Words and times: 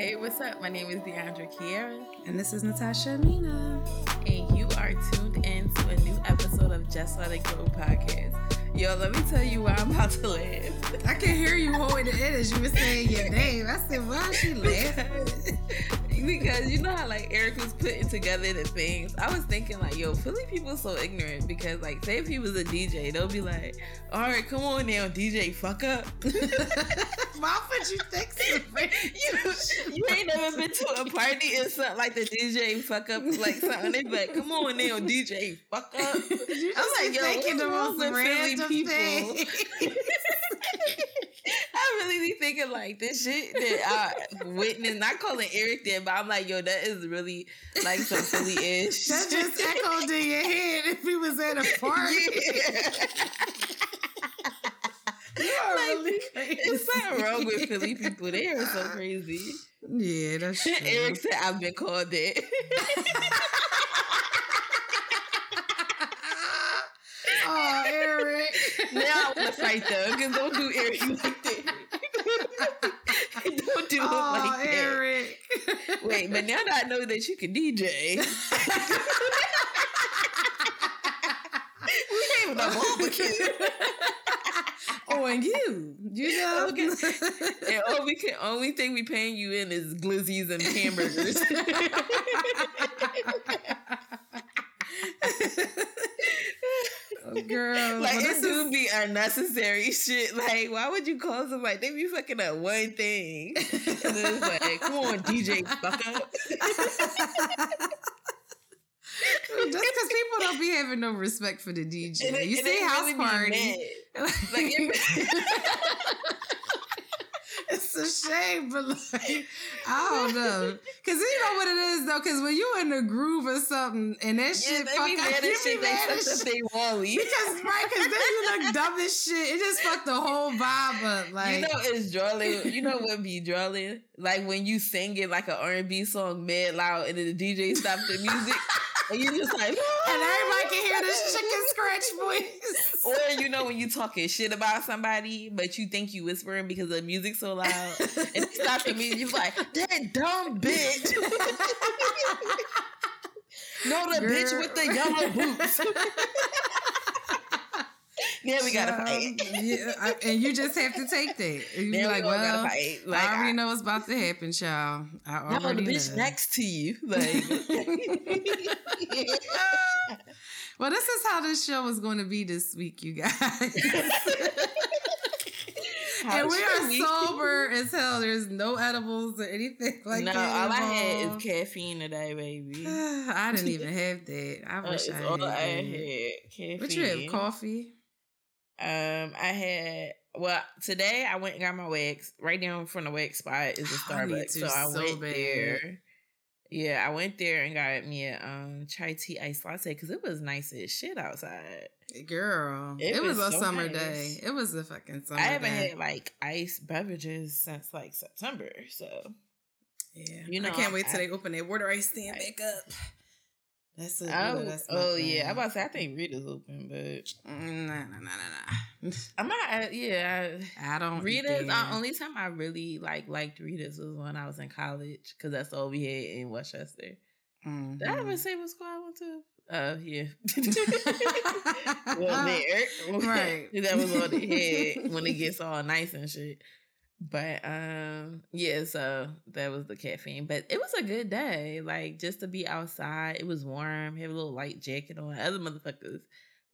Hey, 0.00 0.16
what's 0.16 0.40
up? 0.40 0.62
My 0.62 0.70
name 0.70 0.88
is 0.88 1.00
Deandra 1.02 1.46
Kiera. 1.54 2.02
And 2.26 2.40
this 2.40 2.54
is 2.54 2.64
Natasha 2.64 3.10
Amina. 3.10 3.84
And 4.26 4.56
you 4.56 4.66
are 4.78 4.94
tuned 5.12 5.44
in 5.44 5.68
to 5.74 5.88
a 5.90 5.96
new 5.96 6.18
episode 6.24 6.72
of 6.72 6.88
Just 6.88 7.18
Let 7.18 7.32
It 7.32 7.42
Go 7.42 7.66
podcast. 7.76 8.34
Yo, 8.74 8.96
let 8.96 9.12
me 9.12 9.20
tell 9.28 9.42
you 9.42 9.60
why 9.60 9.72
I'm 9.72 9.90
about 9.90 10.10
to 10.12 10.26
laugh. 10.26 11.06
I 11.06 11.12
can 11.12 11.36
hear 11.36 11.54
you 11.54 11.74
holding 11.74 12.06
it 12.06 12.14
in 12.14 12.32
as 12.32 12.50
you 12.50 12.60
were 12.60 12.70
saying 12.70 13.10
your 13.10 13.28
name. 13.28 13.66
I 13.68 13.76
said, 13.76 14.08
why 14.08 14.26
is 14.30 14.36
she 14.36 14.54
laughing? 14.54 15.58
because 16.26 16.70
you 16.70 16.80
know 16.80 16.96
how 16.96 17.06
like 17.06 17.28
Eric 17.30 17.56
was 17.56 17.74
putting 17.74 18.08
together 18.08 18.54
the 18.54 18.64
things. 18.64 19.14
I 19.16 19.30
was 19.30 19.44
thinking 19.44 19.80
like, 19.80 19.98
yo, 19.98 20.14
Philly 20.14 20.44
people 20.48 20.78
so 20.78 20.96
ignorant 20.96 21.46
because 21.46 21.82
like, 21.82 22.02
say 22.06 22.16
if 22.16 22.26
he 22.26 22.38
was 22.38 22.56
a 22.56 22.64
DJ, 22.64 23.12
they'll 23.12 23.28
be 23.28 23.42
like, 23.42 23.76
all 24.14 24.22
right, 24.22 24.48
come 24.48 24.62
on 24.62 24.86
now, 24.86 25.08
DJ, 25.08 25.52
fuck 25.52 25.84
up. 25.84 26.06
Why 27.40 27.58
would 27.70 27.90
you 27.90 27.98
think 28.10 28.32
so? 28.32 28.54
you, 29.92 29.94
you 29.94 30.04
ain't 30.10 30.26
never 30.26 30.56
been 30.58 30.70
to 30.70 31.00
a 31.00 31.04
party 31.06 31.56
and 31.56 31.70
something 31.70 31.96
like 31.96 32.14
the 32.14 32.22
DJ 32.22 32.82
fuck 32.82 33.08
up 33.08 33.22
like 33.38 33.54
something. 33.54 33.92
They 33.92 34.02
like, 34.02 34.34
come 34.34 34.52
on 34.52 34.76
now, 34.76 34.98
DJ, 34.98 35.56
fuck 35.70 35.94
up. 35.98 36.16
I'm 36.16 36.88
like, 37.00 37.14
yo, 37.14 37.22
thinking 37.22 37.56
the 37.56 37.68
most 37.68 37.98
random 38.00 38.68
people. 38.68 38.92
I 41.74 42.04
really 42.04 42.18
be 42.28 42.34
thinking 42.38 42.70
like 42.70 42.98
this 42.98 43.24
shit 43.24 43.54
that 43.54 43.80
I 43.86 44.44
witnessed, 44.44 44.98
not 44.98 45.18
calling 45.18 45.48
Eric 45.52 45.84
there, 45.84 46.00
but 46.02 46.12
I'm 46.14 46.28
like, 46.28 46.48
yo, 46.48 46.60
that 46.60 46.84
is 46.84 47.06
really 47.06 47.46
like 47.84 48.00
some 48.00 48.18
silly 48.18 48.52
ish. 48.52 49.06
that 49.08 49.26
just 49.30 49.60
echoed 49.60 50.10
in 50.10 50.30
your 50.30 50.42
head 50.42 50.82
if 50.86 51.02
he 51.02 51.16
was 51.16 51.40
at 51.40 51.56
a 51.56 51.80
party. 51.80 52.16
Yeah. 52.44 53.86
You 55.50 55.56
are 55.66 55.76
like, 55.76 56.04
really 56.04 56.20
crazy. 56.32 56.60
It's 56.64 56.86
something 56.86 57.24
wrong 57.24 57.44
with 57.44 57.64
Philly 57.68 57.94
people. 57.94 58.30
They 58.30 58.46
are 58.48 58.64
so 58.66 58.84
crazy. 58.84 59.52
Yeah, 59.88 60.38
that's 60.38 60.62
true. 60.62 60.72
Eric 60.82 61.16
said 61.16 61.32
I've 61.42 61.60
been 61.60 61.74
called 61.74 62.10
that. 62.10 62.42
oh, 67.46 67.82
Eric. 67.86 68.54
Now 68.92 69.02
I 69.02 69.32
want 69.36 69.54
to 69.54 69.60
fight 69.60 69.84
though, 69.88 70.16
because 70.16 70.34
don't 70.36 70.54
do 70.54 70.72
Eric 70.74 71.00
like 71.00 71.42
that. 71.42 71.74
don't 73.44 73.88
do 73.88 73.98
oh, 74.00 74.34
him 74.34 74.50
like 74.58 74.68
Eric. 74.68 75.38
that. 75.86 76.04
Wait, 76.04 76.30
but 76.30 76.44
now 76.44 76.58
that 76.64 76.82
I 76.84 76.88
know 76.88 77.04
that 77.04 77.26
you 77.28 77.36
can 77.36 77.54
DJ. 77.54 78.16
we 82.10 82.22
came 82.36 82.50
with 82.50 82.58
a 82.58 82.68
barbecue. 82.98 83.68
Oh, 85.10 85.26
and 85.26 85.44
you, 85.44 85.94
you 86.12 86.38
know, 86.42 86.68
okay. 86.70 86.88
and 87.72 87.82
all 87.88 88.04
we 88.04 88.14
can, 88.14 88.34
only 88.40 88.72
thing 88.72 88.94
we 88.94 89.02
paying 89.02 89.36
you 89.36 89.52
in 89.52 89.72
is 89.72 89.94
glizzies 89.94 90.50
and 90.50 90.62
hamburgers 90.62 91.42
oh, 97.26 97.42
girl. 97.42 98.00
Like, 98.00 98.16
it 98.20 98.42
do 98.42 98.70
be 98.70 98.88
unnecessary 98.92 99.90
shit. 99.92 100.36
Like, 100.36 100.70
why 100.70 100.88
would 100.88 101.06
you 101.06 101.18
call 101.18 101.48
somebody? 101.48 101.78
They 101.78 101.90
be 101.90 102.06
fucking 102.06 102.40
up 102.40 102.56
one 102.56 102.92
thing. 102.92 103.54
and 103.56 103.64
then 103.66 104.34
it's 104.34 104.40
like, 104.40 104.80
come 104.80 104.94
on, 104.94 105.18
DJ, 105.20 105.66
fuck 105.66 106.06
up. 106.06 106.30
Just 109.56 109.72
because 109.72 110.08
people 110.08 110.38
don't 110.40 110.60
be 110.60 110.70
having 110.70 111.00
no 111.00 111.12
respect 111.12 111.60
for 111.60 111.72
the 111.72 111.84
DJ. 111.84 112.28
And 112.28 112.50
you 112.50 112.56
see 112.56 112.80
house 112.82 113.02
really 113.02 113.14
party. 113.14 113.86
Like, 114.16 114.74
it's 117.70 117.96
a 117.96 118.28
shame, 118.28 118.68
but 118.70 118.88
like 118.88 119.46
I 119.86 120.08
don't 120.10 120.34
know, 120.34 120.78
cause 121.04 121.14
you 121.18 121.40
know 121.42 121.56
what 121.56 121.68
it 121.68 121.76
is 121.76 122.06
though. 122.06 122.20
Cause 122.20 122.42
when 122.42 122.56
you 122.56 122.76
in 122.80 122.90
the 122.90 123.02
groove 123.02 123.46
or 123.46 123.58
something 123.60 124.16
and 124.22 124.38
that 124.38 124.48
yeah, 124.48 124.78
shit 124.78 124.88
fuck 124.88 125.00
up, 125.00 125.08
you 125.42 125.56
shit. 125.56 125.80
be 125.80 125.86
mad 125.86 126.10
as 126.10 126.24
shit. 126.24 126.52
They 126.52 126.60
wally. 126.74 127.16
Because 127.16 127.62
right, 127.62 127.86
cause 127.94 128.04
then 128.04 128.10
you 128.10 128.64
look 128.64 128.74
dumb 128.74 128.98
as 128.98 129.22
shit. 129.22 129.54
It 129.54 129.58
just 129.58 129.80
fucked 129.80 130.06
the 130.06 130.14
whole 130.14 130.50
vibe 130.52 131.04
up. 131.04 131.32
Like 131.32 131.56
you 131.56 131.60
know, 131.62 131.68
it's 131.72 132.10
drawling. 132.10 132.72
You 132.72 132.82
know 132.82 132.98
what 132.98 133.22
be 133.22 133.40
drawling? 133.40 134.00
Like 134.16 134.46
when 134.46 134.66
you 134.66 134.78
sing 134.78 135.16
it 135.16 135.30
like 135.30 135.48
an 135.48 135.56
R 135.60 135.72
and 135.72 135.88
B 135.88 136.04
song 136.04 136.46
mad 136.46 136.74
loud, 136.74 137.08
and 137.08 137.18
then 137.18 137.36
the 137.36 137.54
DJ 137.54 137.76
stops 137.76 138.06
the 138.08 138.18
music. 138.18 138.56
And 139.10 139.20
you 139.20 139.36
just 139.36 139.52
like, 139.54 139.68
and 139.68 139.76
everybody 140.22 140.68
can 140.70 140.84
hear 140.84 141.00
this 141.02 141.34
chicken 141.34 141.62
scratch 141.68 142.04
voice. 142.18 142.46
Or 143.06 143.16
you 143.40 143.48
know 143.48 143.64
when 143.64 143.78
you 143.78 143.88
talking 143.90 144.28
shit 144.28 144.52
about 144.52 144.84
somebody, 144.84 145.48
but 145.48 145.78
you 145.78 145.86
think 145.86 146.12
you 146.12 146.24
whispering 146.24 146.68
because 146.68 146.90
the 146.90 147.00
music's 147.00 147.40
so 147.40 147.54
loud, 147.54 147.94
and 147.98 148.10
it 148.34 148.52
stops 148.52 148.84
the 148.84 148.92
music. 148.92 149.20
You're 149.20 149.30
like, 149.30 149.54
that 149.56 150.12
dumb 150.12 150.60
bitch. 150.60 151.14
no, 153.86 154.06
the 154.12 154.20
Girl. 154.20 154.30
bitch 154.30 154.58
with 154.58 154.74
the 154.74 154.84
yellow 154.94 155.30
boots. 155.30 155.80
yeah, 158.44 158.58
we 158.64 158.72
gotta 158.72 158.92
fight. 158.92 159.42
yeah, 159.60 159.92
I, 160.00 160.14
and 160.24 160.42
you 160.42 160.54
just 160.54 160.78
have 160.78 160.94
to 160.94 161.06
take 161.06 161.36
that. 161.36 161.62
You 161.76 161.92
be 161.92 162.06
like, 162.06 162.24
well, 162.24 162.62
like, 162.62 163.02
I 163.06 163.34
already 163.34 163.50
I, 163.50 163.52
know 163.52 163.66
what's 163.66 163.82
about 163.82 164.06
to 164.06 164.18
happen, 164.18 164.52
child. 164.52 165.08
I 165.26 165.38
already 165.38 165.82
no, 165.82 165.90
the 165.90 165.94
bitch 165.94 166.10
know. 166.10 166.16
next 166.16 166.54
to 166.54 166.62
you, 166.62 166.96
like. 167.02 167.20
well, 170.78 170.90
this 170.90 171.08
is 171.08 171.26
how 171.28 171.40
this 171.40 171.64
show 171.64 171.88
is 171.88 171.98
going 172.00 172.18
to 172.18 172.24
be 172.24 172.44
this 172.44 172.74
week, 172.74 173.02
you 173.02 173.14
guys. 173.14 173.32
and 176.26 176.48
we 176.48 176.62
are 176.62 176.92
sober 176.92 177.70
as 177.72 177.90
hell. 177.92 178.20
There's 178.20 178.48
no 178.48 178.76
edibles 178.76 179.40
or 179.40 179.44
anything 179.44 180.02
like 180.04 180.24
no, 180.24 180.32
that. 180.32 180.34
No, 180.34 180.40
all 180.40 180.72
I 180.72 180.80
had 180.80 181.36
is 181.36 181.42
caffeine 181.42 182.00
today, 182.00 182.34
baby. 182.34 182.84
I 182.86 183.52
didn't 183.54 183.68
even 183.68 183.92
have 183.92 184.26
that. 184.26 184.62
I 184.66 184.80
wish 184.90 185.08
uh, 185.08 185.12
I 185.12 185.16
had. 185.16 185.42
I 185.42 185.50
had 185.50 186.34
caffeine. 186.50 186.80
What 186.80 186.96
you 186.96 187.04
have? 187.04 187.30
Coffee. 187.30 187.94
Um, 188.80 189.34
I 189.40 189.52
had 189.52 190.12
well 190.34 190.62
today. 190.82 191.26
I 191.30 191.36
went 191.36 191.54
and 191.54 191.62
got 191.62 191.76
my 191.76 191.88
wax. 191.88 192.32
Right 192.40 192.60
down 192.60 192.86
from 192.86 193.04
the 193.04 193.10
wax 193.10 193.38
spot 193.38 193.78
is 193.78 193.92
a 193.92 193.98
Starbucks, 193.98 194.50
so 194.50 194.66
I 194.66 194.86
so 194.86 195.04
went 195.04 195.20
bad. 195.20 195.34
there. 195.34 196.02
Yeah, 196.70 197.04
I 197.06 197.12
went 197.12 197.36
there 197.36 197.64
and 197.64 197.74
got 197.74 198.08
me 198.08 198.26
a 198.26 198.40
um 198.42 198.86
chai 198.88 199.14
tea 199.14 199.38
ice 199.38 199.64
latte 199.64 199.92
because 199.92 200.10
it 200.10 200.22
was 200.22 200.40
nice 200.40 200.72
as 200.72 200.90
shit 200.90 201.18
outside. 201.18 201.88
Girl, 202.26 202.96
it, 202.98 203.16
it 203.16 203.22
was, 203.22 203.38
was, 203.38 203.48
a 203.48 203.52
so 203.52 203.60
summer 203.60 203.88
nice. 203.88 203.96
day. 203.96 204.40
It 204.42 204.50
was 204.50 204.74
a 204.74 204.84
fucking 204.84 205.24
summer. 205.24 205.40
I 205.40 205.44
haven't 205.44 205.70
day. 205.70 205.88
had 205.90 205.98
like 205.98 206.34
ice 206.40 206.78
beverages 206.78 207.60
since 207.60 207.92
like 207.92 208.14
September, 208.14 208.70
so 208.88 209.32
yeah, 210.14 210.42
you 210.48 210.60
know, 210.60 210.68
I 210.68 210.72
can't 210.72 210.92
wait 210.92 211.06
till 211.06 211.20
I, 211.20 211.26
they 211.26 211.32
open 211.32 211.52
their 211.52 211.64
water 211.64 211.88
ice 211.88 212.10
stand 212.10 212.36
I, 212.36 212.38
back 212.38 212.60
up. 212.60 212.92
That's 214.00 214.22
a, 214.22 214.24
oh, 214.24 214.64
that's 214.64 214.86
oh 214.88 215.16
yeah. 215.16 215.44
I'm 215.44 215.52
about 215.58 215.66
to 215.66 215.70
say 215.72 215.84
I 215.84 215.88
think 215.88 216.16
Rita's 216.16 216.46
open, 216.46 216.88
but 216.88 217.50
mm, 217.52 217.86
nah, 217.86 217.94
nah, 217.96 218.18
nah, 218.18 218.18
nah, 218.18 219.02
nah. 219.02 219.10
I'm 219.38 219.46
not. 219.46 219.92
Yeah, 219.92 220.56
I, 220.80 220.94
I 220.94 220.98
don't. 220.98 221.22
Rita's. 221.22 221.66
The 221.66 221.86
only 221.92 222.14
time 222.14 222.34
I 222.34 222.46
really 222.46 222.98
like 222.98 223.28
liked 223.28 223.58
Rita's 223.58 223.98
was 223.98 224.14
when 224.14 224.36
I 224.36 224.46
was 224.46 224.58
in 224.58 224.70
college 224.70 225.34
because 225.36 225.52
that's 225.52 225.74
all 225.74 225.90
we 225.90 226.02
had 226.02 226.38
in 226.38 226.48
Westchester. 226.48 227.18
Mm-hmm. 227.66 227.98
Did 227.98 228.08
I 228.08 228.18
ever 228.20 228.38
say 228.38 228.56
what 228.56 228.70
school 228.70 228.86
I 228.86 229.00
went 229.00 229.16
to? 229.18 229.40
Uh, 229.70 229.96
yeah. 230.02 230.24
well, 232.18 232.44
there, 232.46 232.86
right? 233.20 233.68
that 233.74 233.96
was 233.96 234.16
all 234.16 234.28
they 234.28 234.96
had 234.96 235.12
when 235.12 235.26
it 235.26 235.34
gets 235.34 235.60
all 235.60 235.82
nice 235.82 236.14
and 236.14 236.28
shit. 236.28 236.62
But 237.20 237.60
um 237.64 238.42
yeah, 238.52 238.84
so 238.84 239.28
that 239.52 239.70
was 239.70 239.86
the 239.86 239.96
caffeine. 239.96 240.46
But 240.46 240.66
it 240.70 240.78
was 240.78 240.94
a 240.98 241.02
good 241.02 241.30
day. 241.30 241.80
Like 241.82 242.18
just 242.18 242.40
to 242.40 242.48
be 242.48 242.66
outside. 242.66 243.36
It 243.40 243.46
was 243.46 243.64
warm, 243.64 244.16
have 244.16 244.30
a 244.30 244.34
little 244.34 244.52
light 244.52 244.80
jacket 244.80 245.18
on. 245.18 245.38
Other 245.38 245.58
motherfuckers 245.58 246.20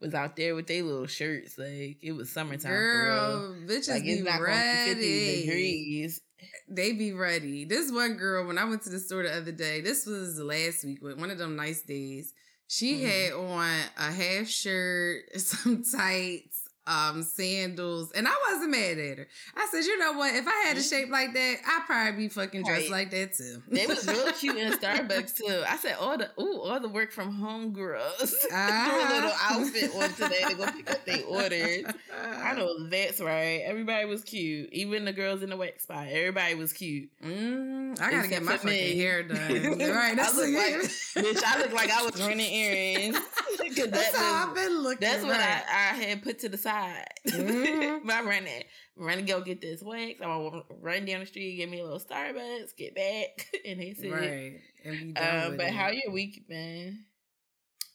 was 0.01 0.15
out 0.15 0.37
there 0.37 0.55
with 0.55 0.67
their 0.67 0.83
little 0.83 1.07
shirts. 1.07 1.59
Like 1.59 1.99
it 2.03 2.13
was 2.13 2.31
summertime. 2.31 2.71
Girl, 2.71 3.57
bitches 3.67 3.89
like, 3.89 4.05
be 4.05 4.23
ready. 4.23 5.43
Degrees. 5.43 6.21
They 6.69 6.93
be 6.93 7.13
ready. 7.13 7.65
This 7.65 7.91
one 7.91 8.15
girl, 8.15 8.47
when 8.47 8.59
I 8.59 8.65
went 8.65 8.83
to 8.83 8.91
the 8.91 8.99
store 8.99 9.23
the 9.23 9.35
other 9.35 9.53
day, 9.53 9.81
this 9.81 10.07
was 10.07 10.39
last 10.39 10.85
week, 10.85 11.03
with 11.03 11.19
one 11.19 11.31
of 11.31 11.39
them 11.39 11.57
nice 11.57 11.83
days. 11.83 12.35
She 12.69 12.95
mm-hmm. 12.95 13.07
had 13.07 13.33
on 13.33 13.81
a 13.97 14.13
half 14.13 14.49
shirt, 14.49 15.23
some 15.41 15.83
tights, 15.83 16.66
um, 16.87 17.23
sandals, 17.23 18.13
and 18.13 18.29
I 18.29 18.33
wasn't 18.51 18.71
mad 18.71 18.99
at 18.99 19.19
her. 19.19 19.27
I 19.57 19.67
said, 19.71 19.85
you 19.85 19.99
know 19.99 20.13
what? 20.13 20.35
If 20.35 20.47
I 20.47 20.67
had 20.67 20.77
a 20.77 20.81
mm-hmm. 20.81 20.89
shape 20.89 21.11
like 21.11 21.33
that, 21.35 21.57
I'd 21.67 21.83
probably 21.87 22.13
be 22.13 22.29
fucking 22.29 22.63
dressed 22.63 22.83
right. 22.83 22.91
like 22.91 23.11
that 23.11 23.35
too. 23.35 23.63
They 23.69 23.87
was 23.87 24.07
real 24.07 24.31
cute 24.33 24.57
in 24.57 24.73
Starbucks 24.79 25.37
too. 25.37 25.65
I 25.69 25.77
said, 25.77 25.97
all 25.99 26.17
the 26.17 26.31
ooh, 26.41 26.61
all 26.61 26.79
the 26.79 26.89
work 26.89 27.11
from 27.11 27.33
home 27.33 27.73
girls. 27.73 28.37
Uh-huh. 28.53 28.87
Do 28.87 28.97
a 28.97 29.15
little 29.15 29.33
outfit 29.43 29.91
on 29.97 30.13
today 30.15 30.49
to 30.49 30.55
go 30.55 30.67
pick 30.71 30.91
up 30.91 31.05
their 31.05 31.25
orders. 31.25 31.87
I 32.17 32.55
know 32.57 32.89
that's 32.89 33.21
right. 33.21 33.63
Everybody 33.65 34.05
was 34.05 34.23
cute. 34.23 34.73
Even 34.73 35.05
the 35.05 35.13
girls 35.13 35.43
in 35.43 35.51
the 35.51 35.57
wax 35.57 35.83
spot. 35.83 36.07
Everybody 36.09 36.55
was 36.55 36.73
cute. 36.73 37.11
Mm, 37.25 38.01
I 38.01 38.11
gotta 38.11 38.29
get 38.29 38.43
my 38.43 38.53
fucking 38.53 38.71
me. 38.71 38.97
hair 38.97 39.25
done. 39.25 39.79
right, 39.79 40.17
that's 40.17 40.35
I 40.35 40.37
look 40.37 40.55
like, 40.55 40.75
bitch. 40.75 41.43
I 41.45 41.59
look 41.61 41.73
like 41.73 41.91
I 41.91 42.05
was 42.05 42.21
running 42.21 42.53
errands. 42.53 43.19
that's 43.59 43.91
that 43.91 44.15
how 44.15 44.49
I've 44.49 44.55
been 44.55 44.83
looking. 44.83 44.99
That's 45.01 45.23
right. 45.23 45.29
what 45.29 45.41
I, 45.41 45.63
I 45.69 46.05
had 46.05 46.23
put 46.23 46.39
to 46.41 46.49
the 46.49 46.57
side 46.57 46.76
outside. 46.77 47.05
Mm-hmm. 47.29 48.07
but 48.07 48.15
I 48.15 48.23
run 48.23 48.47
it. 48.47 48.67
Run 48.97 49.17
to 49.17 49.23
go 49.23 49.41
get 49.41 49.61
this 49.61 49.83
wax. 49.83 50.21
I'm 50.21 50.51
gonna 50.51 50.63
run 50.81 51.05
down 51.05 51.21
the 51.21 51.27
street, 51.27 51.57
get 51.57 51.71
me 51.71 51.81
a 51.81 51.85
little 51.85 52.01
Starbucks, 52.01 52.77
get 52.77 52.95
back, 52.95 53.49
and 53.65 53.81
that's 53.81 54.01
it. 54.01 54.11
Right. 54.11 54.61
And 54.85 55.19
um, 55.19 55.57
but 55.57 55.67
it. 55.67 55.75
how 55.75 55.89
your 55.89 56.13
week 56.13 56.49
been? 56.49 57.05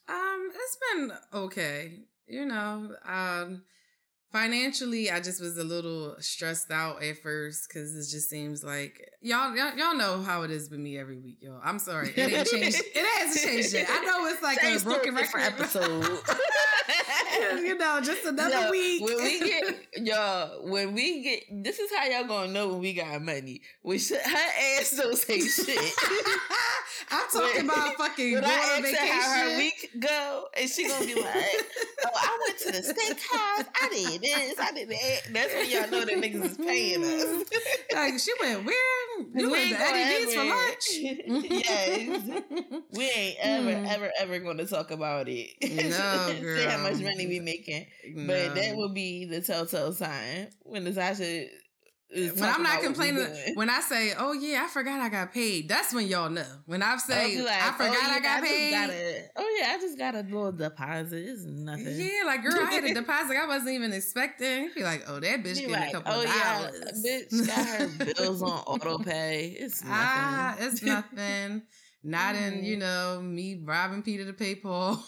Um, 0.09 0.51
it's 0.53 0.77
been 0.91 1.11
okay. 1.33 1.99
You 2.27 2.45
know, 2.45 2.95
um, 3.05 3.63
financially 4.31 5.11
i 5.11 5.19
just 5.19 5.41
was 5.41 5.57
a 5.57 5.63
little 5.63 6.15
stressed 6.19 6.71
out 6.71 7.03
at 7.03 7.17
first 7.21 7.67
because 7.67 7.93
it 7.95 8.09
just 8.09 8.29
seems 8.29 8.63
like 8.63 9.11
y'all, 9.21 9.55
y'all 9.55 9.75
y'all 9.77 9.95
know 9.95 10.21
how 10.21 10.43
it 10.43 10.51
is 10.51 10.69
with 10.69 10.79
me 10.79 10.97
every 10.97 11.17
week 11.17 11.37
y'all. 11.41 11.59
I'm 11.63 11.79
sorry. 11.79 12.09
It 12.15 12.31
ain't 12.33 12.47
changed. 12.47 12.81
It 12.95 13.05
hasn't 13.19 13.45
changed 13.45 13.73
yet. 13.73 13.87
I 13.89 14.03
know 14.05 14.25
it's 14.27 14.41
like 14.41 14.59
Change 14.59 14.81
a 14.81 14.85
broken 14.85 15.15
record. 15.15 15.41
episode. 15.41 16.19
You 17.61 17.77
know 17.77 18.01
just 18.01 18.25
another 18.25 18.69
week. 18.71 19.03
when 19.03 19.17
we 19.17 19.39
get 19.39 19.87
y'all 19.97 20.69
when 20.69 20.93
we 20.93 21.23
get 21.23 21.63
this 21.63 21.79
is 21.79 21.89
how 21.95 22.05
y'all 22.05 22.27
gonna 22.27 22.51
know 22.51 22.69
when 22.69 22.79
we 22.79 22.93
got 22.93 23.21
money. 23.21 23.61
When 23.81 23.97
she, 23.97 24.15
her 24.15 24.19
ass 24.79 24.95
don't 24.95 25.17
say 25.17 25.39
shit. 25.39 25.93
I'm 27.11 27.27
talking 27.31 27.55
when, 27.55 27.65
about 27.65 27.95
fucking 27.95 28.33
going 28.33 28.43
on 28.43 28.81
vacation 28.81 29.07
how 29.07 29.49
her 29.49 29.57
week 29.57 29.89
go 29.99 30.47
and 30.57 30.69
she 30.69 30.87
gonna 30.87 31.05
be 31.05 31.15
like 31.15 31.65
oh 32.05 32.09
i 32.15 32.39
went 32.47 32.59
to 32.59 32.71
the 32.71 32.93
steakhouse. 32.93 33.65
I 33.81 33.89
did 33.91 34.20
this, 34.21 34.59
I 34.59 34.71
did 34.71 34.89
that. 34.89 35.21
That's 35.31 35.53
when 35.53 35.69
y'all 35.69 35.89
know 35.89 36.05
that 36.05 36.15
niggas 36.15 36.45
is 36.45 36.57
paying 36.57 37.03
us. 37.03 37.45
like 37.93 38.19
she 38.19 38.31
went 38.39 38.65
where? 38.65 39.19
You 39.35 39.51
went 39.51 39.69
to 39.69 39.79
Eddie 39.79 40.25
V's 40.25 40.35
for 40.35 40.43
lunch? 40.43 41.51
yes. 41.51 42.41
We 42.91 43.09
ain't 43.09 43.37
ever, 43.41 43.71
mm. 43.71 43.87
ever, 43.87 44.11
ever 44.19 44.39
going 44.39 44.57
to 44.57 44.65
talk 44.65 44.91
about 44.91 45.27
it. 45.29 45.49
No, 45.91 46.41
girl. 46.41 46.57
See 46.57 46.65
how 46.65 46.77
much 46.77 46.99
money 47.01 47.27
we 47.27 47.39
making. 47.39 47.85
No. 48.13 48.27
But 48.27 48.55
that 48.55 48.75
would 48.75 48.93
be 48.93 49.25
the 49.25 49.41
telltale 49.41 49.93
sign 49.93 50.49
when 50.63 50.83
Natasha 50.83 51.47
when 52.13 52.43
I'm 52.43 52.63
not 52.63 52.81
complaining, 52.81 53.25
when 53.53 53.69
I 53.69 53.79
say, 53.79 54.13
"Oh 54.17 54.33
yeah, 54.33 54.63
I 54.65 54.67
forgot 54.67 54.99
I 54.99 55.07
got 55.07 55.33
paid," 55.33 55.69
that's 55.69 55.93
when 55.93 56.07
y'all 56.07 56.29
know. 56.29 56.45
When 56.65 56.83
I 56.83 56.97
say, 56.97 57.41
like, 57.41 57.53
"I 57.53 57.71
forgot 57.71 57.89
oh, 57.89 58.07
yeah, 58.07 58.13
I 58.13 58.19
got 58.19 58.43
I 58.43 58.47
paid," 58.47 58.73
a, 58.73 59.23
oh 59.37 59.57
yeah, 59.59 59.73
I 59.73 59.77
just 59.79 59.97
got 59.97 60.15
a 60.15 60.21
little 60.21 60.51
deposit. 60.51 61.23
It's 61.25 61.43
nothing. 61.43 61.99
Yeah, 61.99 62.23
like 62.25 62.43
girl, 62.43 62.59
I 62.59 62.71
had 62.71 62.83
a 62.83 62.93
deposit 63.01 63.37
I 63.37 63.47
wasn't 63.47 63.71
even 63.71 63.93
expecting. 63.93 64.63
You'd 64.65 64.75
be 64.75 64.83
like, 64.83 65.03
"Oh, 65.07 65.19
that 65.19 65.43
bitch 65.43 65.55
getting 65.55 65.71
like, 65.71 65.89
a 65.89 66.01
couple 66.01 66.13
oh, 66.13 66.25
dollars." 66.25 67.01
Yeah, 67.03 67.19
bitch 67.19 67.47
got 67.47 67.65
her 67.65 68.13
bills 68.13 68.41
on 68.41 68.49
auto 68.49 68.97
pay. 68.97 69.55
It's 69.57 69.81
nothing. 69.81 69.97
Ah, 69.97 70.55
it's 70.59 70.81
nothing. 70.83 71.61
Not 72.03 72.35
in 72.35 72.65
you 72.65 72.77
know 72.77 73.21
me 73.21 73.61
robbing 73.63 74.03
Peter 74.03 74.25
to 74.25 74.33
pay 74.33 74.55
Paul. 74.55 75.01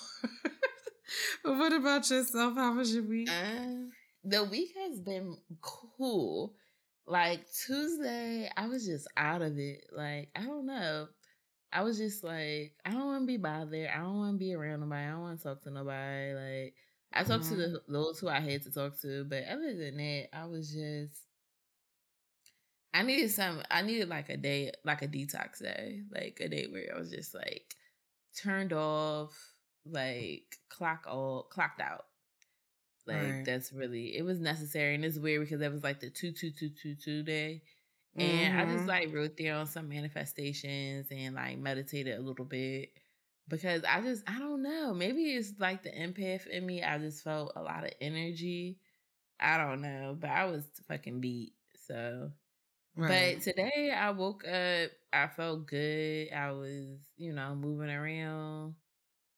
but 1.44 1.58
what 1.58 1.74
about 1.74 2.10
yourself? 2.10 2.56
How 2.56 2.74
was 2.76 2.94
your 2.94 3.04
week? 3.04 3.30
Uh, 3.30 3.90
the 4.24 4.46
week 4.46 4.74
has 4.78 5.02
been 5.02 5.36
cool 5.62 6.54
like 7.08 7.46
Tuesday, 7.66 8.50
I 8.56 8.68
was 8.68 8.86
just 8.86 9.08
out 9.18 9.42
of 9.42 9.58
it. 9.58 9.86
Like, 9.92 10.30
I 10.36 10.44
don't 10.44 10.66
know. 10.66 11.08
I 11.72 11.82
was 11.82 11.98
just 11.98 12.24
like, 12.24 12.74
I 12.86 12.92
don't 12.92 13.06
want 13.06 13.24
to 13.24 13.28
be 13.28 13.38
bothered. 13.38 13.90
I 13.90 13.98
don't 13.98 14.18
want 14.18 14.36
to 14.36 14.40
be 14.40 14.54
around 14.54 14.82
nobody. 14.82 15.06
I 15.06 15.12
don't 15.12 15.22
want 15.22 15.40
to 15.40 15.44
talk 15.44 15.64
to 15.64 15.72
nobody. 15.72 16.34
Like, 16.34 16.76
I 17.14 17.24
talked 17.24 17.46
mm-hmm. 17.46 17.56
to 17.56 17.68
the, 17.68 17.82
those 17.88 18.20
who 18.20 18.30
I 18.30 18.40
had 18.40 18.64
to 18.64 18.72
talk 18.72 19.00
to, 19.02 19.26
but 19.26 19.44
other 19.50 19.76
than 19.76 19.98
that, 19.98 20.28
I 20.34 20.46
was 20.46 20.72
just. 20.72 21.22
I 22.96 23.02
needed 23.02 23.32
some. 23.32 23.64
I 23.72 23.82
needed 23.82 24.08
like 24.08 24.30
a 24.30 24.38
day, 24.38 24.72
like 24.86 25.02
a 25.02 25.08
detox 25.08 25.60
day, 25.60 26.02
like 26.14 26.38
a 26.42 26.48
day 26.48 26.68
where 26.68 26.94
I 26.96 27.00
was 27.00 27.10
just 27.10 27.34
like 27.34 27.76
turned 28.40 28.72
off, 28.72 29.36
like 29.84 30.44
clock 30.70 31.06
all 31.08 31.48
clocked 31.52 31.82
out. 31.82 32.06
Like 33.06 33.18
right. 33.18 33.44
that's 33.46 33.74
really 33.74 34.16
it 34.18 34.24
was 34.24 34.40
necessary 34.40 34.96
and 34.96 35.04
it's 35.04 35.18
weird 35.18 35.42
because 35.42 35.60
that 35.60 35.72
was 35.72 35.84
like 35.84 36.00
the 36.00 36.10
two 36.10 36.32
two 36.32 36.52
two 36.52 36.70
two 36.70 36.96
two 36.96 37.24
day. 37.24 37.62
And 38.16 38.54
mm-hmm. 38.54 38.60
I 38.60 38.66
just 38.66 38.78
mm-hmm. 38.80 38.88
like 38.88 39.14
wrote 39.14 39.38
there 39.38 39.56
on 39.56 39.66
some 39.66 39.90
manifestations 39.90 41.08
and 41.12 41.36
like 41.36 41.58
meditated 41.58 42.18
a 42.18 42.22
little 42.22 42.46
bit 42.46 42.90
because 43.48 43.84
I 43.84 44.02
just 44.02 44.24
I 44.28 44.40
don't 44.40 44.62
know. 44.62 44.94
Maybe 44.94 45.34
it's 45.34 45.54
like 45.60 45.84
the 45.84 45.90
empath 45.90 46.48
in 46.48 46.66
me. 46.66 46.84
I 46.84 46.98
just 46.98 47.24
felt 47.24 47.54
a 47.56 47.62
lot 47.62 47.84
of 47.84 47.92
energy. 48.00 48.78
I 49.40 49.58
don't 49.58 49.82
know, 49.82 50.16
but 50.20 50.30
I 50.30 50.46
was 50.46 50.64
fucking 50.88 51.20
beat. 51.20 51.54
So 51.88 52.32
right. 52.96 53.36
but 53.36 53.44
today 53.44 53.94
I 53.96 54.12
woke 54.12 54.48
up, 54.48 54.92
I 55.12 55.28
felt 55.28 55.68
good. 55.68 56.32
I 56.32 56.52
was, 56.52 57.00
you 57.18 57.34
know, 57.34 57.56
moving 57.56 57.90
around 57.90 58.76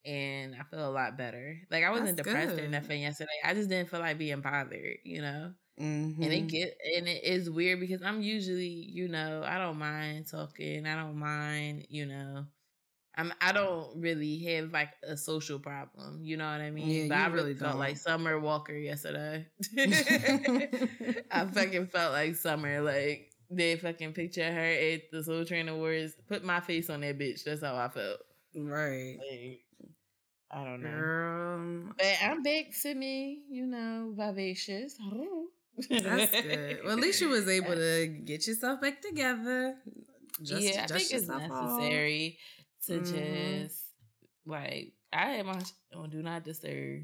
and 0.05 0.55
I 0.55 0.63
feel 0.63 0.87
a 0.87 0.91
lot 0.91 1.17
better. 1.17 1.57
Like 1.71 1.83
I 1.83 1.89
wasn't 1.89 2.17
That's 2.17 2.27
depressed 2.27 2.55
good. 2.55 2.65
or 2.65 2.67
nothing 2.67 3.01
yesterday. 3.01 3.29
I 3.43 3.53
just 3.53 3.69
didn't 3.69 3.89
feel 3.89 3.99
like 3.99 4.17
being 4.17 4.41
bothered, 4.41 4.97
you 5.03 5.21
know. 5.21 5.51
Mm-hmm. 5.79 6.23
And 6.23 6.33
it 6.33 6.37
mm-hmm. 6.37 6.47
get 6.47 6.77
and 6.97 7.07
it 7.07 7.23
is 7.23 7.49
weird 7.49 7.79
because 7.79 8.01
I'm 8.01 8.21
usually, 8.21 8.67
you 8.67 9.07
know, 9.07 9.43
I 9.45 9.57
don't 9.57 9.77
mind 9.77 10.27
talking. 10.27 10.85
I 10.85 10.95
don't 10.95 11.17
mind, 11.17 11.87
you 11.89 12.05
know. 12.05 12.45
I'm 13.17 13.33
I 13.41 13.51
don't 13.51 14.01
really 14.01 14.39
have 14.43 14.71
like 14.71 14.91
a 15.03 15.15
social 15.15 15.59
problem, 15.59 16.19
you 16.21 16.37
know 16.37 16.45
what 16.45 16.61
I 16.61 16.69
mean? 16.69 16.87
Yeah, 16.87 17.07
but 17.07 17.17
I 17.17 17.27
really 17.27 17.55
felt 17.55 17.77
like 17.77 17.97
Summer 17.97 18.39
Walker 18.39 18.73
yesterday. 18.75 19.47
I 21.31 21.45
fucking 21.53 21.87
felt 21.87 22.11
like 22.11 22.35
Summer, 22.35 22.81
like 22.81 23.31
they 23.49 23.75
fucking 23.77 24.13
picture 24.13 24.51
her 24.51 24.59
at 24.59 25.11
the 25.11 25.23
Soul 25.23 25.45
Train 25.45 25.69
Awards. 25.69 26.13
Put 26.27 26.43
my 26.43 26.59
face 26.59 26.89
on 26.89 27.01
that 27.01 27.17
bitch. 27.17 27.43
That's 27.43 27.63
how 27.63 27.75
I 27.75 27.89
felt. 27.89 28.19
Right. 28.55 29.17
Like, 29.19 29.64
I 30.51 30.63
don't 30.63 30.81
know. 30.81 30.89
Girl. 30.89 31.93
But 31.97 32.17
I'm 32.23 32.43
back 32.43 32.65
to 32.83 32.93
me, 32.93 33.41
you 33.49 33.65
know, 33.65 34.13
vivacious. 34.15 34.95
That's 35.89 36.41
good. 36.41 36.79
Well, 36.83 36.93
at 36.93 36.99
least 36.99 37.21
you 37.21 37.29
was 37.29 37.47
able 37.49 37.75
to 37.75 38.07
get 38.07 38.47
yourself 38.47 38.81
back 38.81 39.01
together. 39.01 39.75
Just, 40.41 40.61
yeah, 40.61 40.83
I 40.83 40.87
think 40.87 41.11
it's 41.11 41.27
necessary 41.27 42.37
off. 42.37 42.87
to 42.87 42.93
mm-hmm. 42.93 43.63
just 43.63 43.81
like 44.45 44.93
I 45.11 45.41
my 45.43 45.61
on 45.95 46.09
do 46.09 46.21
not 46.21 46.43
disturb. 46.43 47.03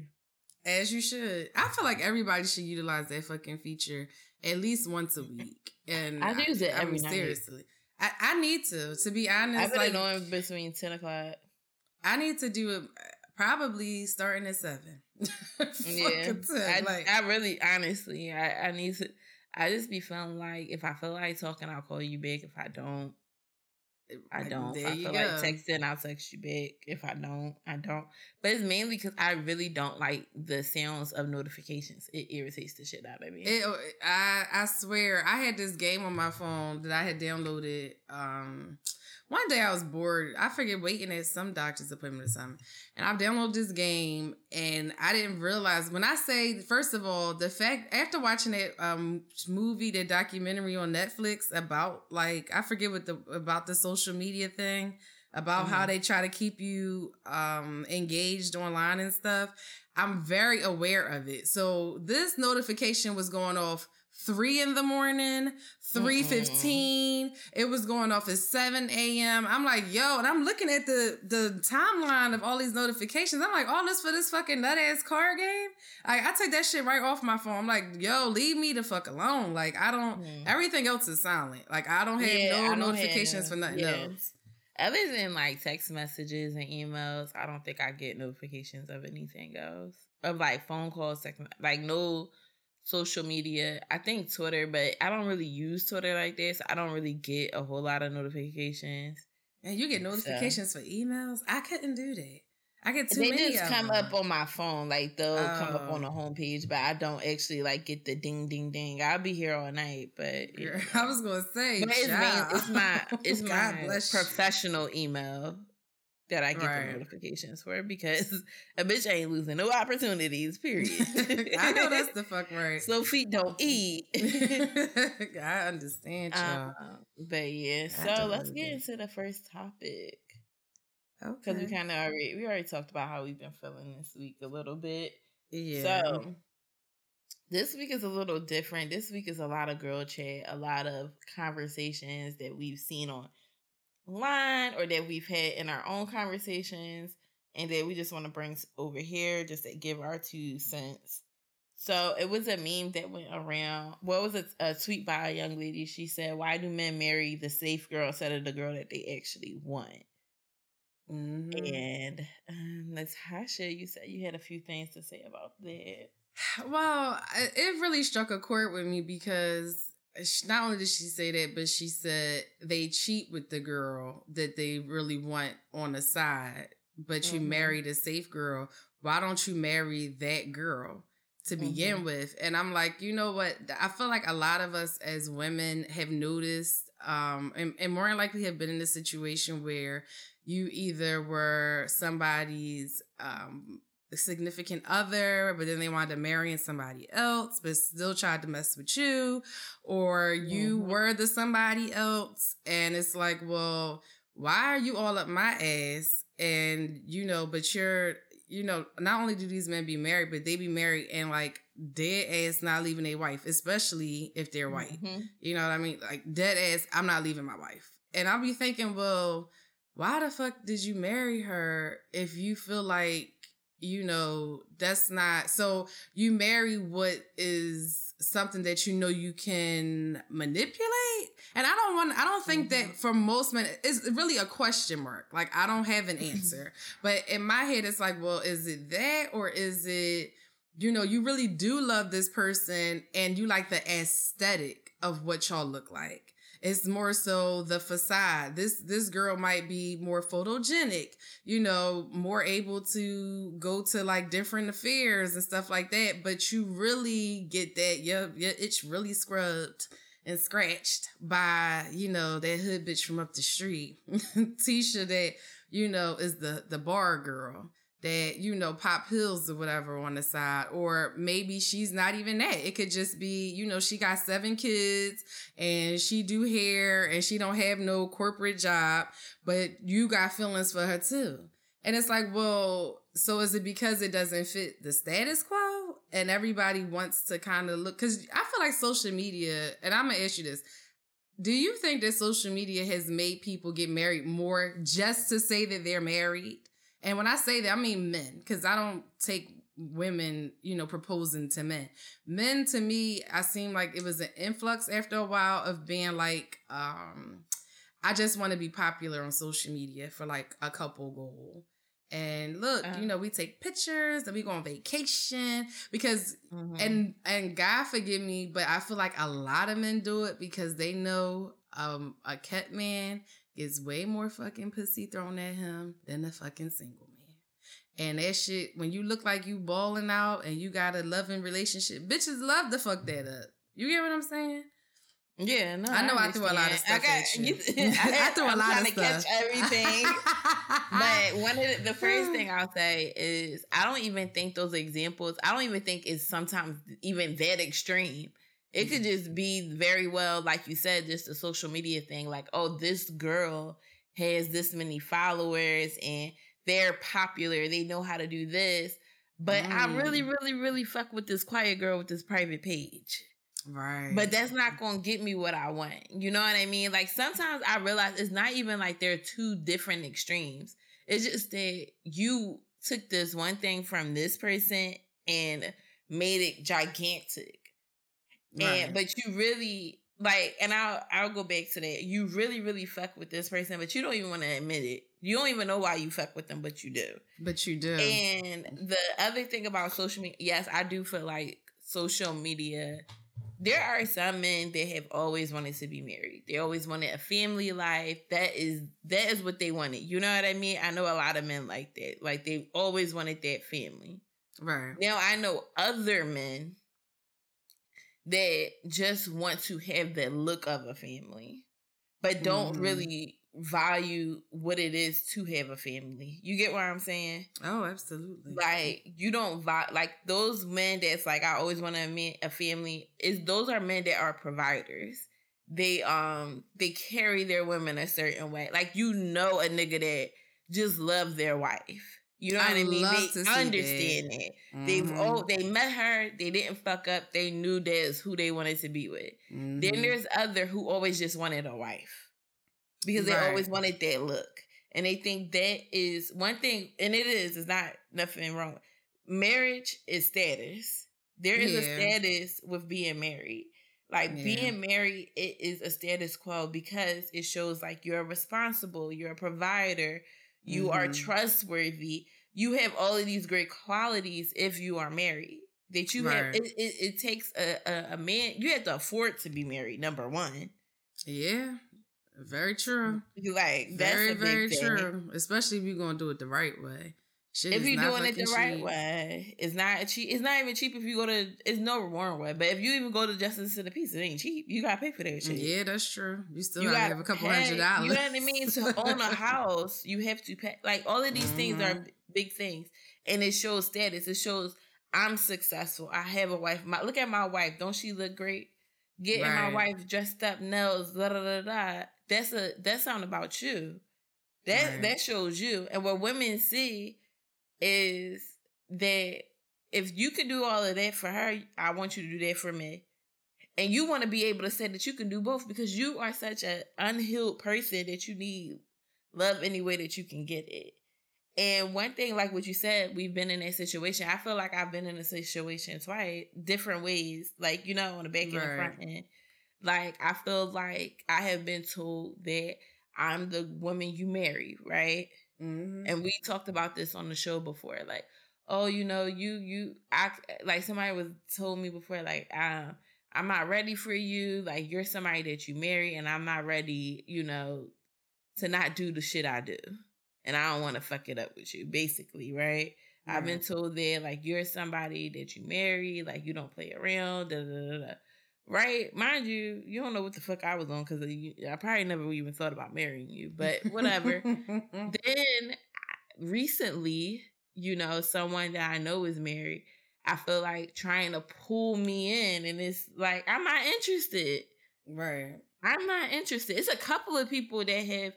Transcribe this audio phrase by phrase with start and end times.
[0.64, 1.50] As you should.
[1.56, 4.08] I feel like everybody should utilize that fucking feature
[4.44, 5.70] at least once a week.
[5.88, 7.12] And I use it every I mean, night.
[7.12, 7.64] Seriously.
[7.98, 8.96] I, I need to.
[8.96, 11.34] To be honest, I've been like, knowing between ten o'clock.
[12.04, 12.82] I need to do it
[13.36, 15.02] Probably starting at seven.
[15.86, 19.08] yeah, I, like, I really, honestly, I, I need to.
[19.54, 22.42] I just be feeling like if I feel like talking, I'll call you back.
[22.42, 23.12] If I don't,
[24.30, 24.76] I don't.
[24.76, 25.18] If I feel go.
[25.18, 26.72] like texting, I'll text you back.
[26.86, 28.06] If I don't, I don't.
[28.42, 32.08] But it's mainly because I really don't like the sounds of notifications.
[32.12, 33.42] It irritates the shit out of me.
[33.42, 33.64] It,
[34.02, 37.92] I I swear, I had this game on my phone that I had downloaded.
[38.10, 38.78] Um,
[39.32, 40.34] one day I was bored.
[40.38, 42.58] I forget waiting at some doctor's appointment or something.
[42.98, 47.32] And I downloaded this game and I didn't realize when I say first of all,
[47.32, 52.90] the fact after watching that um movie, the documentary on Netflix about like I forget
[52.90, 54.98] what the about the social media thing,
[55.32, 55.74] about mm-hmm.
[55.74, 59.48] how they try to keep you um engaged online and stuff.
[59.96, 61.48] I'm very aware of it.
[61.48, 65.52] So this notification was going off three in the morning,
[65.92, 67.32] three fifteen.
[67.52, 69.46] It was going off at seven a.m.
[69.48, 73.42] I'm like, yo, and I'm looking at the the timeline of all these notifications.
[73.42, 75.68] I'm like, all this for this fucking nut ass car game.
[76.04, 77.54] I I take that shit right off my phone.
[77.54, 79.54] I'm like, yo, leave me the fuck alone.
[79.54, 80.22] Like I don't.
[80.22, 80.46] Mm.
[80.46, 81.70] Everything else is silent.
[81.70, 84.04] Like I don't have yeah, no don't notifications have no, for nothing yeah.
[84.04, 84.32] else.
[84.78, 89.56] Other than like text messages and emails, I don't think I get notifications of anything
[89.56, 89.94] else.
[90.24, 92.30] Of like phone calls, text, like no
[92.84, 93.80] social media.
[93.90, 96.60] I think Twitter, but I don't really use Twitter like this.
[96.68, 99.18] I don't really get a whole lot of notifications.
[99.64, 100.80] And you get notifications so.
[100.80, 101.40] for emails?
[101.46, 102.40] I couldn't do that.
[102.84, 103.52] I get too they many.
[103.52, 104.06] just come them.
[104.06, 105.56] up on my phone, like they'll oh.
[105.58, 106.10] come up on the oh.
[106.10, 109.00] homepage, but I don't actually like get the ding ding ding.
[109.00, 110.80] I'll be here all night, but yeah.
[110.94, 113.42] I was gonna say, but it's, main, it's my it's
[114.12, 115.56] my professional email
[116.32, 116.86] that I get right.
[116.86, 118.42] the notifications for because
[118.78, 120.56] a bitch ain't losing no opportunities.
[120.58, 120.90] Period.
[121.58, 122.82] I know that's the fuck right.
[122.82, 124.06] So feet don't eat.
[125.40, 126.68] I understand y'all.
[126.68, 130.18] Um, but yeah, so let's get into the first topic.
[131.24, 131.34] Okay.
[131.44, 134.36] Because we kind of already we already talked about how we've been feeling this week
[134.42, 135.12] a little bit.
[135.50, 135.82] Yeah.
[135.82, 136.34] So
[137.50, 138.90] this week is a little different.
[138.90, 143.10] This week is a lot of girl chat, a lot of conversations that we've seen
[143.10, 143.28] on
[144.06, 147.12] line or that we've had in our own conversations
[147.54, 151.22] and that we just want to bring over here just to give our two cents.
[151.76, 153.96] So it was a meme that went around.
[154.02, 155.84] What well, was a, a tweet by a young lady?
[155.84, 159.16] She said, "Why do men marry the safe girl instead of the girl that they
[159.18, 160.04] actually want?"
[161.10, 161.74] Mm-hmm.
[161.74, 166.10] And um, Natasha, you said you had a few things to say about that.
[166.68, 169.91] Well, it really struck a chord with me because
[170.46, 174.56] not only did she say that, but she said they cheat with the girl that
[174.56, 177.36] they really want on the side, but mm-hmm.
[177.36, 178.68] you married a safe girl.
[179.00, 181.02] Why don't you marry that girl
[181.46, 182.04] to begin mm-hmm.
[182.04, 182.36] with?
[182.40, 183.56] And I'm like, you know what?
[183.80, 188.08] I feel like a lot of us as women have noticed, um, and, and more
[188.08, 190.04] than likely have been in a situation where
[190.44, 193.80] you either were somebody's um,
[194.16, 198.76] significant other, but then they wanted to marry somebody else, but still tried to mess
[198.76, 199.42] with you,
[199.84, 200.90] or you mm-hmm.
[200.90, 204.02] were the somebody else, and it's like, well,
[204.34, 206.24] why are you all up my ass?
[206.38, 208.14] And you know, but you're,
[208.48, 211.60] you know, not only do these men be married, but they be married and like
[211.92, 215.02] dead ass not leaving a wife, especially if they're white.
[215.02, 215.22] Mm-hmm.
[215.40, 215.98] You know what I mean?
[216.00, 217.92] Like dead ass, I'm not leaving my wife.
[218.14, 219.50] And I'll be thinking, well,
[219.94, 223.31] why the fuck did you marry her if you feel like
[223.82, 230.22] you know that's not so you marry what is something that you know you can
[230.30, 231.28] manipulate?
[231.54, 232.88] And i don't want i don't think mm-hmm.
[232.88, 235.26] that for most men it's really a question mark.
[235.32, 236.72] Like i don't have an answer.
[237.02, 240.32] But in my head it's like well is it that or is it
[240.78, 245.48] you know you really do love this person and you like the aesthetic of what
[245.50, 246.31] y'all look like
[246.62, 248.54] it's more so the facade.
[248.54, 251.08] This this girl might be more photogenic,
[251.44, 256.22] you know, more able to go to like different affairs and stuff like that.
[256.22, 259.88] But you really get that, yeah, it's really scrubbed
[260.24, 263.98] and scratched by, you know, that hood bitch from up the street.
[264.10, 265.32] Tisha that,
[265.70, 267.70] you know, is the the bar girl
[268.02, 272.38] that you know pop pills or whatever on the side or maybe she's not even
[272.38, 272.56] that.
[272.56, 275.22] It could just be you know she got seven kids
[275.56, 279.06] and she do hair and she don't have no corporate job
[279.44, 281.38] but you got feelings for her too.
[281.84, 286.30] And it's like well so is it because it doesn't fit the status quo and
[286.30, 290.22] everybody wants to kind of look because i feel like social media and i'm gonna
[290.22, 290.62] ask you this
[291.40, 295.64] do you think that social media has made people get married more just to say
[295.66, 296.58] that they're married
[297.02, 300.86] and when I say that, I mean men, because I don't take women, you know,
[300.86, 301.88] proposing to men.
[302.26, 306.12] Men to me, I seem like it was an influx after a while of being
[306.12, 307.44] like, um,
[308.04, 311.64] I just want to be popular on social media for like a couple goal.
[312.10, 313.00] And look, uh-huh.
[313.00, 316.76] you know, we take pictures and we go on vacation because mm-hmm.
[316.78, 320.38] and and God forgive me, but I feel like a lot of men do it
[320.38, 323.22] because they know um a cat man
[323.56, 328.08] gets way more fucking pussy thrown at him than a fucking single man.
[328.08, 331.42] And that shit, when you look like you balling out and you got a loving
[331.42, 333.50] relationship, bitches love to fuck that up.
[333.74, 334.64] You get what I'm saying?
[335.38, 337.00] Yeah, no, I know I, I threw a lot of stuff.
[337.02, 337.54] I, got, you.
[337.78, 339.24] I, I threw a lot of to stuff.
[339.24, 340.06] catch everything.
[340.92, 344.74] but one of the, the first thing I'll say is I don't even think those
[344.74, 345.38] examples.
[345.42, 348.30] I don't even think it's sometimes even that extreme.
[348.72, 352.28] It could just be very well, like you said, just a social media thing.
[352.28, 353.78] Like, oh, this girl
[354.16, 356.32] has this many followers and
[356.66, 357.68] they're popular.
[357.68, 358.94] They know how to do this.
[359.38, 359.70] But mm.
[359.72, 360.30] I really, mm.
[360.30, 363.22] really, really fuck with this quiet girl with this private page.
[363.68, 364.12] Right.
[364.14, 366.10] But that's not going to get me what I want.
[366.10, 366.92] You know what I mean?
[366.92, 370.76] Like sometimes I realize it's not even like they're two different extremes.
[371.06, 374.94] It's just that you took this one thing from this person
[375.28, 375.72] and
[376.08, 377.58] made it gigantic.
[378.58, 378.66] Right.
[378.66, 382.02] And but you really like, and I'll I'll go back to that.
[382.02, 385.04] You really really fuck with this person, but you don't even want to admit it.
[385.20, 387.08] You don't even know why you fuck with them, but you do.
[387.40, 387.94] But you do.
[387.94, 393.00] And the other thing about social media, yes, I do feel like social media
[393.62, 396.42] there are some men that have always wanted to be married.
[396.48, 398.18] They always wanted a family life.
[398.30, 400.00] That is that is what they wanted.
[400.00, 400.78] You know what I mean?
[400.82, 402.16] I know a lot of men like that.
[402.20, 404.20] Like they always wanted that family.
[404.60, 404.96] Right.
[405.00, 406.74] Now I know other men
[408.26, 411.64] that just want to have the look of a family,
[412.20, 412.82] but don't mm-hmm.
[412.82, 416.38] really value what it is to have a family.
[416.42, 417.46] You get what I'm saying?
[417.64, 418.52] Oh, absolutely.
[418.54, 422.48] Like you don't vi- like those men that's like I always want to admit a
[422.48, 425.26] family is those are men that are providers.
[425.68, 428.70] They um they carry their women a certain way.
[428.72, 430.30] Like you know a nigga that
[430.70, 432.21] just love their wife.
[432.42, 433.02] You know I what I mean?
[433.02, 434.40] They understand that.
[434.40, 434.54] it.
[434.74, 434.86] Mm-hmm.
[434.86, 438.80] They've oh they met her, they didn't fuck up, they knew that's who they wanted
[438.80, 439.30] to be with.
[439.54, 439.78] Mm-hmm.
[439.78, 442.30] Then there's other who always just wanted a wife
[443.06, 444.48] because they always wanted that look.
[444.90, 448.80] And they think that is one thing, and it is, it's not nothing wrong.
[449.28, 451.06] Marriage is status.
[451.38, 451.78] There is yeah.
[451.78, 453.66] a status with being married.
[454.10, 454.42] Like yeah.
[454.42, 459.36] being married, it is a status quo because it shows like you're responsible, you're a
[459.36, 460.22] provider,
[460.64, 460.98] you mm-hmm.
[460.98, 465.60] are trustworthy, you have all of these great qualities if you are married.
[465.90, 466.36] That you right.
[466.36, 469.62] have, it, it, it takes a, a, a man, you have to afford to be
[469.62, 470.70] married, number one.
[471.26, 471.74] Yeah.
[472.38, 473.22] Very true.
[473.36, 475.30] Like that's very, very true.
[475.34, 477.14] Especially if you're gonna do it the right way.
[477.54, 478.56] Shit if you're doing it the cheap.
[478.56, 480.30] right way, it's not cheap.
[480.30, 481.48] It's not even cheap if you go to.
[481.66, 484.20] It's no wrong way, but if you even go to Justice to the Peace, it
[484.20, 484.64] ain't cheap.
[484.68, 485.58] You gotta pay for that shit.
[485.58, 486.44] Yeah, that's true.
[486.50, 488.08] You still you gotta have a couple pay, hundred dollars.
[488.08, 488.70] You know what I mean?
[488.70, 490.78] To own a house, you have to pay.
[490.82, 491.56] Like all of these mm-hmm.
[491.56, 492.08] things are mm-hmm.
[492.34, 492.88] Big things,
[493.26, 494.28] and it shows status.
[494.28, 494.76] It shows
[495.12, 496.10] I'm successful.
[496.12, 496.84] I have a wife.
[496.84, 497.74] My look at my wife.
[497.78, 498.70] Don't she look great?
[499.22, 499.70] Getting right.
[499.70, 504.00] my wife dressed up, nails, da da da da that's a that's something about you.
[504.66, 505.02] That right.
[505.02, 505.88] that shows you.
[505.90, 507.18] And what women see
[507.80, 508.42] is
[508.90, 509.42] that
[509.90, 512.56] if you can do all of that for her, I want you to do that
[512.56, 513.04] for me.
[513.76, 516.18] And you want to be able to say that you can do both because you
[516.18, 518.80] are such an unhealed person that you need
[519.34, 520.94] love any way that you can get it.
[521.56, 524.26] And one thing, like what you said, we've been in that situation.
[524.28, 528.24] I feel like I've been in a situation twice, different ways, like, you know, on
[528.24, 528.54] the back right.
[528.54, 529.24] and the front end.
[529.82, 532.76] Like I feel like I have been told that
[533.16, 535.28] I'm the woman you marry, right?
[535.60, 536.04] Mm-hmm.
[536.06, 538.24] And we talked about this on the show before, like,
[538.68, 540.30] oh, you know, you you I
[540.64, 542.92] like somebody was told me before, like, uh,
[543.34, 544.62] I'm not ready for you.
[544.62, 547.86] Like you're somebody that you marry, and I'm not ready, you know,
[548.58, 549.76] to not do the shit I do,
[550.44, 552.94] and I don't want to fuck it up with you, basically, right?
[553.26, 557.50] I've been told that like you're somebody that you marry, like you don't play around,
[557.50, 558.06] da da da.
[558.06, 558.14] da
[558.66, 559.14] right?
[559.14, 562.32] Mind you, you don't know what the fuck I was on because I probably never
[562.32, 564.40] even thought about marrying you, but whatever.
[564.44, 565.76] then
[566.38, 567.42] recently,
[567.74, 569.84] you know, someone that I know is married,
[570.24, 574.62] I feel like trying to pull me in, and it's like I'm not interested.
[575.06, 575.56] Right.
[575.82, 576.78] I'm not interested.
[576.78, 578.32] It's a couple of people that have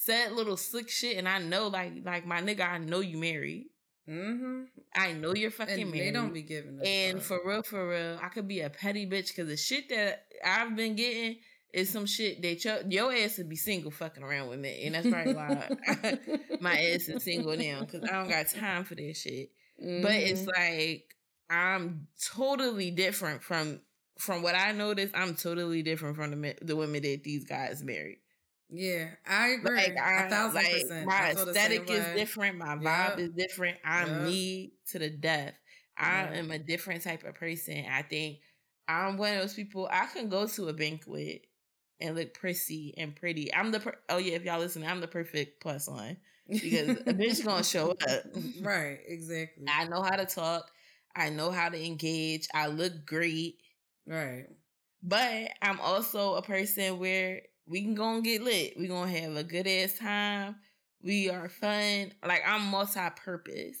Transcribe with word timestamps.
said 0.00 0.32
little 0.32 0.56
slick 0.56 0.88
shit, 0.88 1.18
and 1.18 1.28
I 1.28 1.38
know, 1.38 1.68
like, 1.68 1.92
like 2.04 2.26
my 2.26 2.40
nigga, 2.40 2.66
I 2.66 2.78
know 2.78 3.00
you 3.00 3.18
married. 3.18 3.66
Mm-hmm. 4.08 4.62
I 4.96 5.12
know 5.12 5.34
you're 5.34 5.50
fucking 5.50 5.82
and 5.82 5.90
married. 5.90 6.08
They 6.08 6.12
don't 6.12 6.32
be 6.32 6.42
giving. 6.42 6.80
Up. 6.80 6.86
And 6.86 7.22
for 7.22 7.38
real, 7.44 7.62
for 7.62 7.90
real, 7.90 8.18
I 8.22 8.28
could 8.28 8.48
be 8.48 8.60
a 8.60 8.70
petty 8.70 9.06
bitch 9.06 9.28
because 9.28 9.48
the 9.48 9.58
shit 9.58 9.90
that 9.90 10.24
I've 10.44 10.74
been 10.74 10.96
getting 10.96 11.36
is 11.74 11.90
some 11.90 12.06
shit 12.06 12.40
that 12.40 12.64
your, 12.64 12.78
your 12.88 13.12
ass 13.12 13.36
would 13.36 13.50
be 13.50 13.56
single 13.56 13.90
fucking 13.90 14.22
around 14.22 14.48
with 14.48 14.58
me, 14.58 14.84
and 14.86 14.94
that's 14.94 15.06
probably 15.06 15.34
why 15.34 15.68
my 16.60 16.80
ass 16.80 17.08
is 17.08 17.22
single 17.22 17.56
now 17.56 17.80
because 17.80 18.02
I 18.02 18.14
don't 18.14 18.28
got 18.30 18.48
time 18.48 18.84
for 18.84 18.94
that 18.94 19.16
shit. 19.16 19.50
Mm-hmm. 19.84 20.02
But 20.02 20.12
it's 20.12 20.40
mm-hmm. 20.42 20.60
like 20.60 21.14
I'm 21.50 22.08
totally 22.34 22.90
different 22.90 23.42
from 23.42 23.80
from 24.18 24.42
what 24.42 24.54
I 24.54 24.72
noticed. 24.72 25.14
I'm 25.14 25.34
totally 25.34 25.82
different 25.82 26.16
from 26.16 26.30
the 26.30 26.56
the 26.62 26.74
women 26.74 27.02
that 27.02 27.22
these 27.22 27.44
guys 27.44 27.84
married. 27.84 28.18
Yeah, 28.72 29.08
I 29.28 29.48
agree. 29.48 29.76
Like, 29.76 29.98
I, 29.98 30.26
a 30.26 30.30
thousand 30.30 30.62
like, 30.62 30.72
percent. 30.72 31.06
My 31.06 31.30
aesthetic 31.30 31.90
is 31.90 32.04
different. 32.14 32.56
My 32.56 32.76
vibe 32.76 32.84
yep. 32.84 33.18
is 33.18 33.30
different. 33.30 33.78
I'm 33.84 34.08
yep. 34.08 34.22
me 34.22 34.72
to 34.88 34.98
the 34.98 35.10
death. 35.10 35.54
I 35.98 36.22
yep. 36.22 36.34
am 36.34 36.50
a 36.50 36.58
different 36.58 37.02
type 37.02 37.24
of 37.24 37.34
person. 37.34 37.84
I 37.90 38.02
think 38.02 38.38
I'm 38.88 39.16
one 39.16 39.34
of 39.34 39.40
those 39.40 39.54
people. 39.54 39.88
I 39.90 40.06
can 40.06 40.28
go 40.28 40.46
to 40.46 40.68
a 40.68 40.72
banquet 40.72 41.46
and 42.00 42.16
look 42.16 42.34
prissy 42.34 42.94
and 42.96 43.14
pretty. 43.14 43.52
I'm 43.52 43.72
the 43.72 43.80
per- 43.80 43.98
oh 44.08 44.18
yeah, 44.18 44.34
if 44.34 44.44
y'all 44.44 44.60
listen, 44.60 44.84
I'm 44.84 45.00
the 45.00 45.08
perfect 45.08 45.60
plus 45.60 45.88
one 45.88 46.16
because 46.48 46.90
a 46.90 47.14
bitch 47.14 47.44
gonna 47.44 47.64
show 47.64 47.90
up. 48.08 48.22
Right, 48.60 48.98
exactly. 49.06 49.64
I 49.68 49.86
know 49.88 50.02
how 50.02 50.16
to 50.16 50.26
talk. 50.26 50.70
I 51.14 51.30
know 51.30 51.50
how 51.50 51.68
to 51.68 51.84
engage. 51.84 52.46
I 52.54 52.68
look 52.68 53.04
great. 53.04 53.56
Right. 54.06 54.46
But 55.02 55.50
I'm 55.62 55.80
also 55.80 56.34
a 56.34 56.42
person 56.42 56.98
where 56.98 57.42
we 57.70 57.82
can 57.82 57.94
go 57.94 58.14
and 58.14 58.24
get 58.24 58.42
lit. 58.42 58.74
We 58.76 58.88
gonna 58.88 59.10
have 59.10 59.36
a 59.36 59.44
good 59.44 59.66
ass 59.66 59.96
time. 59.96 60.56
We 61.02 61.30
are 61.30 61.48
fun. 61.48 62.12
Like 62.26 62.42
I'm 62.46 62.66
multi 62.66 63.00
purpose. 63.16 63.78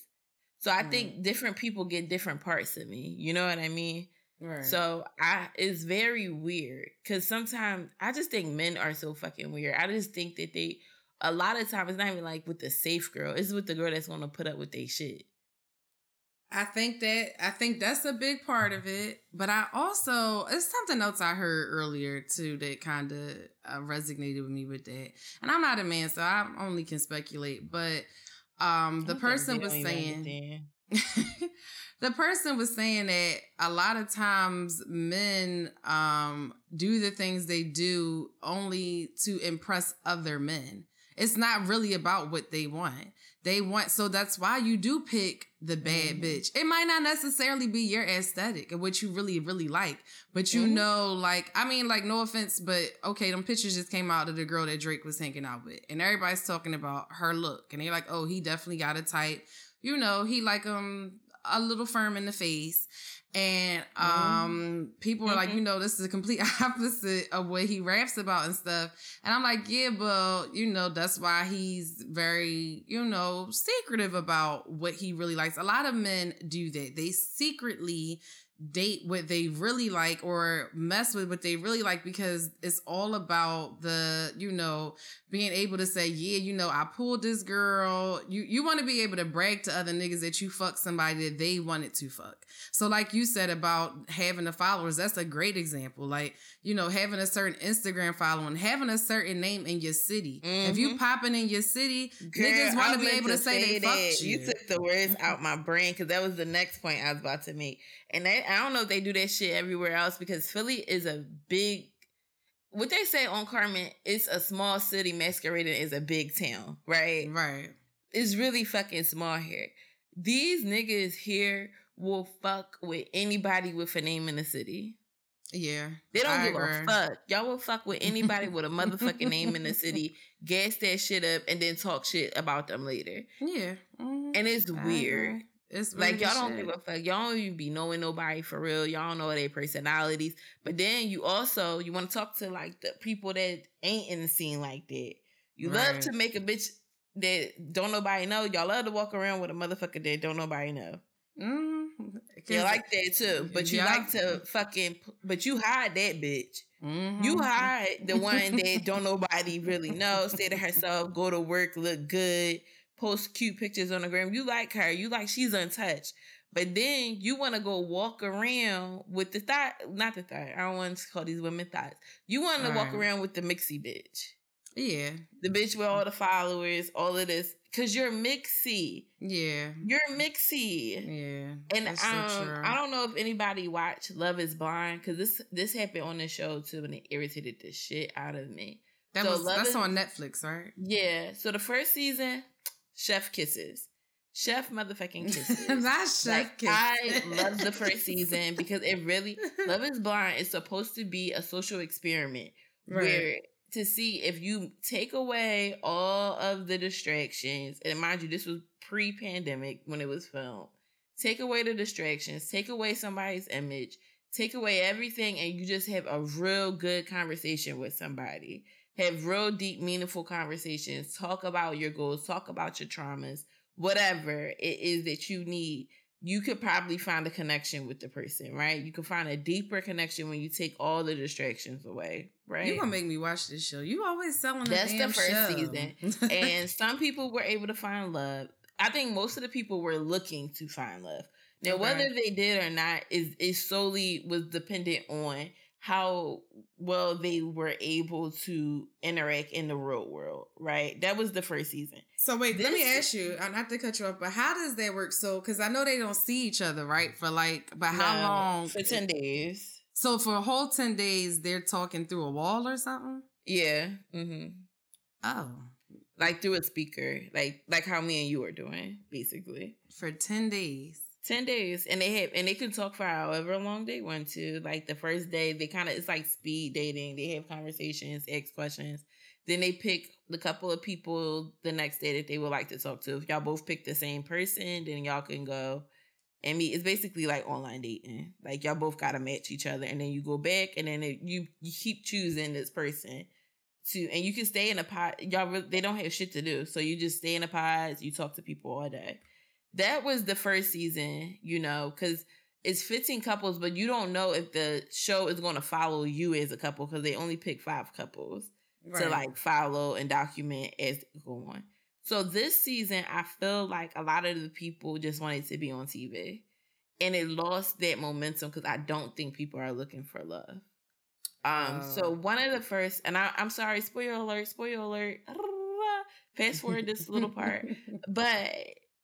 So 0.60 0.70
I 0.70 0.84
mm. 0.84 0.90
think 0.90 1.22
different 1.22 1.56
people 1.56 1.84
get 1.84 2.08
different 2.08 2.40
parts 2.40 2.76
of 2.76 2.88
me. 2.88 3.14
You 3.18 3.34
know 3.34 3.46
what 3.46 3.58
I 3.58 3.68
mean? 3.68 4.08
Right. 4.40 4.64
So 4.64 5.04
I 5.20 5.48
it's 5.56 5.82
very 5.82 6.28
weird 6.28 6.88
because 7.02 7.26
sometimes 7.26 7.90
I 8.00 8.12
just 8.12 8.30
think 8.30 8.48
men 8.48 8.78
are 8.78 8.94
so 8.94 9.12
fucking 9.12 9.50
weird. 9.50 9.74
I 9.76 9.88
just 9.88 10.14
think 10.14 10.36
that 10.36 10.54
they 10.54 10.78
a 11.20 11.32
lot 11.32 11.60
of 11.60 11.68
times 11.68 11.90
it's 11.90 11.98
not 11.98 12.08
even 12.08 12.24
like 12.24 12.46
with 12.46 12.60
the 12.60 12.70
safe 12.70 13.12
girl. 13.12 13.34
It's 13.34 13.52
with 13.52 13.66
the 13.66 13.74
girl 13.74 13.90
that's 13.90 14.08
gonna 14.08 14.28
put 14.28 14.46
up 14.46 14.56
with 14.56 14.70
their 14.70 14.86
shit. 14.86 15.24
I 16.52 16.64
think 16.64 17.00
that 17.00 17.44
I 17.44 17.50
think 17.50 17.78
that's 17.78 18.04
a 18.04 18.12
big 18.12 18.44
part 18.44 18.72
of 18.72 18.86
it, 18.86 19.20
but 19.32 19.48
I 19.48 19.66
also 19.72 20.46
it's 20.46 20.70
something 20.70 21.00
else 21.00 21.20
I 21.20 21.34
heard 21.34 21.68
earlier 21.70 22.22
too 22.22 22.56
that 22.56 22.80
kind 22.80 23.12
of 23.12 23.36
uh, 23.64 23.78
resonated 23.78 24.42
with 24.42 24.50
me 24.50 24.66
with 24.66 24.84
that. 24.86 25.12
And 25.42 25.50
I'm 25.50 25.60
not 25.60 25.78
a 25.78 25.84
man, 25.84 26.08
so 26.08 26.22
I 26.22 26.48
only 26.58 26.84
can 26.84 26.98
speculate. 26.98 27.70
But 27.70 28.04
um, 28.58 29.04
the 29.06 29.14
person 29.14 29.60
was 29.60 29.70
saying, 29.70 30.64
the 32.00 32.10
person 32.10 32.56
was 32.56 32.74
saying 32.74 33.06
that 33.06 33.36
a 33.60 33.70
lot 33.70 33.96
of 33.96 34.12
times 34.12 34.82
men 34.88 35.70
um 35.84 36.52
do 36.74 36.98
the 36.98 37.12
things 37.12 37.46
they 37.46 37.62
do 37.62 38.30
only 38.42 39.10
to 39.24 39.38
impress 39.38 39.94
other 40.04 40.40
men. 40.40 40.84
It's 41.16 41.36
not 41.36 41.68
really 41.68 41.92
about 41.92 42.32
what 42.32 42.50
they 42.50 42.66
want 42.66 43.12
they 43.42 43.60
want 43.60 43.90
so 43.90 44.08
that's 44.08 44.38
why 44.38 44.58
you 44.58 44.76
do 44.76 45.00
pick 45.00 45.46
the 45.62 45.76
bad 45.76 46.16
mm-hmm. 46.16 46.24
bitch. 46.24 46.50
It 46.54 46.64
might 46.64 46.84
not 46.84 47.02
necessarily 47.02 47.66
be 47.66 47.80
your 47.80 48.04
aesthetic 48.04 48.72
and 48.72 48.80
what 48.80 49.02
you 49.02 49.10
really, 49.10 49.40
really 49.40 49.68
like, 49.68 49.98
but 50.32 50.54
you 50.54 50.62
mm-hmm. 50.62 50.74
know, 50.74 51.12
like, 51.12 51.50
I 51.54 51.66
mean, 51.66 51.86
like, 51.86 52.04
no 52.04 52.22
offense, 52.22 52.58
but 52.60 52.84
okay, 53.04 53.30
them 53.30 53.42
pictures 53.42 53.76
just 53.76 53.90
came 53.90 54.10
out 54.10 54.28
of 54.28 54.36
the 54.36 54.44
girl 54.44 54.66
that 54.66 54.80
Drake 54.80 55.04
was 55.04 55.18
hanging 55.18 55.44
out 55.44 55.64
with, 55.64 55.80
and 55.90 56.00
everybody's 56.00 56.46
talking 56.46 56.74
about 56.74 57.06
her 57.10 57.34
look, 57.34 57.72
and 57.72 57.82
they're 57.82 57.90
like, 57.90 58.10
oh, 58.10 58.24
he 58.26 58.40
definitely 58.40 58.78
got 58.78 58.96
a 58.96 59.02
type. 59.02 59.46
You 59.82 59.96
know, 59.96 60.24
he 60.24 60.40
like 60.40 60.66
um 60.66 61.20
a 61.44 61.60
little 61.60 61.86
firm 61.86 62.16
in 62.16 62.26
the 62.26 62.32
face. 62.32 62.86
And 63.34 63.84
mm-hmm. 63.96 64.42
um 64.42 64.50
mm-hmm. 64.50 64.84
people 65.00 65.28
are 65.30 65.36
like, 65.36 65.54
you 65.54 65.60
know, 65.60 65.78
this 65.78 65.98
is 65.98 66.06
a 66.06 66.08
complete 66.08 66.40
opposite 66.60 67.28
of 67.32 67.46
what 67.46 67.64
he 67.64 67.80
raps 67.80 68.16
about 68.16 68.46
and 68.46 68.54
stuff. 68.54 68.90
And 69.24 69.32
I'm 69.32 69.42
like, 69.42 69.68
yeah, 69.68 69.90
but 69.96 70.54
you 70.54 70.66
know, 70.66 70.88
that's 70.88 71.18
why 71.18 71.44
he's 71.44 72.04
very, 72.08 72.84
you 72.86 73.04
know, 73.04 73.48
secretive 73.50 74.14
about 74.14 74.70
what 74.70 74.94
he 74.94 75.12
really 75.12 75.36
likes. 75.36 75.56
A 75.58 75.62
lot 75.62 75.86
of 75.86 75.94
men 75.94 76.34
do 76.48 76.70
that. 76.70 76.96
They 76.96 77.10
secretly 77.10 78.20
date 78.72 79.02
what 79.06 79.28
they 79.28 79.48
really 79.48 79.90
like 79.90 80.20
or 80.22 80.70
mess 80.74 81.14
with 81.14 81.28
what 81.28 81.42
they 81.42 81.56
really 81.56 81.82
like 81.82 82.04
because 82.04 82.50
it's 82.62 82.80
all 82.86 83.14
about 83.14 83.80
the 83.80 84.32
you 84.36 84.52
know 84.52 84.94
being 85.30 85.52
able 85.52 85.78
to 85.78 85.86
say 85.86 86.06
yeah 86.06 86.38
you 86.38 86.52
know 86.52 86.68
i 86.68 86.86
pulled 86.94 87.22
this 87.22 87.42
girl. 87.42 88.20
You 88.28 88.42
you 88.42 88.64
want 88.64 88.80
to 88.80 88.86
be 88.86 89.02
able 89.02 89.16
to 89.16 89.24
brag 89.24 89.62
to 89.64 89.76
other 89.76 89.92
niggas 89.92 90.20
that 90.20 90.40
you 90.40 90.50
fuck 90.50 90.78
somebody 90.78 91.28
that 91.28 91.38
they 91.38 91.60
wanted 91.60 91.94
to 91.94 92.08
fuck. 92.08 92.46
So 92.72 92.88
like 92.88 93.12
you 93.12 93.26
said 93.26 93.50
about 93.50 93.92
having 94.08 94.44
the 94.44 94.52
followers 94.52 94.96
that's 94.96 95.16
a 95.16 95.24
great 95.24 95.56
example. 95.56 96.06
Like 96.06 96.34
you 96.62 96.74
know 96.74 96.88
having 96.88 97.18
a 97.18 97.26
certain 97.26 97.58
instagram 97.60 98.14
following 98.14 98.56
having 98.56 98.90
a 98.90 98.98
certain 98.98 99.40
name 99.40 99.66
in 99.66 99.80
your 99.80 99.92
city. 99.92 100.40
Mm-hmm. 100.44 100.70
if 100.70 100.78
you 100.78 100.88
mm-hmm. 100.90 100.98
popping 100.98 101.34
in 101.34 101.48
your 101.48 101.62
city 101.62 102.12
Girl, 102.30 102.44
niggas 102.44 102.76
want 102.76 102.94
to 102.94 102.98
be 102.98 103.16
able 103.16 103.28
to 103.28 103.38
say, 103.38 103.62
say 103.62 103.78
they 103.78 103.86
fucked 103.86 104.22
you 104.22 104.38
you. 104.38 104.46
took 104.46 104.68
the 104.68 104.80
words 104.80 105.16
out 105.20 105.42
my 105.42 105.56
brain 105.56 105.92
because 105.92 106.08
that 106.08 106.22
was 106.22 106.36
the 106.36 106.44
next 106.44 106.82
point 106.82 106.98
i 107.04 107.12
was 107.12 107.20
about 107.20 107.42
to 107.42 107.54
make 107.54 107.80
and 108.12 108.26
they, 108.26 108.44
I 108.44 108.58
don't 108.58 108.72
know 108.72 108.82
if 108.82 108.88
they 108.88 109.00
do 109.00 109.12
that 109.12 109.30
shit 109.30 109.54
everywhere 109.54 109.94
else 109.94 110.18
because 110.18 110.50
Philly 110.50 110.76
is 110.76 111.06
a 111.06 111.24
big 111.48 111.90
what 112.72 112.90
they 112.90 113.04
say 113.04 113.26
on 113.26 113.46
Carmen, 113.46 113.88
it's 114.04 114.28
a 114.28 114.40
small 114.40 114.78
city 114.80 115.12
masquerading 115.12 115.82
as 115.82 115.92
a 115.92 116.00
big 116.00 116.36
town, 116.36 116.76
right? 116.86 117.28
Right. 117.30 117.70
It's 118.12 118.36
really 118.36 118.64
fucking 118.64 119.04
small 119.04 119.38
here. 119.38 119.66
These 120.16 120.64
niggas 120.64 121.14
here 121.14 121.70
will 121.96 122.28
fuck 122.42 122.76
with 122.82 123.06
anybody 123.12 123.72
with 123.72 123.94
a 123.96 124.00
name 124.00 124.28
in 124.28 124.36
the 124.36 124.44
city. 124.44 124.96
Yeah. 125.52 125.88
They 126.12 126.20
don't 126.20 126.30
I 126.30 126.46
give 126.46 126.54
agree. 126.54 126.76
a 126.76 126.84
fuck. 126.86 127.12
Y'all 127.28 127.46
will 127.46 127.58
fuck 127.58 127.86
with 127.86 127.98
anybody 128.00 128.48
with 128.48 128.64
a 128.64 128.68
motherfucking 128.68 129.28
name 129.28 129.56
in 129.56 129.64
the 129.64 129.74
city, 129.74 130.14
gas 130.44 130.76
that 130.76 131.00
shit 131.00 131.24
up, 131.24 131.42
and 131.48 131.60
then 131.60 131.76
talk 131.76 132.04
shit 132.04 132.32
about 132.36 132.68
them 132.68 132.84
later. 132.84 133.22
Yeah. 133.40 133.74
Mm-hmm. 134.00 134.30
And 134.34 134.46
it's 134.46 134.70
I 134.70 134.84
weird. 134.84 135.28
Agree. 135.28 135.44
It's 135.70 135.94
like 135.94 136.20
y'all 136.20 136.34
don't 136.34 136.56
give 136.56 136.68
a 136.68 136.78
fuck. 136.78 137.04
Y'all 137.04 137.28
don't 137.28 137.38
even 137.38 137.56
be 137.56 137.70
knowing 137.70 138.00
nobody 138.00 138.42
for 138.42 138.58
real. 138.58 138.86
Y'all 138.86 139.14
know 139.14 139.30
their 139.30 139.48
personalities. 139.48 140.34
But 140.64 140.76
then 140.76 141.08
you 141.08 141.24
also 141.24 141.78
you 141.78 141.92
want 141.92 142.10
to 142.10 142.18
talk 142.18 142.36
to 142.38 142.50
like 142.50 142.80
the 142.80 142.92
people 143.00 143.32
that 143.32 143.62
ain't 143.82 144.10
in 144.10 144.20
the 144.20 144.28
scene 144.28 144.60
like 144.60 144.88
that. 144.88 145.14
You 145.56 145.70
right. 145.70 145.94
love 145.94 146.00
to 146.00 146.12
make 146.12 146.34
a 146.34 146.40
bitch 146.40 146.70
that 147.16 147.72
don't 147.72 147.92
nobody 147.92 148.26
know. 148.26 148.44
Y'all 148.44 148.66
love 148.66 148.84
to 148.86 148.90
walk 148.90 149.14
around 149.14 149.40
with 149.40 149.50
a 149.50 149.54
motherfucker 149.54 150.02
that 150.02 150.20
don't 150.20 150.36
nobody 150.36 150.72
know. 150.72 150.98
Mm, 151.40 151.86
you 152.48 152.62
like 152.62 152.90
that 152.90 153.14
too, 153.14 153.48
but 153.54 153.70
you 153.72 153.78
like 153.78 154.10
to 154.10 154.40
fucking, 154.46 154.96
but 155.24 155.46
you 155.46 155.58
hide 155.58 155.94
that 155.94 156.20
bitch. 156.20 156.62
Mm-hmm. 156.84 157.24
You 157.24 157.38
hide 157.38 157.98
the 158.06 158.16
one 158.16 158.56
that 158.56 158.82
don't 158.84 159.04
nobody 159.04 159.58
really 159.58 159.90
know. 159.90 160.26
Stay 160.28 160.48
to 160.48 160.56
herself, 160.56 161.14
go 161.14 161.30
to 161.30 161.40
work, 161.40 161.76
look 161.76 162.08
good, 162.08 162.60
post 163.00 163.34
cute 163.34 163.56
pictures 163.58 163.90
on 163.90 164.02
the 164.02 164.08
gram. 164.08 164.34
You 164.34 164.46
like 164.46 164.74
her. 164.74 164.90
You 164.90 165.08
like 165.08 165.28
she's 165.28 165.54
untouched. 165.54 166.12
But 166.52 166.74
then 166.74 167.16
you 167.20 167.36
want 167.36 167.54
to 167.54 167.60
go 167.60 167.78
walk 167.78 168.22
around 168.22 169.04
with 169.08 169.30
the 169.30 169.40
thought, 169.40 169.74
not 169.88 170.16
the 170.16 170.22
thought. 170.22 170.48
I 170.56 170.62
don't 170.62 170.76
want 170.76 170.98
to 170.98 171.08
call 171.12 171.24
these 171.24 171.40
women 171.40 171.66
thoughts. 171.66 171.96
You 172.26 172.42
want 172.42 172.64
to 172.64 172.70
walk 172.70 172.92
around 172.92 173.20
with 173.20 173.34
the 173.34 173.42
mixy 173.42 173.80
bitch. 173.80 174.32
Yeah. 174.76 175.10
The 175.42 175.48
bitch 175.48 175.76
with 175.76 175.86
all 175.86 176.04
the 176.04 176.10
followers, 176.10 176.90
all 176.94 177.16
of 177.16 177.28
this. 177.28 177.54
Cause 177.74 177.94
you're 177.94 178.10
mixy. 178.10 179.06
Yeah. 179.20 179.68
You're 179.84 180.00
mixy. 180.10 180.96
Yeah. 180.96 181.76
And 181.76 181.88
um, 181.88 181.96
so 181.96 182.60
I 182.64 182.74
don't 182.74 182.90
know 182.90 183.04
if 183.04 183.16
anybody 183.16 183.68
watched 183.68 184.10
Love 184.16 184.40
is 184.40 184.56
Blind, 184.56 185.00
because 185.00 185.16
this 185.16 185.40
this 185.52 185.72
happened 185.72 186.02
on 186.02 186.18
the 186.18 186.26
show 186.26 186.62
too, 186.62 186.84
and 186.84 186.94
it 186.94 187.06
irritated 187.10 187.60
the 187.60 187.70
shit 187.70 188.12
out 188.16 188.34
of 188.34 188.50
me. 188.50 188.80
That 189.14 189.24
so 189.24 189.30
was 189.30 189.42
Love 189.42 189.56
that's 189.58 189.68
is, 189.70 189.76
on 189.76 189.94
Netflix, 189.94 190.42
right? 190.42 190.72
Yeah. 190.76 191.32
So 191.34 191.52
the 191.52 191.60
first 191.60 191.92
season, 191.92 192.42
chef 193.00 193.32
kisses. 193.32 193.88
Chef 194.32 194.70
motherfucking 194.70 195.26
kisses. 195.34 195.68
Not 195.68 196.06
chef 196.08 196.26
like, 196.26 196.58
kisses. 196.58 196.74
I 196.74 197.42
love 197.42 197.58
the 197.58 197.72
first 197.72 198.04
season 198.04 198.54
because 198.56 198.82
it 198.82 199.04
really 199.04 199.38
Love 199.66 199.82
is 199.82 199.98
Blind 199.98 200.38
is 200.38 200.50
supposed 200.50 200.94
to 200.96 201.04
be 201.04 201.32
a 201.32 201.42
social 201.42 201.80
experiment 201.80 202.50
right. 202.88 203.02
where 203.02 203.34
to 203.72 203.84
see 203.84 204.22
if 204.22 204.40
you 204.40 204.72
take 204.82 205.12
away 205.12 205.78
all 205.82 206.36
of 206.38 206.66
the 206.66 206.76
distractions, 206.76 207.78
and 207.84 208.00
mind 208.00 208.22
you, 208.22 208.28
this 208.28 208.46
was 208.46 208.60
pre-pandemic 208.88 209.82
when 209.86 210.00
it 210.00 210.08
was 210.08 210.26
filmed. 210.26 210.68
Take 211.18 211.40
away 211.40 211.62
the 211.62 211.74
distractions, 211.74 212.48
take 212.48 212.68
away 212.68 212.94
somebody's 212.94 213.46
image, 213.48 213.96
take 214.32 214.54
away 214.54 214.80
everything, 214.80 215.38
and 215.38 215.52
you 215.52 215.66
just 215.66 215.88
have 215.88 216.06
a 216.08 216.20
real 216.20 216.72
good 216.72 217.06
conversation 217.06 217.78
with 217.78 217.94
somebody 217.94 218.64
have 219.00 219.24
real 219.24 219.50
deep, 219.50 219.80
meaningful 219.80 220.24
conversations, 220.24 221.16
talk 221.16 221.44
about 221.44 221.78
your 221.78 221.90
goals, 221.90 222.26
talk 222.26 222.48
about 222.48 222.80
your 222.80 222.88
traumas, 222.88 223.44
whatever 223.76 224.52
it 224.58 224.78
is 224.80 225.04
that 225.04 225.28
you 225.28 225.44
need, 225.44 225.88
you 226.22 226.42
could 226.42 226.60
probably 226.60 226.98
find 226.98 227.26
a 227.26 227.30
connection 227.30 227.86
with 227.86 228.00
the 228.00 228.08
person, 228.08 228.54
right? 228.54 228.82
You 228.82 228.92
can 228.92 229.04
find 229.04 229.28
a 229.28 229.36
deeper 229.36 229.80
connection 229.80 230.28
when 230.28 230.40
you 230.40 230.50
take 230.50 230.76
all 230.78 231.02
the 231.02 231.14
distractions 231.14 231.86
away, 231.86 232.32
right? 232.46 232.66
You're 232.66 232.76
gonna 232.76 232.90
make 232.90 233.06
me 233.06 233.16
watch 233.16 233.48
this 233.48 233.66
show. 233.66 233.80
You 233.80 234.04
always 234.04 234.38
selling 234.38 234.64
the 234.64 234.70
That's 234.70 234.92
the 234.92 235.08
first 235.08 235.30
show. 235.30 235.48
season. 235.48 235.94
and 236.30 236.68
some 236.68 236.98
people 236.98 237.32
were 237.32 237.42
able 237.42 237.68
to 237.68 237.74
find 237.74 238.12
love. 238.12 238.48
I 238.78 238.90
think 238.90 239.12
most 239.12 239.36
of 239.36 239.42
the 239.42 239.48
people 239.48 239.80
were 239.80 239.96
looking 239.96 240.52
to 240.58 240.68
find 240.68 241.02
love. 241.02 241.24
Now, 241.62 241.72
okay. 241.72 241.82
whether 241.82 242.08
they 242.14 242.30
did 242.30 242.64
or 242.64 242.70
not 242.70 243.04
is 243.10 243.34
is 243.38 243.66
solely 243.66 244.24
was 244.28 244.46
dependent 244.46 245.04
on 245.08 245.50
how 245.80 246.42
well 246.76 247.14
they 247.14 247.40
were 247.40 247.72
able 247.80 248.30
to 248.30 248.86
interact 249.02 249.50
in 249.50 249.66
the 249.66 249.76
real 249.76 250.08
world, 250.08 250.48
right? 250.58 251.00
That 251.00 251.16
was 251.16 251.32
the 251.32 251.40
first 251.40 251.70
season. 251.70 252.00
So 252.18 252.36
wait, 252.36 252.58
this 252.58 252.64
let 252.64 252.74
me 252.74 252.84
ask 252.98 253.14
you, 253.14 253.34
uh, 253.40 253.48
not 253.48 253.70
to 253.70 253.78
cut 253.78 253.98
you 253.98 254.06
off, 254.06 254.16
but 254.20 254.30
how 254.30 254.52
does 254.52 254.76
that 254.76 254.94
work? 254.94 255.12
So, 255.12 255.40
because 255.40 255.58
I 255.58 255.68
know 255.68 255.86
they 255.86 255.98
don't 255.98 256.14
see 256.14 256.46
each 256.46 256.60
other, 256.60 256.84
right? 256.84 257.16
For 257.16 257.30
like, 257.30 257.72
but 257.74 257.88
how 257.88 258.14
no, 258.14 258.28
long? 258.28 258.68
For 258.68 258.82
ten 258.82 259.06
days. 259.06 259.80
So 259.94 260.18
for 260.18 260.36
a 260.36 260.42
whole 260.42 260.68
ten 260.68 260.96
days, 260.96 261.40
they're 261.40 261.62
talking 261.62 262.04
through 262.04 262.24
a 262.24 262.30
wall 262.30 262.68
or 262.68 262.76
something. 262.76 263.22
Yeah. 263.46 263.88
Mm-hmm. 264.14 264.48
Oh. 265.24 265.50
Like 266.18 266.42
through 266.42 266.54
a 266.54 266.62
speaker, 266.62 267.22
like 267.32 267.62
like 267.68 267.86
how 267.86 268.02
me 268.02 268.20
and 268.20 268.30
you 268.30 268.44
are 268.44 268.52
doing, 268.52 268.98
basically. 269.10 269.76
For 269.98 270.12
ten 270.12 270.50
days. 270.50 271.00
10 271.26 271.44
days 271.44 271.86
and 271.86 272.00
they 272.00 272.20
have 272.20 272.30
and 272.34 272.48
they 272.48 272.54
can 272.54 272.70
talk 272.70 272.94
for 272.94 273.04
however 273.04 273.58
long 273.58 273.84
they 273.84 274.00
want 274.00 274.28
to 274.28 274.60
like 274.64 274.86
the 274.86 274.94
first 274.94 275.30
day 275.30 275.52
they 275.52 275.66
kind 275.66 275.88
of 275.88 275.94
it's 275.94 276.08
like 276.08 276.24
speed 276.26 276.72
dating 276.72 277.16
they 277.16 277.34
have 277.34 277.48
conversations 277.48 278.24
ask 278.32 278.54
questions 278.54 279.04
then 279.46 279.60
they 279.60 279.72
pick 279.72 280.08
the 280.28 280.38
couple 280.38 280.70
of 280.70 280.80
people 280.80 281.52
the 281.62 281.72
next 281.72 281.98
day 281.98 282.16
that 282.16 282.28
they 282.28 282.38
would 282.38 282.50
like 282.50 282.68
to 282.68 282.78
talk 282.78 283.00
to. 283.00 283.16
If 283.16 283.28
y'all 283.28 283.40
both 283.40 283.66
pick 283.66 283.84
the 283.84 283.94
same 283.94 284.22
person 284.22 284.84
then 284.84 285.04
y'all 285.04 285.22
can 285.22 285.44
go 285.44 285.82
and 286.42 286.56
meet 286.56 286.72
it's 286.72 286.84
basically 286.84 287.26
like 287.26 287.46
online 287.46 287.82
dating 287.82 288.32
like 288.42 288.64
y'all 288.64 288.74
both 288.74 288.96
gotta 288.96 289.18
match 289.18 289.50
each 289.50 289.66
other 289.66 289.84
and 289.84 290.00
then 290.00 290.08
you 290.08 290.22
go 290.22 290.38
back 290.38 290.70
and 290.78 290.88
then 290.88 291.02
it, 291.02 291.18
you 291.22 291.46
you 291.60 291.72
keep 291.72 292.04
choosing 292.04 292.54
this 292.54 292.70
person 292.70 293.26
to 293.86 294.08
and 294.10 294.24
you 294.24 294.32
can 294.32 294.46
stay 294.46 294.70
in 294.70 294.78
a 294.78 294.84
pod 294.84 295.16
y'all 295.20 295.62
they 295.68 295.82
don't 295.82 295.96
have 295.96 296.12
shit 296.12 296.32
to 296.32 296.40
do 296.40 296.64
so 296.64 296.80
you 296.80 296.96
just 296.96 297.18
stay 297.18 297.34
in 297.34 297.42
the 297.42 297.48
pods 297.48 298.00
you 298.00 298.10
talk 298.10 298.34
to 298.34 298.42
people 298.42 298.70
all 298.70 298.88
day 298.88 299.20
that 299.74 300.04
was 300.04 300.24
the 300.24 300.34
first 300.34 300.72
season, 300.72 301.38
you 301.42 301.58
know, 301.58 301.92
because 301.94 302.24
it's 302.64 302.82
15 302.82 303.22
couples, 303.22 303.58
but 303.58 303.76
you 303.76 303.86
don't 303.86 304.12
know 304.12 304.32
if 304.32 304.52
the 304.52 304.82
show 304.90 305.28
is 305.28 305.40
going 305.40 305.54
to 305.54 305.60
follow 305.60 306.04
you 306.04 306.34
as 306.34 306.52
a 306.52 306.56
couple 306.56 306.86
because 306.86 307.02
they 307.02 307.14
only 307.14 307.36
pick 307.36 307.60
five 307.60 307.92
couples 307.92 308.44
right. 308.86 309.02
to 309.02 309.08
like 309.08 309.36
follow 309.36 309.94
and 309.94 310.10
document 310.10 310.74
as 310.78 310.98
they 310.98 311.20
go 311.24 311.46
on. 311.48 311.62
So 312.02 312.22
this 312.22 312.60
season, 312.60 313.04
I 313.10 313.22
feel 313.22 313.66
like 313.66 313.92
a 313.96 314.02
lot 314.02 314.26
of 314.26 314.40
the 314.40 314.48
people 314.48 314.98
just 314.98 315.20
wanted 315.20 315.46
to 315.46 315.58
be 315.58 315.70
on 315.70 315.86
TV. 315.86 316.42
And 317.00 317.14
it 317.14 317.28
lost 317.28 317.78
that 317.80 317.98
momentum 317.98 318.50
because 318.50 318.68
I 318.68 318.76
don't 318.76 319.16
think 319.16 319.34
people 319.34 319.60
are 319.60 319.72
looking 319.72 320.04
for 320.04 320.22
love. 320.22 320.60
Um, 321.44 321.82
so 321.82 322.06
oh. 322.06 322.10
one 322.10 322.38
of 322.38 322.52
the 322.52 322.60
first, 322.60 323.00
and 323.04 323.16
I, 323.16 323.30
I'm 323.36 323.48
sorry, 323.48 323.80
spoiler 323.80 324.14
alert, 324.14 324.48
spoiler 324.48 324.82
alert. 324.82 325.20
Fast 326.36 326.60
forward 326.60 326.86
this 326.86 327.08
little 327.08 327.30
part, 327.30 327.66
but 328.08 328.54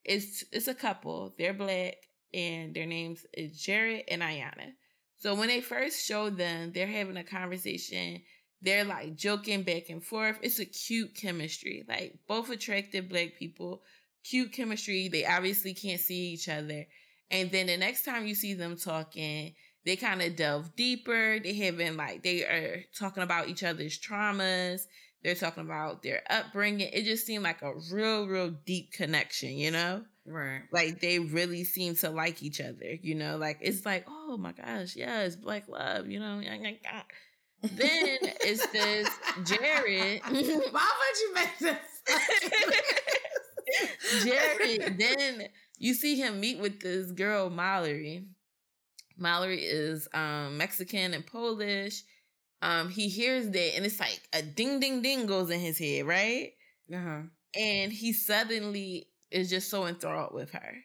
it's 0.06 0.44
it's 0.52 0.68
a 0.68 0.74
couple. 0.74 1.34
They're 1.36 1.52
black 1.52 1.96
and 2.32 2.74
their 2.74 2.86
names 2.86 3.26
is 3.34 3.62
Jarrette 3.62 4.04
and 4.08 4.22
Iyanna. 4.22 4.72
So 5.18 5.34
when 5.34 5.48
they 5.48 5.60
first 5.60 6.06
show 6.06 6.30
them, 6.30 6.72
they're 6.72 6.86
having 6.86 7.16
a 7.16 7.24
conversation. 7.24 8.22
They're 8.62 8.84
like 8.84 9.16
joking 9.16 9.62
back 9.62 9.90
and 9.90 10.02
forth. 10.02 10.38
It's 10.42 10.60
a 10.60 10.64
cute 10.64 11.14
chemistry. 11.14 11.84
Like 11.88 12.18
both 12.28 12.50
attractive 12.50 13.08
black 13.08 13.36
people, 13.38 13.82
cute 14.24 14.52
chemistry. 14.52 15.08
They 15.08 15.26
obviously 15.26 15.74
can't 15.74 16.00
see 16.00 16.32
each 16.32 16.48
other. 16.48 16.86
And 17.30 17.50
then 17.50 17.66
the 17.66 17.76
next 17.76 18.04
time 18.04 18.26
you 18.26 18.34
see 18.34 18.54
them 18.54 18.76
talking, 18.76 19.54
they 19.84 19.96
kind 19.96 20.22
of 20.22 20.36
delve 20.36 20.76
deeper. 20.76 21.38
They 21.40 21.54
have 21.54 21.76
been 21.76 21.96
like, 21.96 22.22
they 22.22 22.42
are 22.44 22.84
talking 22.98 23.22
about 23.22 23.48
each 23.48 23.62
other's 23.64 23.98
traumas. 23.98 24.82
They're 25.22 25.34
talking 25.34 25.64
about 25.64 26.02
their 26.02 26.22
upbringing. 26.30 26.88
It 26.92 27.04
just 27.04 27.26
seemed 27.26 27.44
like 27.44 27.62
a 27.62 27.72
real, 27.90 28.26
real 28.26 28.50
deep 28.64 28.92
connection, 28.92 29.56
you 29.56 29.70
know? 29.70 30.04
Right. 30.24 30.62
Like 30.72 31.00
they 31.00 31.18
really 31.18 31.64
seem 31.64 31.94
to 31.96 32.10
like 32.10 32.42
each 32.42 32.60
other, 32.60 32.94
you 33.02 33.14
know? 33.14 33.36
Like 33.36 33.58
it's 33.60 33.84
like, 33.84 34.06
oh 34.08 34.36
my 34.36 34.52
gosh, 34.52 34.96
yeah, 34.96 35.22
it's 35.22 35.36
black 35.36 35.68
love, 35.68 36.08
you 36.08 36.20
know? 36.20 36.40
then 37.62 38.18
it's 38.22 38.66
this 38.68 39.08
Jarrette. 39.42 40.22
Why 40.72 40.90
would 40.98 41.18
you 41.20 41.34
make 41.34 41.58
this? 41.58 41.76
Jarrette, 44.24 44.98
then 44.98 45.48
you 45.78 45.94
see 45.94 46.16
him 46.16 46.40
meet 46.40 46.60
with 46.60 46.80
this 46.80 47.12
girl, 47.12 47.50
Mallory. 47.50 48.24
Mallory 49.18 49.64
is 49.64 50.08
um, 50.14 50.56
Mexican 50.58 51.14
and 51.14 51.26
Polish. 51.26 52.02
Um, 52.62 52.88
he 52.88 53.08
hears 53.08 53.50
that, 53.50 53.76
and 53.76 53.84
it's 53.84 54.00
like 54.00 54.20
a 54.32 54.42
ding, 54.42 54.80
ding, 54.80 55.02
ding 55.02 55.26
goes 55.26 55.50
in 55.50 55.60
his 55.60 55.78
head, 55.78 56.06
right? 56.06 56.52
Uh-huh. 56.92 57.22
And 57.54 57.92
he 57.92 58.12
suddenly 58.12 59.08
is 59.30 59.50
just 59.50 59.70
so 59.70 59.86
enthralled 59.86 60.34
with 60.34 60.50
her. 60.52 60.76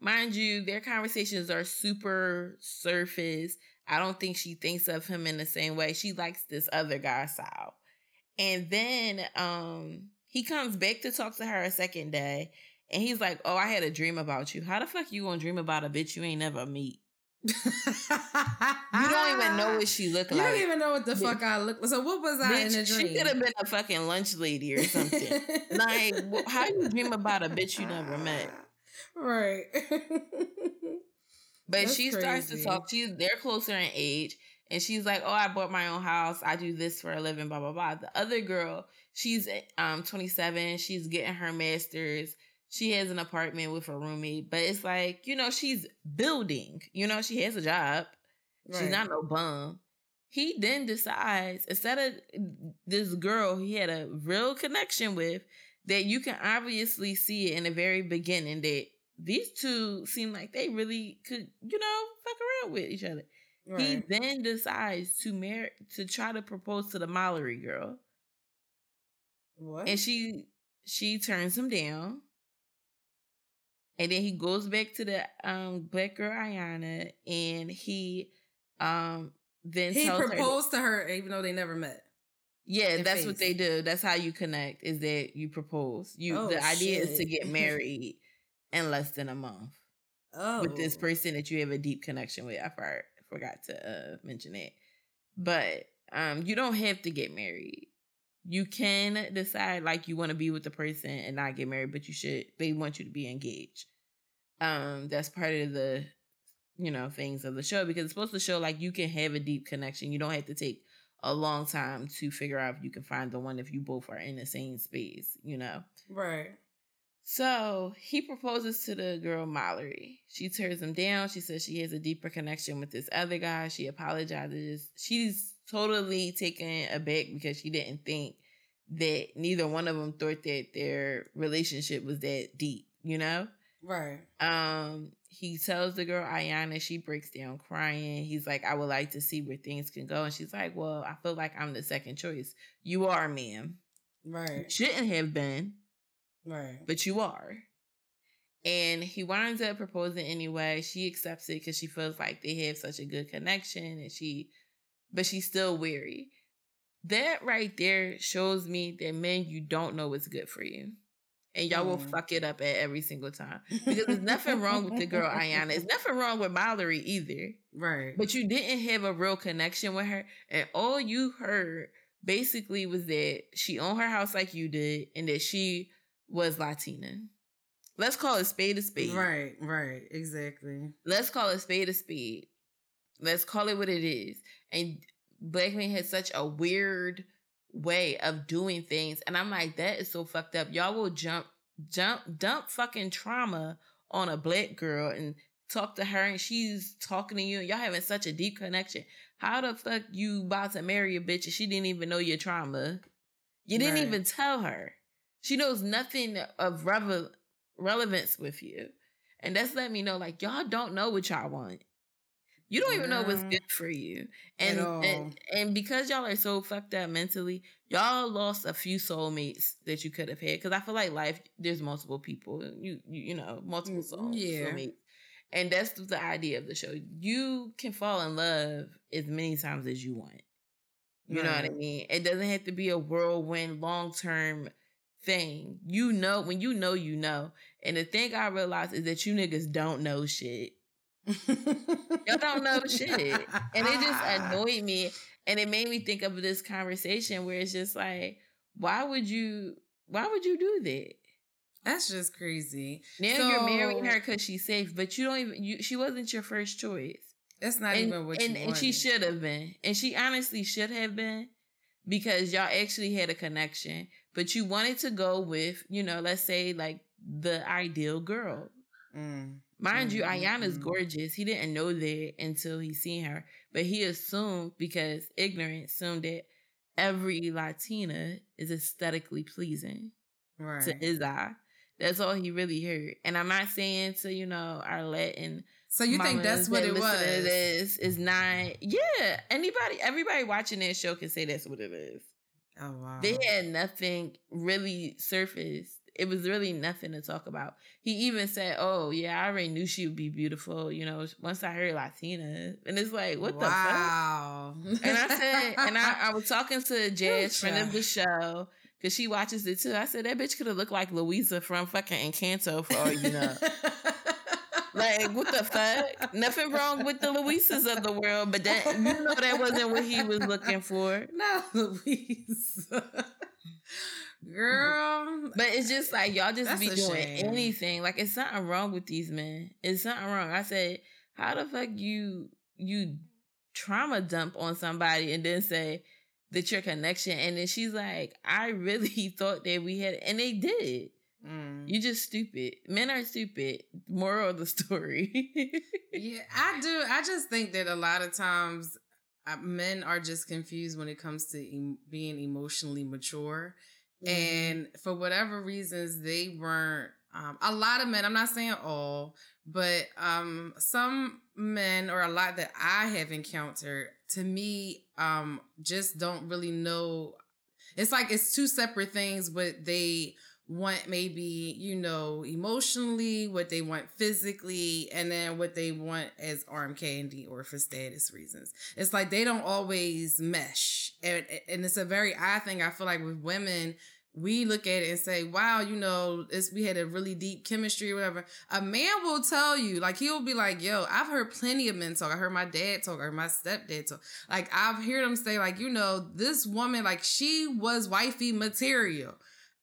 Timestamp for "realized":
238.46-238.92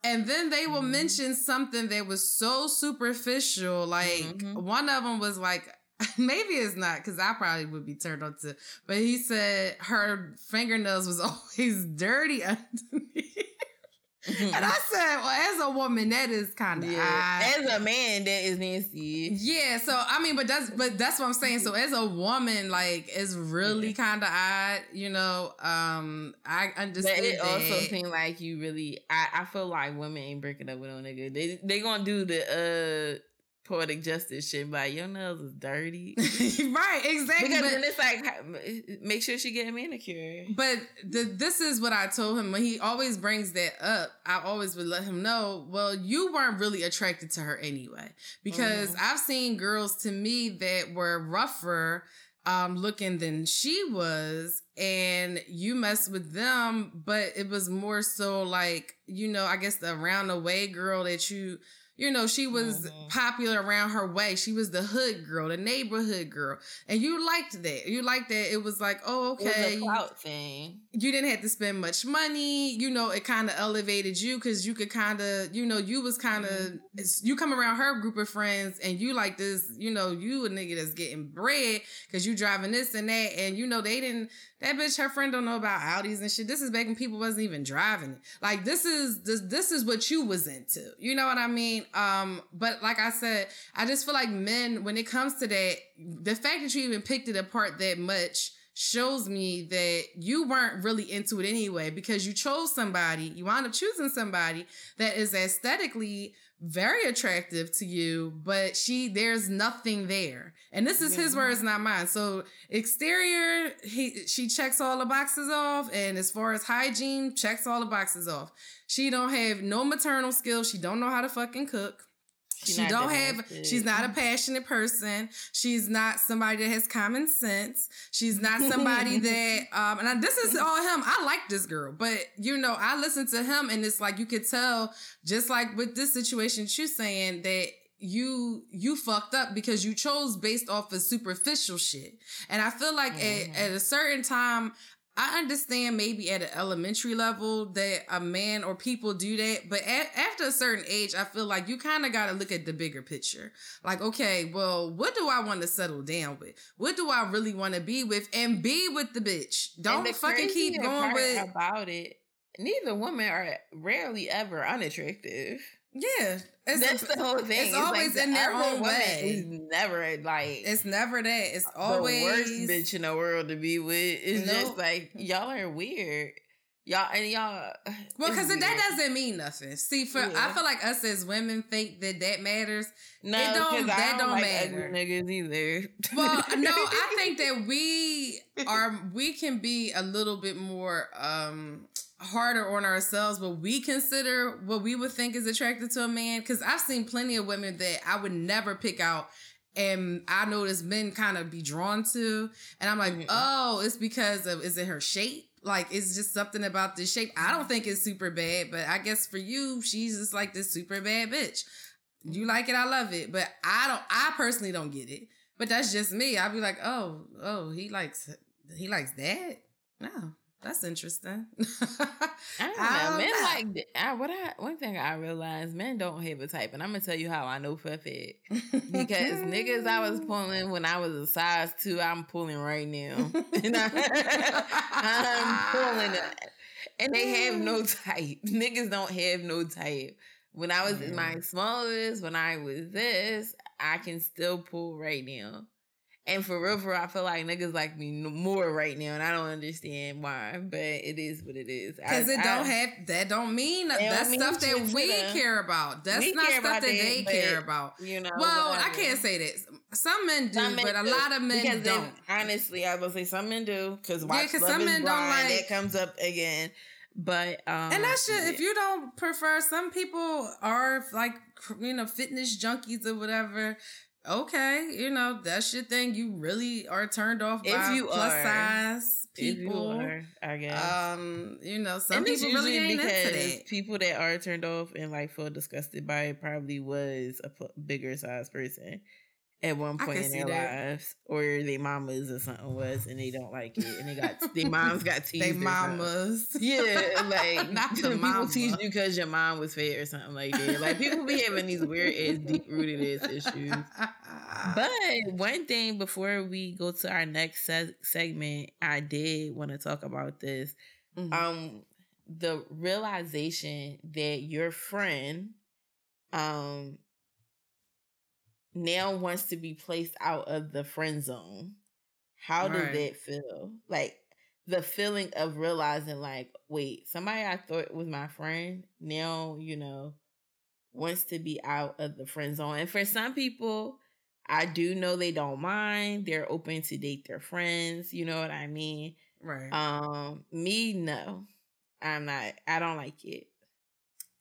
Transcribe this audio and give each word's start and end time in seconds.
And 0.07 0.25
then 0.25 0.49
they 0.49 0.67
will 0.67 0.81
mm-hmm. 0.81 0.91
mention 0.91 1.35
something 1.35 1.89
that 1.89 2.07
was 2.07 2.29
so 2.29 2.67
superficial. 2.67 3.85
Like, 3.85 4.37
mm-hmm. 4.37 4.63
one 4.63 4.87
of 4.87 5.03
them 5.03 5.19
was 5.19 5.37
like, 5.37 5.67
maybe 6.17 6.53
it's 6.53 6.75
not 6.75 6.97
because 6.97 7.19
I 7.19 7.33
probably 7.37 7.65
would 7.65 7.85
be 7.85 7.95
turned 7.95 8.23
on 8.23 8.35
to, 8.41 8.55
but 8.85 8.97
he 8.97 9.17
said 9.17 9.75
her 9.79 10.35
fingernails 10.49 11.07
was 11.07 11.19
always 11.59 11.85
dirty 11.85 12.43
underneath. 12.43 13.43
Mm-hmm. 14.27 14.55
And 14.55 14.65
I 14.65 14.77
said, 14.89 15.17
well, 15.17 15.29
as 15.29 15.61
a 15.61 15.69
woman, 15.69 16.09
that 16.09 16.29
is 16.29 16.53
kind 16.53 16.83
of 16.83 16.91
yeah. 16.91 17.53
As 17.57 17.65
a 17.65 17.79
man, 17.79 18.25
that 18.25 18.43
is 18.43 18.59
nasty. 18.59 19.29
Yeah. 19.33 19.77
So 19.77 19.93
I 19.95 20.21
mean, 20.21 20.35
but 20.35 20.47
that's 20.47 20.69
but 20.71 20.97
that's 20.97 21.19
what 21.19 21.27
I'm 21.27 21.33
saying. 21.33 21.59
So 21.59 21.73
as 21.73 21.93
a 21.93 22.05
woman, 22.05 22.69
like 22.69 23.05
it's 23.07 23.35
really 23.35 23.89
yeah. 23.89 23.93
kind 23.93 24.23
of 24.23 24.29
odd, 24.29 24.81
you 24.93 25.09
know. 25.09 25.53
Um, 25.59 26.35
I 26.45 26.71
understand. 26.75 27.17
But 27.17 27.25
it 27.25 27.37
that. 27.39 27.47
also 27.47 27.79
seems 27.87 28.09
like 28.09 28.41
you 28.41 28.59
really. 28.59 28.99
I 29.09 29.27
I 29.33 29.45
feel 29.45 29.67
like 29.67 29.97
women 29.97 30.17
ain't 30.17 30.41
breaking 30.41 30.69
up 30.69 30.79
with 30.79 30.89
no 30.89 30.97
nigga. 30.97 31.33
They 31.33 31.59
they 31.63 31.79
gonna 31.79 32.03
do 32.03 32.25
the 32.25 33.19
uh 33.19 33.19
poetic 33.67 34.01
justice 34.01 34.49
shit 34.49 34.71
by 34.71 34.85
your 34.85 35.07
nails 35.07 35.41
is 35.41 35.53
dirty. 35.53 36.15
right, 36.17 37.01
exactly. 37.03 37.49
Because 37.49 37.61
but, 37.61 37.71
then 37.71 37.83
it's 37.83 37.99
like 37.99 39.01
make 39.01 39.21
sure 39.21 39.37
she 39.37 39.51
get 39.51 39.67
a 39.67 39.71
manicure. 39.71 40.45
But 40.55 40.77
the, 41.03 41.23
this 41.23 41.59
is 41.59 41.81
what 41.81 41.93
I 41.93 42.07
told 42.07 42.39
him 42.39 42.51
when 42.51 42.63
he 42.63 42.79
always 42.79 43.17
brings 43.17 43.51
that 43.53 43.73
up. 43.81 44.11
I 44.25 44.41
always 44.43 44.75
would 44.75 44.87
let 44.87 45.03
him 45.03 45.21
know. 45.21 45.67
Well, 45.69 45.93
you 45.93 46.33
weren't 46.33 46.59
really 46.59 46.83
attracted 46.83 47.31
to 47.31 47.41
her 47.41 47.57
anyway, 47.57 48.13
because 48.43 48.95
mm. 48.95 48.99
I've 49.01 49.19
seen 49.19 49.57
girls 49.57 49.97
to 50.03 50.11
me 50.11 50.49
that 50.49 50.93
were 50.93 51.19
rougher. 51.19 52.03
Um, 52.45 52.77
looking 52.77 53.17
than 53.17 53.45
she 53.45 53.89
was, 53.91 54.61
and 54.77 55.41
you 55.49 55.75
messed 55.75 56.09
with 56.09 56.31
them, 56.31 56.93
but 57.05 57.33
it 57.35 57.49
was 57.49 57.69
more 57.69 58.01
so 58.01 58.43
like, 58.43 58.93
you 59.05 59.27
know, 59.27 59.43
I 59.43 59.57
guess 59.57 59.75
the 59.75 59.93
around 59.93 60.29
the 60.29 60.39
way 60.39 60.67
girl 60.67 61.03
that 61.03 61.29
you 61.29 61.59
you 61.97 62.11
know, 62.11 62.27
she 62.27 62.45
was 62.45 62.85
mm-hmm. 62.85 63.07
popular 63.09 63.61
around 63.61 63.89
her 63.89 64.11
way. 64.11 64.35
She 64.35 64.53
was 64.53 64.69
the 64.69 64.83
hood 64.83 65.27
girl, 65.27 65.49
the 65.49 65.57
neighborhood 65.57 66.29
girl. 66.29 66.59
And 66.87 67.01
you 67.01 67.25
liked 67.25 67.61
that. 67.63 67.87
You 67.87 68.03
liked 68.03 68.29
that. 68.29 68.53
It 68.53 68.63
was 68.63 68.79
like, 68.79 69.01
oh, 69.05 69.33
okay. 69.33 69.73
It 69.73 69.81
a 69.81 70.07
thing. 70.15 70.81
You 70.93 71.11
didn't 71.11 71.31
have 71.31 71.41
to 71.41 71.49
spend 71.49 71.81
much 71.81 72.05
money. 72.05 72.75
You 72.75 72.91
know, 72.91 73.09
it 73.09 73.23
kind 73.23 73.49
of 73.49 73.55
elevated 73.57 74.21
you 74.21 74.35
because 74.35 74.65
you 74.65 74.75
could 74.75 74.91
kind 74.91 75.19
of, 75.19 75.55
you 75.55 75.65
know, 75.65 75.79
you 75.79 76.01
was 76.01 76.19
kind 76.19 76.45
of, 76.45 76.51
mm-hmm. 76.51 77.01
you 77.23 77.35
come 77.35 77.51
around 77.51 77.77
her 77.77 77.99
group 77.99 78.17
of 78.17 78.29
friends 78.29 78.77
and 78.79 78.99
you 78.99 79.15
like 79.15 79.37
this, 79.37 79.65
you 79.75 79.89
know, 79.89 80.11
you 80.11 80.45
a 80.45 80.49
nigga 80.49 80.75
that's 80.75 80.93
getting 80.93 81.27
bread 81.27 81.81
because 82.05 82.27
you 82.27 82.37
driving 82.37 82.71
this 82.71 82.93
and 82.93 83.09
that. 83.09 83.37
And, 83.39 83.57
you 83.57 83.65
know, 83.65 83.81
they 83.81 83.99
didn't, 84.01 84.29
that 84.59 84.75
bitch, 84.75 84.97
her 84.97 85.09
friend 85.09 85.31
don't 85.31 85.45
know 85.45 85.57
about 85.57 85.81
Audis 85.81 86.21
and 86.21 86.31
shit. 86.31 86.47
This 86.47 86.61
is 86.61 86.71
back 86.71 86.87
when 86.87 86.95
people 86.95 87.19
wasn't 87.19 87.41
even 87.43 87.63
driving 87.63 88.11
it. 88.11 88.19
Like 88.41 88.63
this 88.63 88.85
is 88.85 89.21
this 89.21 89.41
this 89.41 89.71
is 89.71 89.85
what 89.85 90.09
you 90.09 90.25
was 90.25 90.47
into. 90.47 90.91
You 90.97 91.15
know 91.15 91.27
what 91.27 91.37
I 91.37 91.47
mean? 91.47 91.85
Um, 91.93 92.41
but 92.53 92.81
like 92.81 92.99
I 92.99 93.11
said, 93.11 93.47
I 93.75 93.85
just 93.85 94.05
feel 94.05 94.15
like 94.15 94.29
men, 94.29 94.83
when 94.83 94.97
it 94.97 95.05
comes 95.05 95.35
to 95.35 95.47
that, 95.47 95.75
the 95.97 96.35
fact 96.35 96.61
that 96.63 96.73
you 96.73 96.83
even 96.83 97.01
picked 97.01 97.27
it 97.27 97.35
apart 97.35 97.77
that 97.79 97.99
much 97.99 98.51
shows 98.79 99.27
me 99.27 99.63
that 99.63 100.03
you 100.19 100.47
weren't 100.47 100.83
really 100.83 101.11
into 101.11 101.39
it 101.39 101.49
anyway 101.49 101.89
because 101.89 102.27
you 102.27 102.33
chose 102.33 102.73
somebody, 102.73 103.23
you 103.23 103.45
wound 103.45 103.65
up 103.65 103.73
choosing 103.73 104.07
somebody 104.09 104.67
that 104.99 105.17
is 105.17 105.33
aesthetically 105.33 106.35
very 106.61 107.03
attractive 107.05 107.71
to 107.77 107.85
you, 107.85 108.33
but 108.43 108.75
she 108.75 109.07
there's 109.07 109.49
nothing 109.49 110.07
there. 110.07 110.53
And 110.71 110.85
this 110.85 111.01
is 111.01 111.15
his 111.15 111.35
words, 111.35 111.61
not 111.63 111.81
mine. 111.81 112.07
So 112.07 112.43
exterior, 112.69 113.73
he 113.83 114.25
she 114.27 114.47
checks 114.47 114.81
all 114.81 114.97
the 114.97 115.05
boxes 115.05 115.49
off, 115.49 115.89
and 115.93 116.17
as 116.17 116.31
far 116.31 116.53
as 116.53 116.63
hygiene, 116.63 117.35
checks 117.35 117.67
all 117.67 117.79
the 117.79 117.85
boxes 117.85 118.27
off. 118.27 118.51
She 118.87 119.09
don't 119.09 119.33
have 119.33 119.61
no 119.61 119.83
maternal 119.83 120.31
skills. 120.31 120.69
She 120.69 120.77
don't 120.77 120.99
know 120.99 121.09
how 121.09 121.21
to 121.21 121.29
fucking 121.29 121.67
cook. 121.67 122.03
She's 122.63 122.75
she 122.75 122.87
don't 122.87 123.09
have 123.09 123.45
she's 123.63 123.83
not 123.83 124.05
a 124.05 124.09
passionate 124.09 124.65
person. 124.65 125.29
She's 125.51 125.89
not 125.89 126.19
somebody 126.19 126.63
that 126.63 126.69
has 126.69 126.87
common 126.87 127.27
sense. 127.27 127.89
She's 128.11 128.39
not 128.39 128.61
somebody 128.61 129.19
that 129.29 129.59
um 129.73 129.99
and 129.99 130.07
I, 130.07 130.19
this 130.19 130.37
is 130.37 130.57
all 130.57 130.77
him. 130.77 131.03
I 131.05 131.23
like 131.25 131.47
this 131.49 131.65
girl 131.65 131.93
but 131.97 132.17
you 132.37 132.57
know 132.57 132.75
i 132.77 132.99
listen 132.99 133.27
to 133.27 133.43
him 133.43 133.69
and 133.69 133.83
it's 133.85 133.99
like 133.99 134.19
you 134.19 134.25
could 134.25 134.47
tell 134.47 134.93
just 135.25 135.49
like 135.49 135.75
with 135.75 135.95
this 135.95 136.13
situation 136.13 136.67
you're 136.69 136.87
saying 136.87 137.41
that 137.43 137.67
you 137.99 138.63
you 138.71 138.95
fucked 138.95 139.33
up 139.33 139.55
because 139.55 139.83
you 139.83 139.95
chose 139.95 140.37
based 140.37 140.69
off 140.69 140.93
of 140.93 141.01
superficial 141.01 141.77
shit. 141.77 142.19
And 142.49 142.61
i 142.61 142.69
feel 142.69 142.95
like 142.95 143.13
mm-hmm. 143.13 143.51
at, 143.53 143.69
at 143.69 143.71
a 143.71 143.79
certain 143.79 144.21
time 144.21 144.73
I 145.17 145.39
understand 145.39 145.97
maybe 145.97 146.29
at 146.29 146.43
an 146.43 146.49
elementary 146.53 147.15
level 147.15 147.65
that 147.73 148.01
a 148.09 148.19
man 148.19 148.63
or 148.63 148.75
people 148.75 149.15
do 149.15 149.35
that, 149.37 149.67
but 149.67 149.81
at, 149.81 150.15
after 150.15 150.43
a 150.45 150.51
certain 150.51 150.85
age, 150.87 151.15
I 151.15 151.23
feel 151.23 151.45
like 151.45 151.67
you 151.67 151.79
kind 151.79 152.05
of 152.05 152.13
got 152.13 152.27
to 152.27 152.33
look 152.33 152.51
at 152.51 152.67
the 152.67 152.73
bigger 152.73 153.01
picture. 153.01 153.51
Like, 153.83 153.99
okay, 153.99 154.51
well, 154.53 154.93
what 154.93 155.15
do 155.15 155.27
I 155.27 155.39
want 155.39 155.61
to 155.61 155.67
settle 155.67 156.03
down 156.03 156.37
with? 156.39 156.53
What 156.77 156.95
do 156.95 157.09
I 157.09 157.27
really 157.31 157.55
want 157.55 157.73
to 157.73 157.81
be 157.81 158.03
with? 158.03 158.29
And 158.31 158.61
be 158.61 158.89
with 158.89 159.13
the 159.13 159.21
bitch. 159.21 159.69
Don't 159.81 160.05
the 160.05 160.13
fucking 160.13 160.49
keep 160.49 160.79
going 160.79 161.13
with 161.13 161.49
about 161.49 161.89
it. 161.89 162.17
Neither 162.59 162.95
women 162.95 163.27
are 163.27 163.57
rarely 163.73 164.29
ever 164.29 164.65
unattractive. 164.65 165.59
Yeah, 165.99 166.39
it's 166.67 166.81
that's 166.81 167.03
a, 167.03 167.05
the 167.05 167.23
whole 167.23 167.39
thing. 167.39 167.59
It's, 167.59 167.67
it's 167.69 167.75
always 167.75 168.15
like 168.15 168.25
in 168.25 168.33
their 168.33 168.53
own 168.53 168.81
way. 168.81 169.21
It's 169.23 169.47
never 169.71 170.17
like 170.23 170.63
it's 170.65 170.85
never 170.85 171.23
that. 171.23 171.55
It's 171.55 171.67
always 171.75 172.19
the 172.19 172.25
worst 172.25 172.51
bitch 172.69 172.93
in 172.93 173.01
the 173.03 173.15
world 173.15 173.47
to 173.47 173.55
be 173.55 173.79
with. 173.79 174.19
It's 174.23 174.45
nope. 174.45 174.55
just 174.55 174.77
like 174.77 175.11
y'all 175.15 175.49
are 175.49 175.69
weird. 175.69 176.31
Y'all 176.85 177.07
and 177.13 177.29
y'all. 177.29 177.73
Well, 178.17 178.31
because 178.31 178.47
that 178.47 178.89
doesn't 178.89 179.13
mean 179.13 179.37
nothing. 179.37 179.75
See, 179.75 180.05
for 180.05 180.19
yeah. 180.19 180.31
I 180.35 180.51
feel 180.53 180.63
like 180.63 180.83
us 180.83 181.03
as 181.03 181.23
women 181.23 181.61
think 181.61 182.01
that 182.01 182.19
that 182.19 182.41
matters. 182.41 182.87
No, 183.21 183.37
it 183.37 183.53
don't. 183.53 183.87
That 183.87 184.15
don't, 184.17 184.29
don't 184.29 184.31
like 184.31 184.41
matter. 184.41 184.91
Niggas 184.91 185.29
either. 185.29 185.87
Well, 186.15 186.43
no, 186.57 186.71
I 186.71 187.13
think 187.15 187.37
that 187.37 187.65
we 187.67 188.39
are. 188.65 188.99
We 189.13 189.33
can 189.33 189.59
be 189.59 189.91
a 189.91 190.01
little 190.01 190.37
bit 190.37 190.57
more. 190.57 191.09
um 191.15 191.87
harder 192.19 192.75
on 192.75 192.83
ourselves 192.83 193.39
what 193.39 193.59
we 193.59 193.79
consider 193.79 194.57
what 194.65 194.81
we 194.81 194.95
would 194.95 195.11
think 195.11 195.35
is 195.35 195.45
attractive 195.45 195.89
to 195.91 196.03
a 196.03 196.07
man. 196.07 196.39
Because 196.39 196.61
i've 196.61 196.79
seen 196.79 197.05
plenty 197.05 197.35
of 197.35 197.45
women 197.45 197.77
that 197.77 197.99
i 198.07 198.19
would 198.19 198.31
never 198.31 198.75
pick 198.75 198.99
out 198.99 199.29
and 199.75 200.23
i 200.27 200.45
notice 200.45 200.81
men 200.81 201.11
kind 201.11 201.37
of 201.37 201.51
be 201.51 201.61
drawn 201.61 202.03
to. 202.13 202.49
And 202.81 202.89
i'm 202.89 202.97
like 202.97 203.13
mm-hmm. 203.13 203.29
oh 203.29 203.81
it's 203.83 203.97
because 203.97 204.47
of 204.47 204.63
is 204.63 204.77
it 204.77 204.87
her 204.87 204.99
shape? 204.99 205.49
Like 205.63 205.87
it's 205.91 206.15
just 206.15 206.33
something 206.33 206.63
about 206.63 206.95
the 206.95 207.05
shape. 207.05 207.31
I 207.35 207.51
don't 207.51 207.67
think 207.67 207.85
it's 207.85 208.01
super 208.01 208.31
bad 208.31 208.71
but 208.71 208.87
i 208.87 208.97
guess 208.97 209.27
for 209.27 209.37
you 209.37 209.81
she's 209.83 210.17
just 210.17 210.33
like 210.33 210.53
this 210.53 210.71
super 210.71 210.99
bad 211.01 211.31
bitch. 211.31 211.65
You 212.23 212.47
like 212.47 212.67
it 212.67 212.75
i 212.75 212.85
love 212.85 213.13
it 213.13 213.31
but 213.31 213.47
i 213.63 213.87
don't 213.87 214.01
i 214.09 214.33
personally 214.35 214.71
don't 214.71 214.91
get 214.91 215.09
it. 215.09 215.27
But 215.59 215.69
that's 215.69 215.91
just 215.91 216.11
me. 216.11 216.37
I'd 216.37 216.53
be 216.53 216.59
like 216.59 216.79
oh 216.83 217.27
oh 217.43 217.69
he 217.69 217.89
likes 217.89 218.27
he 218.75 218.87
likes 218.87 219.11
that? 219.11 219.61
No 219.99 220.33
that's 220.61 220.83
interesting. 220.83 221.45
I 222.59 222.67
don't 222.67 223.11
know. 223.11 223.17
men 223.17 223.31
like 223.43 223.87
I, 223.95 224.13
what 224.13 224.29
I 224.29 224.53
one 224.57 224.77
thing 224.77 224.97
I 224.97 225.15
realized 225.15 225.75
men 225.75 225.97
don't 225.97 226.23
have 226.23 226.39
a 226.41 226.47
type, 226.47 226.73
and 226.73 226.81
I'm 226.81 226.89
gonna 226.89 227.01
tell 227.01 227.15
you 227.15 227.29
how 227.29 227.45
I 227.45 227.59
know 227.59 227.75
for 227.77 227.89
a 227.93 227.97
fact. 227.97 228.35
Because 228.91 229.39
niggas 229.43 229.85
I 229.87 230.09
was 230.09 230.19
pulling 230.27 230.71
when 230.71 230.85
I 230.85 230.97
was 230.97 231.13
a 231.13 231.27
size 231.27 231.73
two, 231.81 232.01
I'm 232.01 232.25
pulling 232.25 232.57
right 232.57 232.87
now. 232.87 233.29
I'm 234.93 235.57
pulling 235.71 236.11
it. 236.13 236.51
And 236.99 237.13
they 237.13 237.27
have 237.45 237.55
no 237.61 237.83
type. 237.83 238.39
Niggas 238.45 238.89
don't 238.89 239.11
have 239.11 239.41
no 239.41 239.63
type. 239.63 240.17
When 240.53 240.71
I 240.71 240.83
was 240.89 240.99
in 241.01 241.15
my 241.15 241.39
smallest, 241.41 242.23
when 242.23 242.35
I 242.35 242.57
was 242.57 242.89
this, 242.89 243.53
I 243.79 243.99
can 243.99 244.19
still 244.19 244.57
pull 244.57 244.97
right 244.97 245.23
now. 245.23 245.65
And 246.27 246.45
for 246.45 246.61
real, 246.61 246.77
for 246.77 246.89
real, 246.89 246.99
I 246.99 247.07
feel 247.07 247.23
like 247.23 247.45
niggas 247.45 247.73
like 247.73 247.97
me 247.97 248.11
more 248.11 248.69
right 248.73 248.97
now, 248.97 249.13
and 249.13 249.23
I 249.23 249.31
don't 249.31 249.47
understand 249.47 250.21
why. 250.21 250.59
But 250.61 250.77
it 250.77 251.17
is 251.17 251.41
what 251.41 251.55
it 251.55 251.69
is. 251.69 251.95
Because 251.95 252.27
it 252.27 252.43
don't 252.43 252.65
I, 252.65 252.67
have 252.67 252.89
that 253.07 253.29
don't 253.29 253.55
mean 253.55 253.87
that's 253.87 254.29
mean 254.29 254.41
stuff 254.41 254.59
that 254.59 254.91
we 254.93 255.07
care 255.31 255.61
about. 255.61 256.03
That's 256.03 256.33
not 256.33 256.45
stuff 256.49 256.63
that, 256.63 256.81
that 256.81 256.87
they 256.87 257.23
care 257.23 257.59
about. 257.59 257.93
You 258.01 258.19
know. 258.19 258.31
Well, 258.37 258.71
whatever. 258.71 258.89
I 258.89 258.93
can't 258.93 259.17
say 259.17 259.37
that. 259.37 259.97
Some 259.97 260.27
men 260.27 260.49
do, 260.49 260.55
some 260.55 260.75
men 260.75 260.85
but 260.85 261.01
do. 261.01 261.09
a 261.09 261.09
lot 261.09 261.31
of 261.31 261.41
men 261.41 261.61
because 261.61 261.83
don't. 261.83 262.11
Honestly, 262.27 262.85
I 262.85 262.95
will 262.95 263.09
say 263.09 263.23
some 263.23 263.47
men 263.47 263.63
do 263.63 263.97
because 264.01 264.25
yeah, 264.25 264.43
because 264.43 264.67
some 264.67 264.83
men 264.83 265.05
don't 265.05 265.29
like 265.29 265.47
that 265.47 265.69
comes 265.69 265.95
up 265.95 266.13
again. 266.19 266.71
But 267.15 267.61
um 267.65 267.93
and 267.93 268.03
that's 268.03 268.27
just 268.27 268.47
if 268.49 268.59
you 268.59 268.75
don't 268.75 269.15
prefer. 269.15 269.61
Some 269.61 269.91
people 269.91 270.51
are 270.61 271.05
like 271.13 271.35
you 271.79 271.93
know 271.93 272.05
fitness 272.05 272.61
junkies 272.61 273.05
or 273.05 273.15
whatever 273.15 273.77
okay, 274.27 274.89
you 274.93 275.09
know, 275.09 275.39
that's 275.43 275.73
your 275.73 275.83
thing. 275.83 276.15
You 276.15 276.31
really 276.31 276.87
are 276.87 277.07
turned 277.07 277.41
off 277.41 277.61
if 277.63 277.73
by 277.73 277.93
you 277.93 278.05
plus 278.07 278.33
are, 278.33 278.43
size 278.43 279.27
people. 279.33 279.91
Are, 279.91 280.23
I 280.41 280.57
guess. 280.57 280.93
Um, 280.93 281.59
you 281.61 281.79
know, 281.79 281.99
some 281.99 282.17
and 282.17 282.25
people 282.25 282.49
really 282.51 282.77
ain't 282.77 282.99
into 282.99 283.03
that. 283.03 283.65
People 283.67 283.97
that 283.97 284.19
are 284.19 284.37
turned 284.37 284.65
off 284.65 284.93
and 284.95 285.11
like 285.11 285.31
feel 285.31 285.49
disgusted 285.49 286.05
by 286.07 286.23
it 286.23 286.41
probably 286.41 286.79
was 286.79 287.41
a 287.43 287.51
bigger 287.79 288.15
size 288.17 288.49
person 288.49 289.01
at 289.63 289.75
one 289.77 289.97
point 289.97 290.19
in 290.19 290.31
their 290.31 290.45
that. 290.45 290.89
lives, 290.91 291.15
or 291.25 291.41
their 291.41 291.79
mamas 291.79 292.29
or 292.31 292.39
something 292.39 292.75
was, 292.75 293.07
and 293.07 293.19
they 293.19 293.31
don't 293.31 293.51
like 293.51 293.77
it, 293.77 293.85
and 293.99 294.07
they 294.07 294.15
got 294.15 294.35
their 294.53 294.69
moms 294.69 295.03
got 295.03 295.25
teased. 295.25 295.43
They 295.43 295.53
mamas, 295.53 296.47
yeah, 296.59 297.23
like 297.27 297.71
not 297.71 297.95
the 297.95 298.01
people 298.11 298.17
mama. 298.17 298.47
tease 298.47 298.71
you 298.79 298.89
because 298.89 299.17
your 299.17 299.27
mom 299.27 299.59
was 299.59 299.73
fat 299.73 299.97
or 299.97 300.05
something 300.05 300.33
like 300.33 300.51
that. 300.51 300.79
Like 300.79 300.97
people 300.99 301.25
be 301.25 301.41
having 301.41 301.65
these 301.65 301.83
weird 301.83 302.13
ass, 302.13 302.37
deep 302.45 302.65
rooted 302.69 303.21
ass 303.23 303.29
issues. 303.29 303.73
But 304.75 304.89
one 305.31 305.65
thing 305.65 305.97
before 305.97 306.43
we 306.43 306.73
go 306.75 306.91
to 306.91 307.11
our 307.11 307.25
next 307.25 307.65
se- 307.65 307.95
segment, 308.01 308.71
I 308.81 308.99
did 308.99 309.55
want 309.55 309.71
to 309.71 309.77
talk 309.77 310.03
about 310.03 310.39
this. 310.39 310.75
Mm-hmm. 311.17 311.33
Um, 311.33 311.81
the 312.27 312.63
realization 312.69 313.97
that 314.13 314.41
your 314.41 314.71
friend, 314.71 315.49
um 316.33 316.97
now 318.77 319.15
wants 319.15 319.43
to 319.47 319.57
be 319.57 319.73
placed 319.73 320.15
out 320.21 320.47
of 320.47 320.71
the 320.71 320.83
friend 320.83 321.23
zone. 321.23 321.73
How 322.35 322.67
does 322.67 322.91
that 322.91 323.17
feel? 323.17 323.71
Like 323.89 324.17
the 324.67 324.81
feeling 324.81 325.31
of 325.35 325.57
realizing, 325.57 326.19
like, 326.19 326.53
wait, 326.69 327.07
somebody 327.07 327.43
I 327.43 327.57
thought 327.57 327.93
was 327.93 328.07
my 328.07 328.27
friend 328.27 328.85
now, 328.99 329.57
you 329.59 329.77
know, 329.77 330.13
wants 330.93 331.23
to 331.25 331.39
be 331.39 331.59
out 331.63 331.95
of 331.99 332.17
the 332.17 332.25
friend 332.25 332.55
zone. 332.55 332.77
And 332.79 332.89
for 332.89 333.05
some 333.05 333.33
people, 333.33 333.99
I 334.47 334.65
do 334.65 334.95
know 334.95 335.15
they 335.15 335.31
don't 335.31 335.61
mind. 335.61 336.25
They're 336.25 336.51
open 336.51 336.81
to 336.83 336.97
date 336.97 337.27
their 337.27 337.39
friends. 337.39 338.13
You 338.13 338.25
know 338.25 338.39
what 338.39 338.51
I 338.51 338.67
mean? 338.67 339.15
Right. 339.41 339.71
Um, 339.71 340.45
me, 340.51 340.93
no. 340.93 341.45
I'm 342.01 342.25
not 342.25 342.53
I 342.67 342.79
don't 342.79 342.97
like 342.97 343.23
it. 343.25 343.47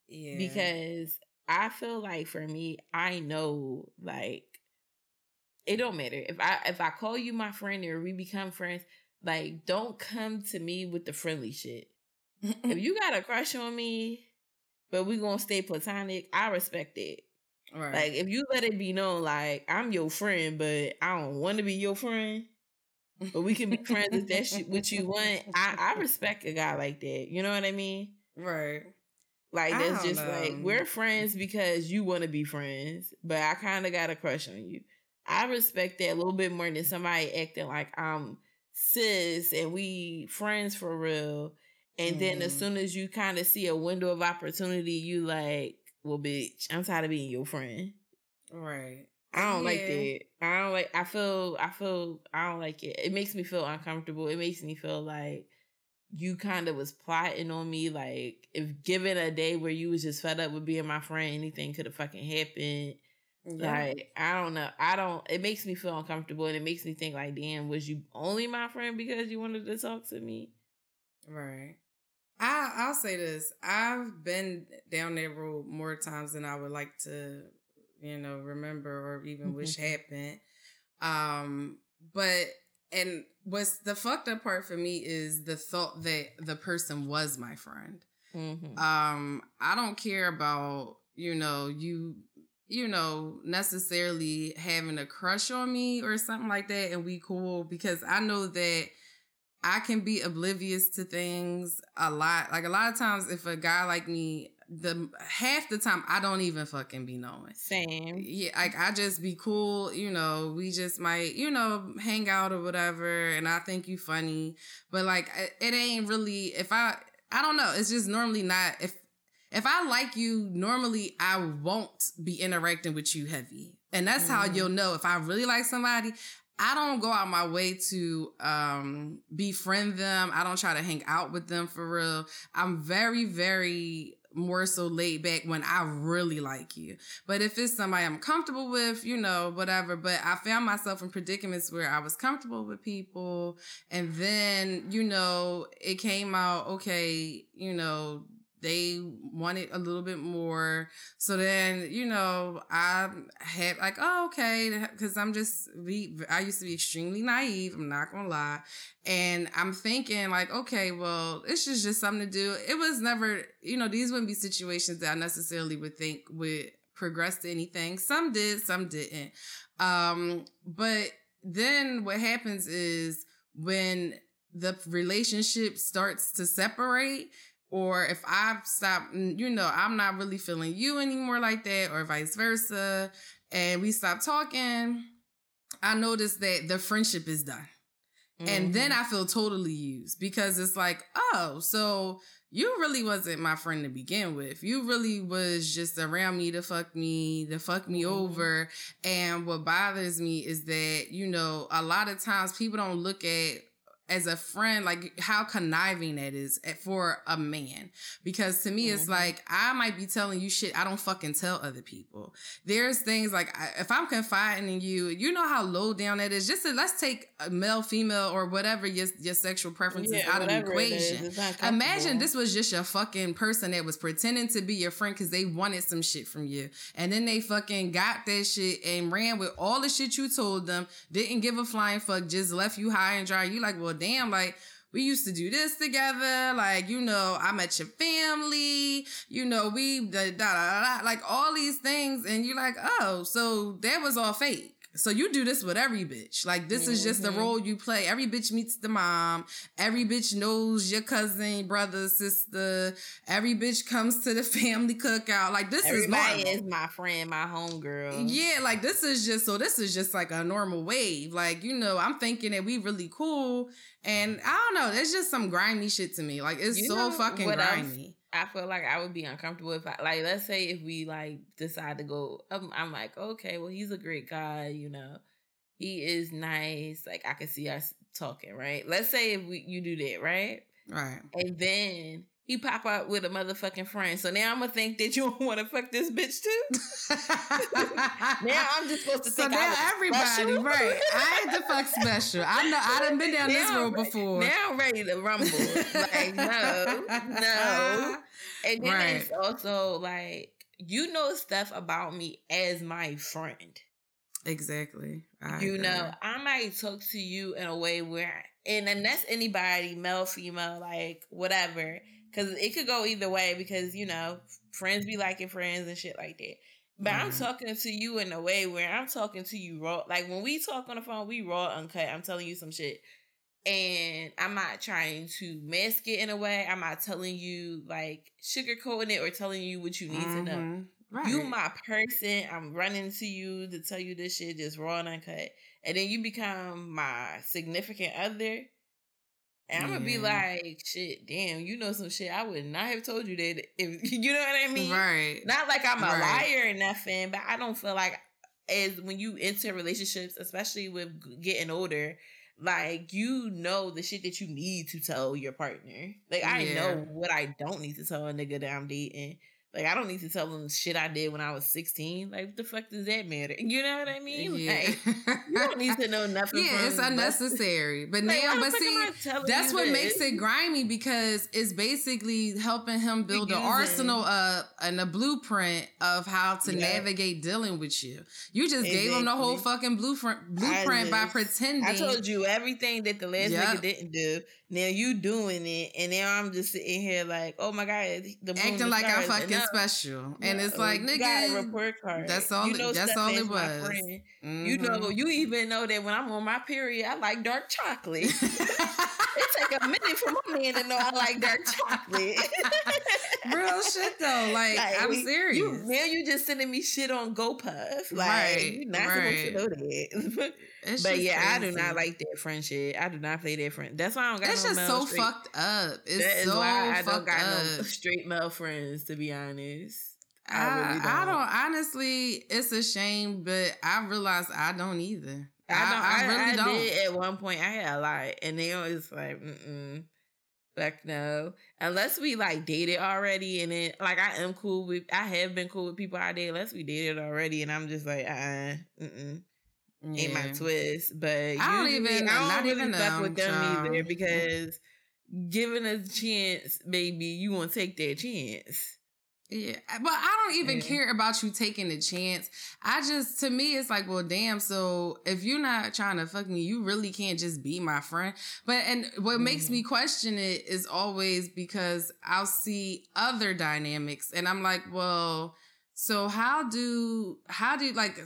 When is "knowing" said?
107.16-107.54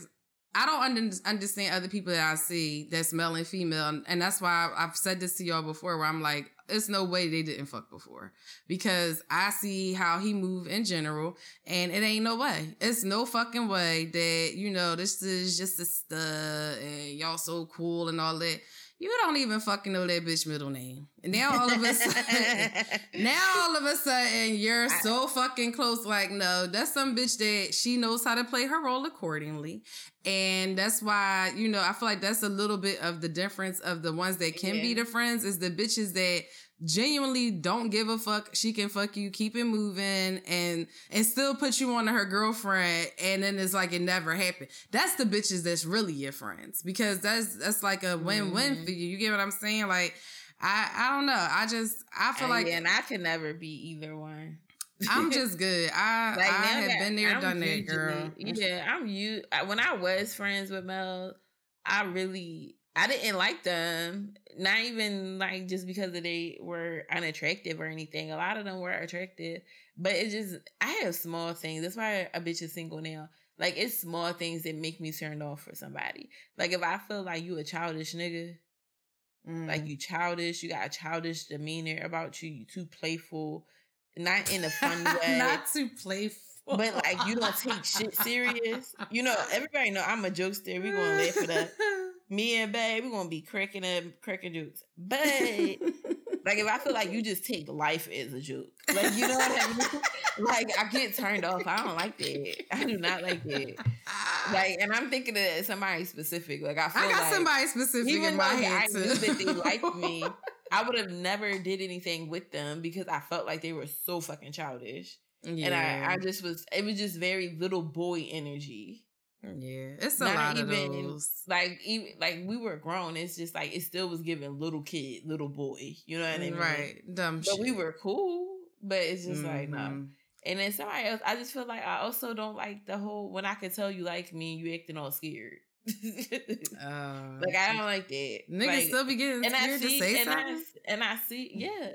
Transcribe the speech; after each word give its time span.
I 0.55 0.67
don't 0.67 0.83
under, 0.83 1.17
understand 1.27 1.75
other 1.75 1.89
people 1.89 2.13
that 2.13 2.33
I 2.33 2.35
see 2.35 2.89
that's 2.91 3.13
male 3.13 3.35
and 3.35 3.47
female, 3.47 4.03
and 4.07 4.23
that's 4.23 4.41
why 4.41 4.71
I've 4.77 4.97
said 4.97 5.21
this 5.21 5.37
to 5.37 5.45
y'all 5.45 5.63
before, 5.63 5.99
where 5.99 6.07
I'm 6.07 6.23
like, 6.23 6.51
it's 6.71 6.89
no 6.89 7.05
way 7.05 7.29
they 7.29 7.43
didn't 7.43 7.67
fuck 7.67 7.91
before 7.91 8.33
because 8.67 9.23
I 9.31 9.51
see 9.51 9.93
how 9.93 10.19
he 10.19 10.33
move 10.35 10.67
in 10.67 10.85
general, 10.85 11.37
and 11.67 11.93
it 11.93 12.03
ain't 12.03 12.25
no 12.25 12.37
way. 12.37 12.77
It's 12.81 13.05
no 13.05 13.27
fucking 13.27 13.69
way 13.69 14.07
that 14.07 14.53
you 14.57 14.71
know 14.71 14.97
this 14.97 15.23
is 15.23 15.59
just 15.59 15.81
a 15.81 15.85
stud 15.85 16.79
and 16.79 17.19
y'all 17.19 17.39
so 17.39 17.67
cool 17.67 18.09
and 18.09 18.21
all 18.21 18.39
that. 18.39 18.61
You 19.01 19.09
don't 19.23 19.39
even 19.39 19.61
fucking 19.61 19.95
know 19.95 20.07
that 20.07 20.27
bitch 20.27 20.47
middle 20.47 20.69
name. 20.69 21.09
And 21.25 21.33
now 21.33 21.59
all 21.59 21.73
of 21.73 21.83
a 21.83 21.95
sudden, 21.95 23.01
now 23.25 23.41
all 23.57 23.75
of 23.75 23.85
a 23.85 23.97
sudden 23.97 24.57
you're 24.57 24.91
so 25.01 25.27
fucking 25.27 25.73
close. 25.73 26.05
Like, 26.05 26.31
no, 26.31 26.67
that's 26.67 26.93
some 26.93 27.17
bitch 27.17 27.39
that 27.39 27.73
she 27.73 27.97
knows 27.97 28.23
how 28.23 28.35
to 28.35 28.45
play 28.45 28.67
her 28.67 28.85
role 28.85 29.07
accordingly. 29.07 29.85
And 30.27 30.77
that's 30.77 31.03
why, 31.03 31.51
you 31.57 31.69
know, 31.69 31.81
I 31.81 31.95
feel 31.95 32.11
like 32.11 32.21
that's 32.21 32.43
a 32.43 32.49
little 32.51 32.77
bit 32.77 33.01
of 33.01 33.23
the 33.23 33.29
difference 33.31 33.81
of 33.81 34.03
the 34.03 34.13
ones 34.13 34.37
that 34.37 34.59
can 34.59 34.75
yeah. 34.75 34.83
be 34.83 34.93
the 34.93 35.07
friends 35.07 35.45
is 35.45 35.59
the 35.59 35.71
bitches 35.71 36.13
that 36.13 36.43
genuinely 36.85 37.51
don't 37.51 37.91
give 37.91 38.09
a 38.09 38.19
fuck. 38.19 38.51
She 38.55 38.73
can 38.73 38.89
fuck 38.89 39.17
you, 39.17 39.31
keep 39.31 39.57
it 39.57 39.65
moving, 39.65 40.41
and 40.47 40.87
and 41.11 41.27
still 41.27 41.55
put 41.55 41.81
you 41.81 41.95
on 41.95 42.07
to 42.07 42.13
her 42.13 42.25
girlfriend, 42.25 43.11
and 43.23 43.43
then 43.43 43.59
it's 43.59 43.75
like 43.75 43.93
it 43.93 44.01
never 44.01 44.35
happened. 44.35 44.69
That's 44.91 45.15
the 45.15 45.25
bitches 45.25 45.63
that's 45.63 45.85
really 45.85 46.13
your 46.13 46.33
friends 46.33 46.83
because 46.83 47.21
that's 47.21 47.57
that's 47.57 47.83
like 47.83 48.05
a 48.05 48.17
win 48.17 48.53
win 48.53 48.75
mm-hmm. 48.75 48.85
for 48.85 48.91
you. 48.91 49.09
You 49.09 49.19
get 49.19 49.31
what 49.31 49.41
I'm 49.41 49.51
saying? 49.51 49.89
Like 49.89 50.15
I 50.61 50.91
I 50.95 51.17
don't 51.17 51.27
know. 51.27 51.33
I 51.33 51.67
just 51.67 51.97
I 52.19 52.33
feel 52.33 52.49
like 52.49 52.67
and 52.67 52.87
I 52.87 53.01
can 53.03 53.23
never 53.23 53.55
be 53.55 53.91
either 53.91 54.17
one. 54.17 54.59
I'm 55.09 55.31
just 55.33 55.59
good. 55.59 55.91
I 55.95 56.35
like, 56.37 56.47
I 56.47 56.67
have 56.67 56.99
been 56.99 57.17
there, 57.17 57.35
I'm 57.35 57.41
done 57.41 57.61
that, 57.61 57.87
girl. 57.87 58.31
Yeah, 58.37 58.87
I'm 58.89 59.07
you. 59.07 59.43
When 59.67 59.81
I 59.81 59.95
was 59.95 60.35
friends 60.35 60.71
with 60.71 60.85
Mel, 60.85 61.35
I 61.87 62.05
really 62.05 62.77
I 62.97 63.07
didn't 63.07 63.39
like 63.39 63.63
them. 63.63 64.35
Not 64.59 64.81
even 64.81 65.39
like 65.39 65.69
just 65.69 65.87
because 65.87 66.13
they 66.13 66.59
were 66.61 67.05
unattractive 67.11 67.81
or 67.81 67.87
anything. 67.87 68.33
A 68.33 68.37
lot 68.37 68.57
of 68.57 68.65
them 68.65 68.81
were 68.81 68.91
attractive, 68.91 69.63
but 69.97 70.13
it 70.13 70.31
just 70.31 70.57
I 70.81 70.91
have 71.03 71.15
small 71.15 71.53
things. 71.53 71.83
That's 71.83 71.97
why 71.97 72.29
a 72.33 72.41
bitch 72.41 72.63
is 72.63 72.75
single 72.75 73.01
now. 73.01 73.29
Like 73.59 73.75
it's 73.77 74.01
small 74.01 74.33
things 74.33 74.63
that 74.63 74.75
make 74.75 75.01
me 75.01 75.13
turned 75.13 75.43
off 75.43 75.63
for 75.63 75.75
somebody. 75.75 76.31
Like 76.57 76.73
if 76.73 76.83
I 76.83 76.99
feel 76.99 77.23
like 77.23 77.45
you 77.45 77.59
a 77.59 77.65
childish 77.65 78.15
nigga, 78.15 78.57
mm. 79.49 79.69
like 79.69 79.87
you 79.87 79.97
childish, 79.97 80.63
you 80.63 80.71
got 80.71 80.87
a 80.87 80.91
childish 80.91 81.45
demeanor 81.45 82.03
about 82.03 82.43
you, 82.43 82.51
you 82.51 82.65
too 82.65 82.87
playful, 82.87 83.67
not 84.17 84.51
in 84.53 84.65
a 84.65 84.71
fun 84.71 85.05
way, 85.23 85.39
not 85.39 85.67
too 85.73 85.91
playful. 86.03 86.41
But 86.67 86.95
like 86.95 87.27
you 87.27 87.35
don't 87.35 87.57
take 87.57 87.85
shit 87.85 88.15
serious. 88.15 88.95
You 89.11 89.25
know, 89.25 89.35
everybody 89.53 89.91
know 89.91 90.05
I'm 90.07 90.25
a 90.25 90.31
jokester. 90.31 90.81
We 90.81 90.91
gonna 90.91 91.17
laugh 91.17 91.37
it 91.37 91.51
up 91.51 91.69
me 92.31 92.63
and 92.63 92.73
babe, 92.73 93.05
we're 93.05 93.11
gonna 93.11 93.29
be 93.29 93.43
cracking 93.43 93.85
up, 93.85 94.05
cracking 94.23 94.55
jokes. 94.55 94.85
But 94.97 95.19
like 95.21 96.59
if 96.59 96.67
I 96.67 96.79
feel 96.79 96.95
like 96.95 97.11
you 97.11 97.23
just 97.23 97.45
take 97.45 97.69
life 97.69 98.09
as 98.09 98.33
a 98.33 98.41
joke, 98.41 98.69
like 98.95 99.13
you 99.15 99.27
know 99.27 99.37
what 99.37 99.51
I 99.51 99.77
mean? 99.77 100.03
like 100.47 100.71
I 100.79 100.89
get 100.89 101.15
turned 101.17 101.45
off. 101.45 101.67
I 101.67 101.79
don't 101.79 101.97
like 101.97 102.17
that. 102.19 102.57
I 102.73 102.85
do 102.85 102.97
not 102.99 103.23
like 103.23 103.43
that. 103.45 103.75
Like, 104.53 104.79
and 104.81 104.93
I'm 104.93 105.11
thinking 105.11 105.37
of 105.37 105.65
somebody 105.65 106.05
specific. 106.05 106.63
Like 106.63 106.79
I 106.79 106.89
feel 106.89 107.03
I 107.03 107.11
got 107.11 107.23
like, 107.23 107.35
somebody 107.35 107.67
specific 107.67 108.15
in 108.15 108.37
my 108.37 108.45
head 108.45 108.85
I 108.85 108.87
too. 108.87 109.01
knew 109.01 109.15
that 109.15 109.39
they 109.39 109.45
liked 109.45 109.97
me. 109.97 110.25
I 110.73 110.85
would 110.85 110.97
have 110.97 111.11
never 111.11 111.59
did 111.59 111.81
anything 111.81 112.29
with 112.29 112.53
them 112.53 112.81
because 112.81 113.09
I 113.09 113.19
felt 113.19 113.45
like 113.45 113.61
they 113.61 113.73
were 113.73 113.89
so 113.89 114.21
fucking 114.21 114.53
childish. 114.53 115.19
Yeah. 115.43 115.67
And 115.67 115.75
I, 115.75 116.13
I 116.13 116.17
just 116.19 116.45
was. 116.45 116.65
It 116.71 116.85
was 116.85 116.97
just 116.97 117.17
very 117.17 117.57
little 117.59 117.83
boy 117.83 118.29
energy. 118.31 119.05
Yeah, 119.43 119.97
it's 119.99 120.21
a 120.21 120.25
Not 120.25 120.35
lot 120.35 120.59
even, 120.59 120.87
of 120.87 120.93
those. 120.93 121.31
Like 121.47 121.81
even 121.85 122.09
like 122.21 122.43
we 122.45 122.57
were 122.57 122.77
grown. 122.77 123.17
It's 123.17 123.37
just 123.37 123.55
like 123.55 123.75
it 123.75 123.83
still 123.83 124.09
was 124.09 124.21
giving 124.21 124.59
little 124.59 124.83
kid, 124.83 125.23
little 125.25 125.49
boy. 125.49 125.97
You 126.05 126.19
know 126.19 126.25
what 126.25 126.35
I 126.35 126.39
mean? 126.39 126.57
Right. 126.57 127.03
Dumb. 127.13 127.39
But 127.39 127.47
shit. 127.47 127.61
we 127.61 127.73
were 127.73 127.95
cool. 128.03 128.59
But 128.83 128.99
it's 128.99 129.25
just 129.25 129.43
mm-hmm. 129.43 129.57
like 129.57 129.69
no. 129.71 130.07
And 130.47 130.59
then 130.59 130.73
somebody 130.73 131.07
else, 131.07 131.21
I 131.25 131.37
just 131.37 131.53
feel 131.53 131.67
like 131.67 131.85
I 131.85 132.01
also 132.01 132.33
don't 132.33 132.57
like 132.57 132.87
the 132.87 132.97
whole 132.97 133.31
when 133.31 133.45
I 133.45 133.55
can 133.55 133.71
tell 133.71 133.91
you 133.91 134.05
like 134.05 134.33
me 134.33 134.55
and 134.55 134.61
you 134.61 134.75
acting 134.75 134.97
all 134.97 135.11
scared. 135.11 135.59
uh, 135.89 135.93
like 137.41 137.57
I 137.57 137.73
don't 137.75 137.85
like 137.85 138.09
that. 138.09 138.41
Niggas 138.51 138.67
like, 138.67 138.85
still 138.85 139.05
be 139.05 139.17
getting 139.17 139.45
and 139.45 139.55
scared 139.55 139.71
I 139.71 139.77
see, 139.77 139.99
to 139.99 140.05
say 140.05 140.21
and 140.21 140.31
something. 140.31 140.65
I, 140.89 140.93
and 140.93 141.05
I 141.05 141.17
see, 141.17 141.51
yeah. 141.55 141.91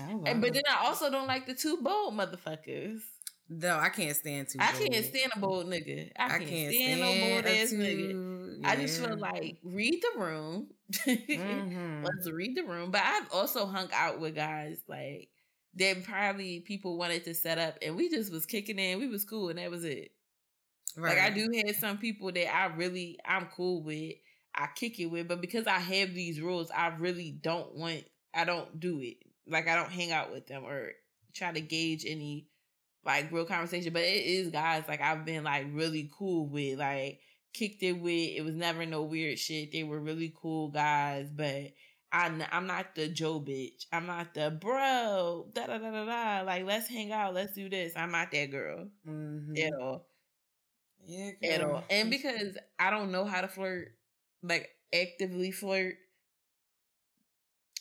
I 0.00 0.30
And, 0.30 0.40
but 0.40 0.54
then 0.54 0.62
I 0.68 0.86
also 0.86 1.10
don't 1.10 1.26
like 1.26 1.46
the 1.46 1.54
two 1.54 1.78
bold 1.78 2.14
motherfuckers. 2.14 3.00
No, 3.48 3.76
I 3.76 3.90
can't 3.90 4.16
stand 4.16 4.48
too. 4.48 4.58
I 4.60 4.72
can't 4.72 5.04
stand 5.04 5.32
a 5.36 5.38
bold 5.38 5.66
nigga. 5.66 6.10
I, 6.18 6.28
can't, 6.28 6.48
can't 6.48 6.74
stand, 6.74 7.00
no 7.00 7.06
bold 7.06 7.46
ass 7.46 7.72
nigga. 7.72 8.60
Yeah. 8.60 8.70
I 8.70 8.76
just 8.76 9.00
feel 9.00 9.18
like 9.18 9.58
read 9.62 10.02
the 10.02 10.20
room. 10.20 10.68
mm-hmm. 10.92 12.04
Let's 12.04 12.30
read 12.30 12.56
the 12.56 12.64
room. 12.64 12.90
But 12.90 13.02
I've 13.04 13.30
also 13.32 13.66
hung 13.66 13.88
out 13.92 14.18
with 14.18 14.34
guys 14.34 14.78
like 14.88 15.28
that 15.76 16.04
probably 16.04 16.60
people 16.60 16.96
wanted 16.96 17.24
to 17.24 17.34
set 17.34 17.58
up, 17.58 17.78
and 17.82 17.96
we 17.96 18.08
just 18.08 18.32
was 18.32 18.46
kicking 18.46 18.78
in. 18.78 18.98
We 18.98 19.08
was 19.08 19.24
cool, 19.24 19.50
and 19.50 19.58
that 19.58 19.70
was 19.70 19.84
it. 19.84 20.12
Right. 20.96 21.16
Like 21.16 21.24
I 21.24 21.30
do 21.30 21.50
have 21.66 21.76
some 21.76 21.98
people 21.98 22.32
that 22.32 22.54
I 22.54 22.66
really 22.66 23.18
I'm 23.26 23.46
cool 23.46 23.82
with. 23.82 24.14
I 24.54 24.68
kick 24.74 25.00
it 25.00 25.06
with, 25.06 25.28
but 25.28 25.40
because 25.40 25.66
I 25.66 25.80
have 25.80 26.14
these 26.14 26.40
rules, 26.40 26.70
I 26.70 26.88
really 26.98 27.32
don't 27.32 27.74
want. 27.74 28.04
I 28.32 28.44
don't 28.44 28.80
do 28.80 29.00
it. 29.00 29.16
Like 29.46 29.68
I 29.68 29.74
don't 29.74 29.90
hang 29.90 30.12
out 30.12 30.32
with 30.32 30.46
them 30.46 30.64
or 30.64 30.92
try 31.34 31.52
to 31.52 31.60
gauge 31.60 32.04
any 32.06 32.46
like 33.04 33.32
real 33.32 33.44
conversation. 33.44 33.92
But 33.92 34.02
it 34.02 34.24
is 34.24 34.50
guys 34.50 34.84
like 34.88 35.00
I've 35.00 35.24
been 35.24 35.44
like 35.44 35.66
really 35.72 36.10
cool 36.16 36.46
with, 36.46 36.78
like 36.78 37.20
kicked 37.52 37.82
it 37.82 37.92
with. 37.92 38.30
It 38.36 38.44
was 38.44 38.54
never 38.54 38.86
no 38.86 39.02
weird 39.02 39.38
shit. 39.38 39.72
They 39.72 39.84
were 39.84 40.00
really 40.00 40.32
cool 40.40 40.68
guys, 40.68 41.30
but. 41.34 41.72
I, 42.16 42.30
I'm 42.52 42.68
not 42.68 42.94
the 42.94 43.08
Joe 43.08 43.40
bitch. 43.40 43.86
I'm 43.92 44.06
not 44.06 44.34
the 44.34 44.52
bro. 44.52 45.48
Da 45.52 45.66
da 45.66 45.78
da 45.78 45.90
da 45.90 46.04
da. 46.04 46.42
Like 46.46 46.64
let's 46.64 46.86
hang 46.86 47.10
out. 47.10 47.34
Let's 47.34 47.54
do 47.54 47.68
this. 47.68 47.94
I'm 47.96 48.12
not 48.12 48.30
that 48.30 48.52
girl 48.52 48.86
mm-hmm. 49.04 49.56
at 49.56 49.74
all. 49.74 50.06
Yeah, 51.04 51.30
girl. 51.42 51.50
at 51.50 51.62
all. 51.62 51.84
And 51.90 52.10
because 52.10 52.56
I 52.78 52.90
don't 52.90 53.10
know 53.10 53.24
how 53.24 53.40
to 53.40 53.48
flirt, 53.48 53.88
like 54.44 54.70
actively 54.94 55.50
flirt. 55.50 55.96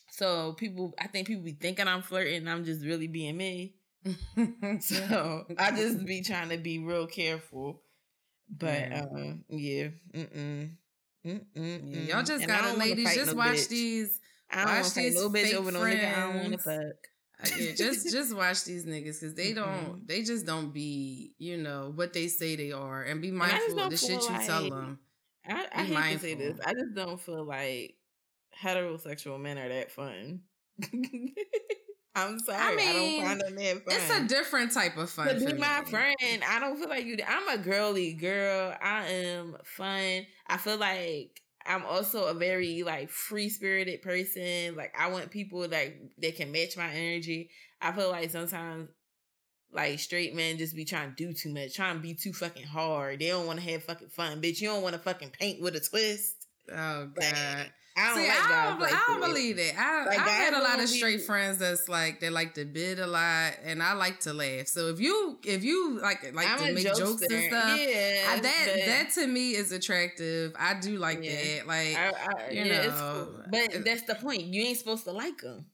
So 0.09 0.53
people, 0.53 0.93
I 0.99 1.07
think 1.07 1.28
people 1.28 1.43
be 1.43 1.53
thinking 1.53 1.88
I'm 1.88 2.01
flirting. 2.01 2.47
I'm 2.47 2.65
just 2.65 2.84
really 2.84 3.07
being 3.07 3.38
me. 3.38 3.76
so 4.80 5.45
I 5.58 5.72
just 5.72 6.06
be 6.06 6.22
trying 6.22 6.49
to 6.49 6.58
be 6.58 6.80
real 6.80 7.08
careful. 7.08 7.82
But 8.49 8.80
yeah, 8.80 9.06
uh, 9.06 9.34
yeah. 9.49 9.88
Mm-mm. 10.14 10.72
Mm-mm. 11.26 12.08
y'all 12.08 12.24
just 12.24 12.45
gotta, 12.45 12.78
ladies, 12.78 13.16
just 13.16 13.32
no 13.32 13.38
watch 13.38 13.56
bitch. 13.56 13.68
these. 13.70 14.20
I 14.51 14.66
don't 14.66 14.76
watch 14.76 14.93
these 14.93 15.16
no 15.16 15.30
bitch 15.30 15.54
over 15.54 15.72
no 15.72 15.80
nigga. 15.80 16.18
I 16.18 16.20
don't 16.22 16.36
want 16.36 16.51
to 16.54 16.58
fuck. 16.58 16.82
Uh, 17.43 17.47
yeah, 17.58 17.72
just 17.76 18.12
just 18.12 18.36
watch 18.36 18.64
these 18.66 18.86
niggas 18.86 19.20
because 19.20 19.34
they 19.34 19.54
don't 19.54 19.68
mm-hmm. 19.68 20.06
they 20.06 20.22
just 20.22 20.45
don't 20.45 20.74
be 20.74 21.34
you 21.39 21.58
know 21.58 21.91
what 21.95 22.14
they 22.14 22.28
say 22.28 22.56
they 22.56 22.72
are 22.72 23.04
and 23.04 23.22
be 23.22 23.32
mindful 23.32 23.80
of 23.80 23.89
the 23.89 23.97
shit 23.97 24.22
like, 24.22 24.41
you 24.41 24.47
tell 24.47 24.70
them. 24.70 24.99
I, 25.47 25.66
I 25.74 25.84
hate 25.84 25.93
mindful. 25.93 26.14
to 26.14 26.20
say 26.20 26.34
this. 26.36 26.60
I 26.66 26.74
just 26.74 26.93
don't 26.95 27.20
feel 27.20 27.43
like 27.43 27.95
heterosexual 28.62 29.39
men 29.39 29.58
are 29.58 29.70
that 29.70 29.91
fun. 29.91 30.41
I'm 32.16 32.39
sorry. 32.39 32.59
I, 32.59 32.76
mean, 32.76 33.24
I 33.24 33.28
don't 33.30 33.41
find 33.41 33.57
them 33.57 33.82
fun. 33.82 33.95
It's 33.95 34.09
a 34.09 34.28
different 34.28 34.72
type 34.72 34.97
of 34.97 35.09
fun. 35.09 35.28
To 35.28 35.45
be 35.45 35.53
my 35.53 35.84
friend, 35.86 36.43
I 36.47 36.59
don't 36.59 36.78
feel 36.78 36.89
like 36.89 37.05
you. 37.05 37.18
I'm 37.28 37.59
a 37.59 37.61
girly 37.61 38.14
girl. 38.14 38.76
I 38.82 39.07
am 39.07 39.57
fun. 39.64 40.26
I 40.47 40.57
feel 40.57 40.78
like 40.78 41.41
I'm 41.66 41.86
also 41.86 42.26
a 42.26 42.34
very 42.34 42.84
like 42.84 43.09
free 43.09 43.49
spirited 43.49 44.01
person. 44.01 44.76
Like 44.76 44.93
I 44.97 45.09
want 45.09 45.32
people 45.32 45.61
like 45.61 45.99
that 46.20 46.36
can 46.36 46.51
match 46.51 46.78
my 46.78 46.89
energy. 46.89 47.49
I 47.82 47.91
feel 47.91 48.09
like 48.09 48.30
sometimes 48.30 48.89
like 49.72 49.99
straight 49.99 50.36
men 50.36 50.57
just 50.57 50.76
be 50.76 50.86
trying 50.86 51.16
to 51.16 51.16
do 51.16 51.34
too 51.34 51.51
much, 51.51 51.76
trying 51.76 51.95
to 51.95 52.01
be 52.01 52.14
too 52.14 52.34
fucking 52.34 52.68
hard. 52.68 53.20
They 53.20 53.30
don't 53.30 53.47
want 53.47 53.59
to 53.59 53.72
have 53.72 53.84
fucking 53.84 54.09
fun, 54.09 54.41
bitch. 54.41 54.61
You 54.61 54.70
don't 54.70 54.84
want 54.84 54.93
to 54.93 55.01
fucking 55.01 55.32
paint 55.32 55.61
with 55.61 55.76
a 55.76 55.80
twist. 55.80 56.47
Oh 56.72 57.07
god. 57.07 57.72
I 57.96 58.08
don't, 58.08 58.18
See, 58.18 58.28
like 58.28 58.38
I 58.39 58.70
don't, 58.70 58.80
like 58.80 58.94
I 58.94 59.04
don't 59.08 59.22
believe 59.22 59.60
it. 59.60 59.76
I, 59.78 60.06
like, 60.06 60.20
I've 60.20 60.28
had 60.28 60.54
a 60.56 60.62
lot 60.62 60.80
of 60.80 60.89
straight 60.89 61.22
friends 61.22 61.60
that's 61.60 61.88
like 61.88 62.20
they 62.20 62.32
like 62.32 62.56
to 62.56 62.66
bid 62.66 62.98
a 62.98 63.06
lot, 63.06 63.54
and 63.64 63.84
I 63.84 63.94
like 63.94 64.20
to 64.22 64.34
laugh. 64.34 64.68
So 64.68 64.88
if 64.88 65.00
you 65.00 65.38
if 65.46 65.64
you 65.64 66.00
like 66.02 66.34
like 66.34 66.48
I'm 66.48 66.58
to 66.58 66.74
make 66.74 66.88
jokester. 66.88 66.98
jokes 66.98 67.22
and 67.22 67.44
stuff, 67.44 67.80
yeah, 67.80 68.26
I, 68.30 68.39
that 68.41 68.82
that 68.86 69.12
to 69.12 69.28
me 69.28 69.52
is 69.52 69.72
attractive. 69.72 70.56
I 70.58 70.74
do 70.74 70.98
like 70.98 71.24
yeah. 71.24 71.36
that. 71.36 71.68
Like 71.68 71.96
I, 71.96 72.50
you 72.50 72.64
yeah, 72.64 72.88
know, 72.88 73.28
cool. 73.32 73.44
but 73.52 73.86
that's 73.86 74.04
the 74.04 74.16
point. 74.16 74.41
You 74.41 74.64
ain't 74.64 74.80
supposed 74.80 75.04
to 75.04 75.12
like 75.12 75.38
them. 75.41 75.68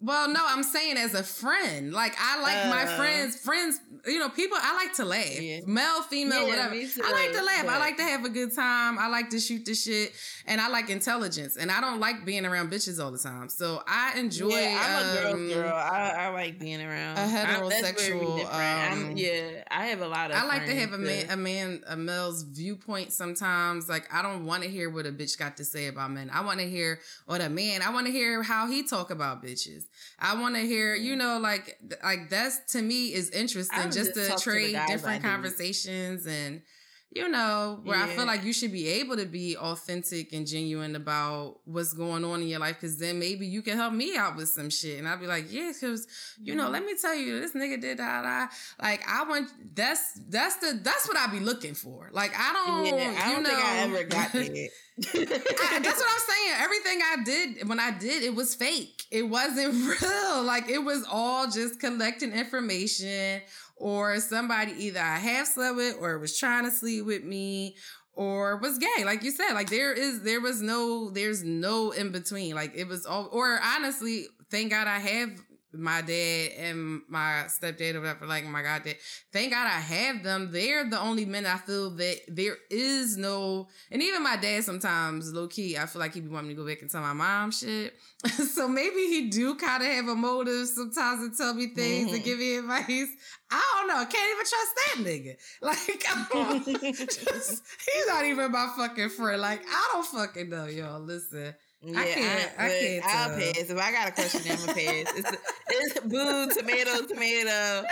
Well, 0.00 0.28
no, 0.28 0.40
I'm 0.46 0.62
saying 0.62 0.96
as 0.96 1.14
a 1.14 1.24
friend. 1.24 1.92
Like 1.92 2.14
I 2.20 2.40
like 2.40 2.66
uh, 2.66 2.68
my 2.70 2.96
friends, 2.96 3.40
friends, 3.40 3.80
you 4.06 4.20
know, 4.20 4.28
people 4.28 4.56
I 4.60 4.74
like 4.74 4.94
to 4.94 5.04
laugh. 5.04 5.40
Yeah. 5.40 5.60
Male, 5.66 6.02
female, 6.02 6.42
yeah, 6.42 6.48
whatever. 6.48 6.74
I 6.74 7.12
like 7.12 7.32
to 7.32 7.42
laugh. 7.42 7.66
But... 7.66 7.74
I 7.74 7.78
like 7.78 7.96
to 7.96 8.04
have 8.04 8.24
a 8.24 8.28
good 8.28 8.54
time. 8.54 8.96
I 8.98 9.08
like 9.08 9.30
to 9.30 9.40
shoot 9.40 9.64
the 9.64 9.74
shit. 9.74 10.12
And 10.46 10.60
I 10.60 10.68
like 10.68 10.88
intelligence. 10.88 11.56
And 11.56 11.72
I 11.72 11.80
don't 11.80 11.98
like 11.98 12.24
being 12.24 12.46
around 12.46 12.70
bitches 12.70 13.02
all 13.02 13.10
the 13.10 13.18
time. 13.18 13.48
So 13.48 13.82
I 13.88 14.16
enjoy 14.16 14.50
yeah, 14.50 14.80
I'm 14.80 15.02
um, 15.02 15.10
a 15.10 15.20
girl 15.20 15.32
um, 15.32 15.48
girl. 15.48 15.74
I, 15.74 16.10
I, 16.10 16.28
like 16.28 16.60
being 16.60 16.80
around 16.80 17.18
a 17.18 17.26
heterosexual 17.26 18.44
um, 18.54 19.16
yeah, 19.16 19.64
I 19.70 19.86
have 19.86 20.00
a 20.00 20.08
lot 20.08 20.30
of 20.30 20.36
I 20.36 20.46
like 20.46 20.66
to 20.66 20.74
have 20.76 20.92
a 20.92 20.98
man 20.98 21.30
a 21.30 21.36
man 21.36 21.82
a 21.88 21.96
male's 21.96 22.44
viewpoint 22.44 23.12
sometimes. 23.12 23.88
Like 23.88 24.12
I 24.14 24.22
don't 24.22 24.46
want 24.46 24.62
to 24.62 24.68
hear 24.68 24.90
what 24.90 25.06
a 25.06 25.12
bitch 25.12 25.36
got 25.38 25.56
to 25.56 25.64
say 25.64 25.88
about 25.88 26.12
men. 26.12 26.30
I 26.32 26.42
want 26.42 26.60
to 26.60 26.68
hear 26.68 27.00
what 27.26 27.40
a 27.40 27.48
man, 27.48 27.82
I 27.82 27.90
want 27.92 28.06
to 28.06 28.12
hear 28.12 28.44
how 28.44 28.68
he 28.68 28.84
talk 28.84 29.10
about 29.10 29.42
bitches. 29.42 29.87
I 30.18 30.40
want 30.40 30.56
to 30.56 30.62
hear, 30.62 30.94
you 30.94 31.16
know, 31.16 31.38
like 31.38 31.78
like 32.02 32.28
that's 32.30 32.72
to 32.72 32.82
me 32.82 33.12
is 33.12 33.30
interesting 33.30 33.90
just, 33.90 34.14
just, 34.14 34.38
to 34.38 34.42
trade 34.42 34.74
to 34.74 34.84
different 34.86 35.22
conversations 35.22 36.26
and 36.26 36.62
you 37.10 37.28
know, 37.28 37.80
where 37.84 37.96
yeah. 37.96 38.04
I 38.04 38.08
feel 38.08 38.26
like 38.26 38.44
you 38.44 38.52
should 38.52 38.70
be 38.70 38.86
able 38.86 39.16
to 39.16 39.24
be 39.24 39.56
authentic 39.56 40.32
and 40.34 40.46
genuine 40.46 40.94
about 40.94 41.60
what's 41.64 41.94
going 41.94 42.22
on 42.24 42.42
in 42.42 42.48
your 42.48 42.60
life. 42.60 42.80
Cause 42.80 42.98
then 42.98 43.18
maybe 43.18 43.46
you 43.46 43.62
can 43.62 43.76
help 43.76 43.94
me 43.94 44.16
out 44.16 44.36
with 44.36 44.48
some 44.50 44.68
shit. 44.68 44.98
And 44.98 45.08
I'd 45.08 45.20
be 45.20 45.26
like, 45.26 45.50
yeah, 45.50 45.72
cause 45.80 46.06
you 46.40 46.54
know, 46.54 46.64
mm-hmm. 46.64 46.72
let 46.72 46.84
me 46.84 46.94
tell 47.00 47.14
you, 47.14 47.40
this 47.40 47.54
nigga 47.54 47.80
did 47.80 47.98
that. 47.98 48.26
I 48.26 48.48
like, 48.82 49.00
I 49.08 49.24
want, 49.24 49.50
that's, 49.74 50.20
that's 50.28 50.56
the, 50.56 50.78
that's 50.82 51.08
what 51.08 51.16
I'd 51.16 51.32
be 51.32 51.40
looking 51.40 51.74
for. 51.74 52.10
Like, 52.12 52.32
I 52.36 52.52
don't, 52.52 52.86
yeah, 52.86 53.14
I 53.24 53.32
don't 53.32 53.42
know, 53.42 53.48
think 53.48 53.64
I 53.64 53.76
ever 53.78 54.04
got 54.04 54.34
it. 54.34 54.70
I, 54.98 55.80
that's 55.82 56.00
what 56.00 56.08
I'm 56.10 56.20
saying. 56.28 56.54
Everything 56.60 57.00
I 57.02 57.22
did 57.24 57.68
when 57.68 57.80
I 57.80 57.90
did 57.92 58.22
it 58.22 58.34
was 58.34 58.54
fake. 58.54 59.04
It 59.10 59.22
wasn't 59.22 59.74
real. 60.02 60.42
Like 60.42 60.68
it 60.68 60.78
was 60.78 61.04
all 61.10 61.50
just 61.50 61.80
collecting 61.80 62.32
information 62.32 63.40
or 63.78 64.18
somebody 64.20 64.72
either 64.72 65.00
I 65.00 65.16
half 65.18 65.48
slept 65.48 65.76
with 65.76 65.96
or 66.00 66.18
was 66.18 66.38
trying 66.38 66.64
to 66.64 66.70
sleep 66.70 67.06
with 67.06 67.24
me 67.24 67.76
or 68.12 68.56
was 68.56 68.78
gay. 68.78 69.04
Like 69.04 69.22
you 69.22 69.30
said 69.30 69.54
like 69.54 69.70
there 69.70 69.92
is 69.92 70.22
there 70.22 70.40
was 70.40 70.60
no 70.60 71.10
there's 71.10 71.42
no 71.44 71.90
in 71.92 72.12
between. 72.12 72.54
Like 72.54 72.72
it 72.74 72.88
was 72.88 73.06
all 73.06 73.28
or 73.32 73.58
honestly 73.62 74.26
thank 74.50 74.70
god 74.70 74.86
i 74.88 74.98
have 74.98 75.30
my 75.72 76.00
dad 76.00 76.50
and 76.58 77.02
my 77.08 77.44
stepdad 77.48 77.94
or 77.94 78.00
whatever, 78.00 78.26
like 78.26 78.46
my 78.46 78.62
goddad. 78.62 78.96
Thank 79.32 79.52
God 79.52 79.66
I 79.66 79.80
have 79.80 80.22
them. 80.22 80.50
They're 80.50 80.88
the 80.88 80.98
only 80.98 81.26
men 81.26 81.44
I 81.46 81.58
feel 81.58 81.90
that 81.90 82.20
there 82.28 82.56
is 82.70 83.16
no, 83.16 83.68
and 83.90 84.02
even 84.02 84.22
my 84.22 84.36
dad 84.36 84.64
sometimes, 84.64 85.32
low 85.32 85.46
key, 85.46 85.76
I 85.76 85.86
feel 85.86 86.00
like 86.00 86.14
he 86.14 86.20
be 86.20 86.28
wanting 86.28 86.48
me 86.48 86.54
to 86.54 86.60
go 86.62 86.66
back 86.66 86.80
and 86.80 86.90
tell 86.90 87.02
my 87.02 87.12
mom 87.12 87.50
shit. 87.50 87.94
so 88.28 88.66
maybe 88.66 89.06
he 89.06 89.28
do 89.28 89.54
kind 89.56 89.82
of 89.82 89.88
have 89.88 90.08
a 90.08 90.14
motive 90.14 90.66
sometimes 90.68 91.28
to 91.28 91.36
tell 91.36 91.54
me 91.54 91.68
things 91.68 92.06
mm-hmm. 92.06 92.14
and 92.16 92.24
give 92.24 92.38
me 92.38 92.56
advice. 92.56 93.08
I 93.50 93.74
don't 93.78 93.88
know. 93.88 93.96
I 93.96 94.04
can't 94.04 94.30
even 94.32 94.46
trust 94.46 94.74
that 94.76 94.96
nigga. 95.04 95.36
Like, 95.60 97.06
just, 97.08 97.62
he's 97.84 98.06
not 98.06 98.24
even 98.24 98.52
my 98.52 98.72
fucking 98.76 99.10
friend. 99.10 99.40
Like, 99.40 99.62
I 99.68 99.90
don't 99.92 100.06
fucking 100.06 100.48
know, 100.48 100.66
y'all. 100.66 101.00
Listen. 101.00 101.54
Yeah, 101.80 102.00
I 102.00 102.04
can't. 102.06 102.52
I, 102.58 102.64
I 102.64 102.68
can't. 102.68 103.04
I'll 103.04 103.38
pass. 103.38 103.56
If 103.56 103.78
I 103.78 103.92
got 103.92 104.08
a 104.08 104.10
question, 104.10 104.40
I'm 104.50 104.58
gonna 104.58 104.74
pass. 104.74 105.12
It's, 105.16 105.30
it's 105.70 106.00
boo, 106.00 106.50
tomato, 106.50 107.06
tomato. 107.06 107.84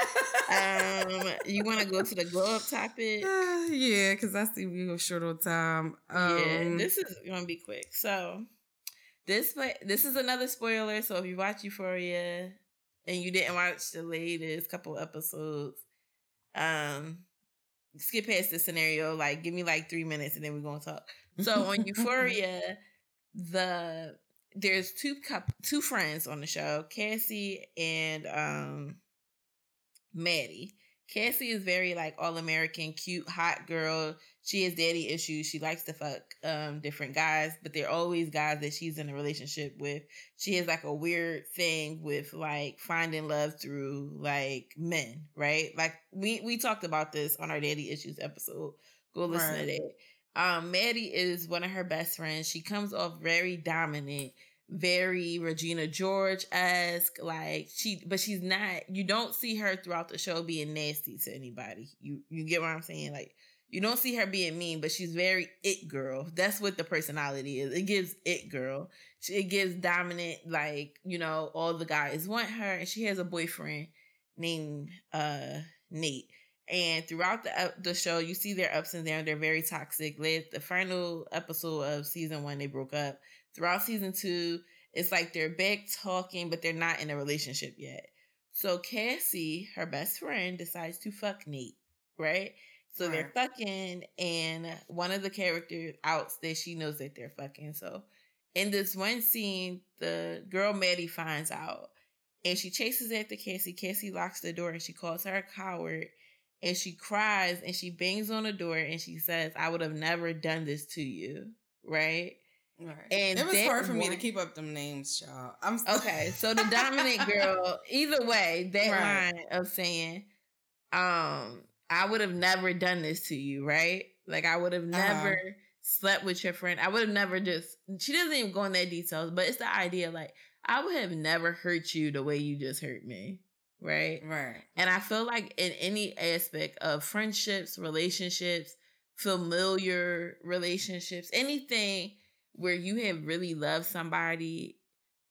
Um, 0.51 1.32
you 1.47 1.62
want 1.62 1.80
to 1.80 1.87
go 1.87 2.03
to 2.03 2.14
the 2.14 2.24
glow 2.24 2.57
up 2.57 2.66
topic? 2.66 3.24
Uh, 3.24 3.66
yeah, 3.70 4.14
because 4.14 4.34
I 4.34 4.45
see 4.47 4.66
we 4.66 4.87
go 4.87 4.97
short 4.97 5.22
on 5.22 5.39
time. 5.39 5.95
Um, 6.11 6.39
yeah, 6.39 6.76
this 6.76 6.99
is 6.99 7.16
gonna 7.24 7.47
be 7.47 7.57
quick. 7.64 7.87
So, 7.93 8.45
this 9.26 9.57
this 9.82 10.05
is 10.05 10.16
another 10.16 10.49
spoiler. 10.49 11.01
So 11.03 11.16
if 11.16 11.26
you 11.26 11.37
watch 11.37 11.62
Euphoria 11.62 12.51
and 13.07 13.16
you 13.16 13.30
didn't 13.30 13.55
watch 13.55 13.93
the 13.93 14.03
latest 14.03 14.68
couple 14.68 14.99
episodes, 14.99 15.78
um, 16.57 17.18
skip 17.99 18.26
past 18.26 18.51
the 18.51 18.59
scenario. 18.59 19.14
Like, 19.14 19.45
give 19.45 19.55
me 19.55 19.62
like 19.62 19.89
three 19.89 20.05
minutes, 20.05 20.34
and 20.34 20.45
then 20.45 20.55
we're 20.55 20.68
gonna 20.68 20.80
talk. 20.80 21.09
So 21.39 21.66
on 21.66 21.84
Euphoria 21.87 22.78
the 23.37 24.16
there's 24.55 24.93
two 24.93 25.16
cup 25.16 25.53
two 25.62 25.80
friends 25.80 26.26
on 26.26 26.41
the 26.41 26.47
show, 26.47 26.84
Cassie 26.91 27.66
and 27.76 28.26
um 28.26 28.97
Maddy. 30.14 30.74
Cassie 31.12 31.51
is 31.51 31.62
very 31.62 31.95
like 31.95 32.16
all 32.18 32.37
American, 32.37 32.93
cute, 32.93 33.28
hot 33.28 33.66
girl. 33.68 34.16
She 34.43 34.64
has 34.64 34.74
daddy 34.74 35.09
issues. 35.09 35.47
She 35.47 35.59
likes 35.59 35.84
to 35.84 35.93
fuck 35.93 36.22
um 36.43 36.80
different 36.80 37.14
guys, 37.14 37.53
but 37.62 37.74
they're 37.74 37.91
always 37.91 38.30
guys 38.30 38.61
that 38.61 38.72
she's 38.72 38.99
in 38.99 39.11
a 39.11 39.14
relationship 39.14 39.76
with. 39.78 40.03
She 40.37 40.55
has 40.55 40.66
like 40.66 40.84
a 40.84 40.95
weird 40.95 41.47
thing 41.55 42.03
with 42.03 42.32
like 42.32 42.78
finding 42.80 43.28
love 43.28 43.61
through 43.61 44.16
like 44.18 44.72
men, 44.76 45.26
right? 45.37 45.70
Like 45.76 45.95
we 46.11 46.41
we 46.43 46.57
talked 46.57 46.84
about 46.84 47.12
this 47.12 47.37
on 47.37 47.51
our 47.51 47.61
daddy 47.61 47.91
issues 47.91 48.18
episode. 48.18 48.72
Go 49.14 49.26
listen 49.26 49.51
right. 49.51 49.61
to 49.61 49.66
that. 49.66 49.91
Um, 50.37 50.70
Maddy 50.70 51.07
is 51.07 51.49
one 51.49 51.64
of 51.64 51.70
her 51.70 51.82
best 51.82 52.18
friends. 52.18 52.47
She 52.47 52.61
comes 52.61 52.93
off 52.93 53.20
very 53.22 53.57
dominant, 53.57 54.32
very 54.68 55.39
Regina 55.39 55.87
George 55.87 56.45
esque. 56.53 57.16
Like 57.22 57.68
she, 57.74 58.03
but 58.07 58.20
she's 58.20 58.43
not. 58.43 58.89
You 58.91 59.03
don't 59.03 59.34
see 59.34 59.57
her 59.57 59.76
throughout 59.76 60.11
the 60.11 60.18
show 60.18 60.43
being 60.43 60.74
nasty 60.74 61.16
to 61.24 61.34
anybody. 61.34 61.89
You 62.01 62.20
you 62.28 62.45
get 62.45 62.61
what 62.61 62.68
I'm 62.68 62.82
saying? 62.82 63.12
Like 63.12 63.34
you 63.70 63.80
don't 63.80 63.99
see 63.99 64.14
her 64.16 64.26
being 64.26 64.59
mean, 64.59 64.82
but 64.82 64.93
she's 64.93 65.14
very 65.14 65.49
it 65.64 65.89
girl. 65.89 66.28
That's 66.34 66.61
what 66.61 66.76
the 66.76 66.84
personality 66.84 67.61
is. 67.61 67.72
It 67.72 67.87
gives 67.87 68.14
it 68.26 68.51
girl. 68.51 68.91
It 69.28 69.45
gives 69.45 69.74
dominant. 69.74 70.41
Like 70.47 71.01
you 71.03 71.18
know, 71.18 71.51
all 71.55 71.72
the 71.72 71.87
guys 71.87 72.28
want 72.28 72.49
her, 72.49 72.72
and 72.74 72.89
she 72.89 73.05
has 73.05 73.18
a 73.18 73.24
boyfriend 73.24 73.89
named 74.37 74.91
uh 75.14 75.61
Nate 75.91 76.28
and 76.69 77.07
throughout 77.07 77.45
the 77.45 77.61
uh, 77.61 77.71
the 77.81 77.95
show, 77.95 78.19
you 78.19 78.35
see 78.35 78.53
their 78.53 78.75
ups 78.75 78.95
and 78.95 79.07
downs. 79.07 79.27
They're 79.27 79.37
very 79.37 79.62
toxic. 79.62 80.17
Like 80.19 80.51
the 80.51 80.61
final 80.61 81.27
episode 81.33 81.83
of 81.83 82.07
season 82.07 82.43
one, 82.43 82.59
they 82.59 82.67
broke 82.67 82.95
up. 82.95 83.19
Throughout 83.55 83.83
season 83.83 84.12
two, 84.12 84.61
it's 84.93 85.12
like 85.12 85.33
they're 85.33 85.49
back 85.51 85.87
talking, 86.03 86.51
but 86.51 86.62
they're 86.62 86.73
not 86.73 87.01
in 87.01 87.11
a 87.11 87.17
relationship 87.17 87.75
yet. 87.79 88.07
So 88.53 88.79
Cassie, 88.79 89.69
her 89.77 89.87
best 89.87 90.19
friend, 90.19 90.59
decides 90.59 90.99
to 91.01 91.12
fuck 91.12 91.47
Nate, 91.47 91.77
right? 92.19 92.53
So 92.95 93.07
right. 93.07 93.12
they're 93.12 93.33
fucking, 93.35 94.05
and 94.19 94.67
one 94.89 95.12
of 95.12 95.23
the 95.23 95.31
characters 95.31 95.95
outs 96.03 96.39
that 96.43 96.57
she 96.57 96.75
knows 96.75 96.99
that 96.99 97.14
they're 97.14 97.35
fucking. 97.37 97.75
So 97.75 98.05
in 98.55 98.71
this 98.71 98.97
one 98.97 99.21
scene, 99.21 99.83
the 99.99 100.43
girl 100.49 100.73
Maddy 100.73 101.07
finds 101.07 101.51
out, 101.51 101.91
and 102.45 102.57
she 102.57 102.71
chases 102.71 103.12
after 103.12 103.37
Cassie. 103.37 103.75
Cassie 103.75 104.11
locks 104.11 104.41
the 104.41 104.55
door, 104.55 104.71
and 104.71 104.81
she 104.81 104.95
calls 104.95 105.25
her 105.25 105.37
a 105.37 105.43
coward 105.43 106.07
and 106.67 106.77
she 106.77 106.93
cries 106.93 107.62
and 107.64 107.75
she 107.75 107.91
bangs 107.91 108.31
on 108.31 108.43
the 108.43 108.53
door 108.53 108.77
and 108.77 109.01
she 109.01 109.19
says, 109.19 109.53
I 109.57 109.69
would 109.69 109.81
have 109.81 109.95
never 109.95 110.33
done 110.33 110.64
this 110.64 110.87
to 110.95 111.03
you. 111.03 111.47
Right? 111.85 112.37
Right. 112.81 112.97
And 113.11 113.39
it 113.39 113.47
was 113.47 113.62
hard 113.62 113.87
for 113.87 113.93
one, 113.93 114.01
me 114.01 114.09
to 114.11 114.17
keep 114.17 114.37
up 114.37 114.55
them 114.55 114.75
names, 114.75 115.23
y'all. 115.25 115.55
I'm 115.62 115.79
okay. 115.97 116.33
So 116.35 116.53
the 116.53 116.64
dominant 116.71 117.27
girl, 117.27 117.79
either 117.89 118.27
way, 118.27 118.71
that 118.73 118.91
right. 118.91 119.33
line 119.33 119.45
of 119.51 119.69
saying, 119.69 120.25
um, 120.93 121.62
I 121.89 122.07
would 122.11 122.21
have 122.21 122.35
never 122.35 122.75
done 122.75 123.01
this 123.01 123.29
to 123.29 123.37
you, 123.37 123.64
right? 123.64 124.07
Like 124.27 124.45
I 124.45 124.57
would 124.57 124.73
have 124.73 124.85
never 124.85 125.33
uh-huh. 125.33 125.51
slept 125.83 126.25
with 126.25 126.43
your 126.43 126.53
friend. 126.53 126.81
I 126.81 126.89
would 126.89 127.03
have 127.03 127.11
never 127.11 127.39
just 127.41 127.77
she 128.01 128.12
doesn't 128.12 128.35
even 128.35 128.53
go 128.53 128.64
in 128.64 128.73
that 128.73 128.91
details, 128.91 129.31
but 129.31 129.47
it's 129.47 129.59
the 129.59 129.75
idea 129.75 130.11
like 130.11 130.35
I 130.64 130.85
would 130.85 130.97
have 130.97 131.12
never 131.12 131.53
hurt 131.53 131.95
you 131.95 132.11
the 132.11 132.25
way 132.25 132.37
you 132.37 132.59
just 132.59 132.83
hurt 132.83 133.07
me 133.07 133.41
right? 133.87 134.20
Right. 134.24 134.62
And 134.76 134.91
I 134.91 134.99
feel 134.99 135.24
like 135.24 135.55
in 135.57 135.72
any 135.72 136.16
aspect 136.18 136.78
of 136.78 137.05
friendships, 137.05 137.78
relationships, 137.78 138.74
familiar 139.14 140.37
relationships, 140.45 141.30
anything 141.32 142.12
where 142.53 142.74
you 142.74 143.05
have 143.05 143.26
really 143.26 143.55
loved 143.55 143.87
somebody 143.87 144.76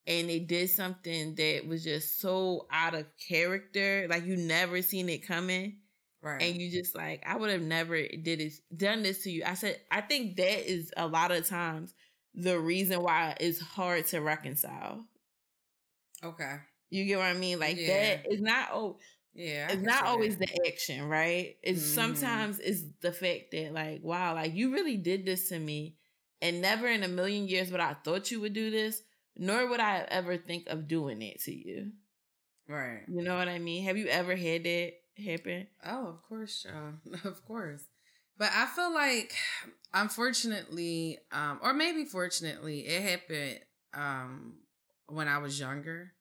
and 0.08 0.30
they 0.30 0.40
did 0.40 0.70
something 0.70 1.36
that 1.36 1.68
was 1.68 1.84
just 1.84 2.20
so 2.20 2.68
out 2.72 2.96
of 2.96 3.06
character, 3.28 4.08
like 4.10 4.26
you 4.26 4.38
never 4.38 4.82
seen 4.82 5.10
it 5.10 5.28
coming. 5.28 5.78
Right. 6.22 6.42
And 6.42 6.60
you 6.60 6.72
just 6.72 6.96
like, 6.96 7.24
I 7.28 7.38
would 7.38 7.52
have 7.52 7.62
never 7.62 7.96
did 7.96 8.42
it 8.42 8.54
done 8.76 9.04
this 9.04 9.24
to 9.24 9.32
you. 9.32 9.44
I 9.46 9.54
said, 9.54 9.80
I 9.92 10.02
think 10.02 10.38
that 10.38 10.72
is 10.72 10.92
a 10.98 11.08
lot 11.08 11.32
of 11.32 11.48
times 11.48 11.94
the 12.34 12.60
reason 12.60 13.02
why 13.02 13.36
it's 13.40 13.60
hard 13.60 14.08
to 14.08 14.22
reconcile. 14.22 15.06
Okay. 16.24 16.56
You 16.90 17.06
get 17.06 17.18
what 17.18 17.26
I 17.26 17.34
mean? 17.34 17.60
Like 17.60 17.78
yeah. 17.78 17.88
that 17.88 18.32
is 18.32 18.42
not 18.42 18.70
oh 18.74 18.98
yeah, 19.36 19.70
it's 19.70 19.84
not 19.84 20.06
always 20.06 20.38
that. 20.38 20.48
the 20.48 20.68
action, 20.68 21.10
right? 21.10 21.58
It's 21.62 21.82
mm. 21.82 21.96
sometimes 21.96 22.60
it's 22.60 22.84
the 23.02 23.12
fact 23.12 23.52
that 23.52 23.74
like, 23.74 24.00
wow, 24.02 24.34
like 24.34 24.56
you 24.56 24.72
really 24.72 24.96
did 24.96 25.26
this 25.26 25.50
to 25.50 25.60
me, 25.60 25.98
and 26.42 26.62
never 26.62 26.88
in 26.88 27.04
a 27.04 27.10
million 27.10 27.48
years 27.48 27.70
would 27.70 27.82
I 27.82 27.96
thought 28.06 28.32
you 28.32 28.40
would 28.40 28.54
do 28.54 28.72
this, 28.72 29.02
nor 29.36 29.68
would 29.68 29.82
I 29.82 30.06
ever 30.08 30.38
think 30.38 30.68
of 30.68 30.88
doing 30.88 31.22
it 31.22 31.42
to 31.44 31.54
you. 31.54 31.92
Right. 32.68 33.02
You 33.10 33.24
know 33.24 33.36
what 33.36 33.50
I 33.50 33.60
mean? 33.60 33.84
Have 33.84 33.98
you 33.98 34.08
ever 34.08 34.36
had 34.38 34.64
that 34.64 34.94
happen? 35.18 35.68
Oh, 35.86 36.08
of 36.08 36.24
course, 36.24 36.66
y'all. 36.66 37.20
of 37.30 37.46
course. 37.46 37.84
But 38.38 38.52
I 38.54 38.66
feel 38.68 38.94
like, 38.94 39.34
unfortunately, 39.94 41.20
um, 41.34 41.60
or 41.62 41.74
maybe 41.74 42.06
fortunately, 42.06 42.88
it 42.88 43.02
happened 43.02 43.60
um, 43.94 44.54
when 45.08 45.28
I 45.28 45.40
was 45.40 45.60
younger 45.60 46.14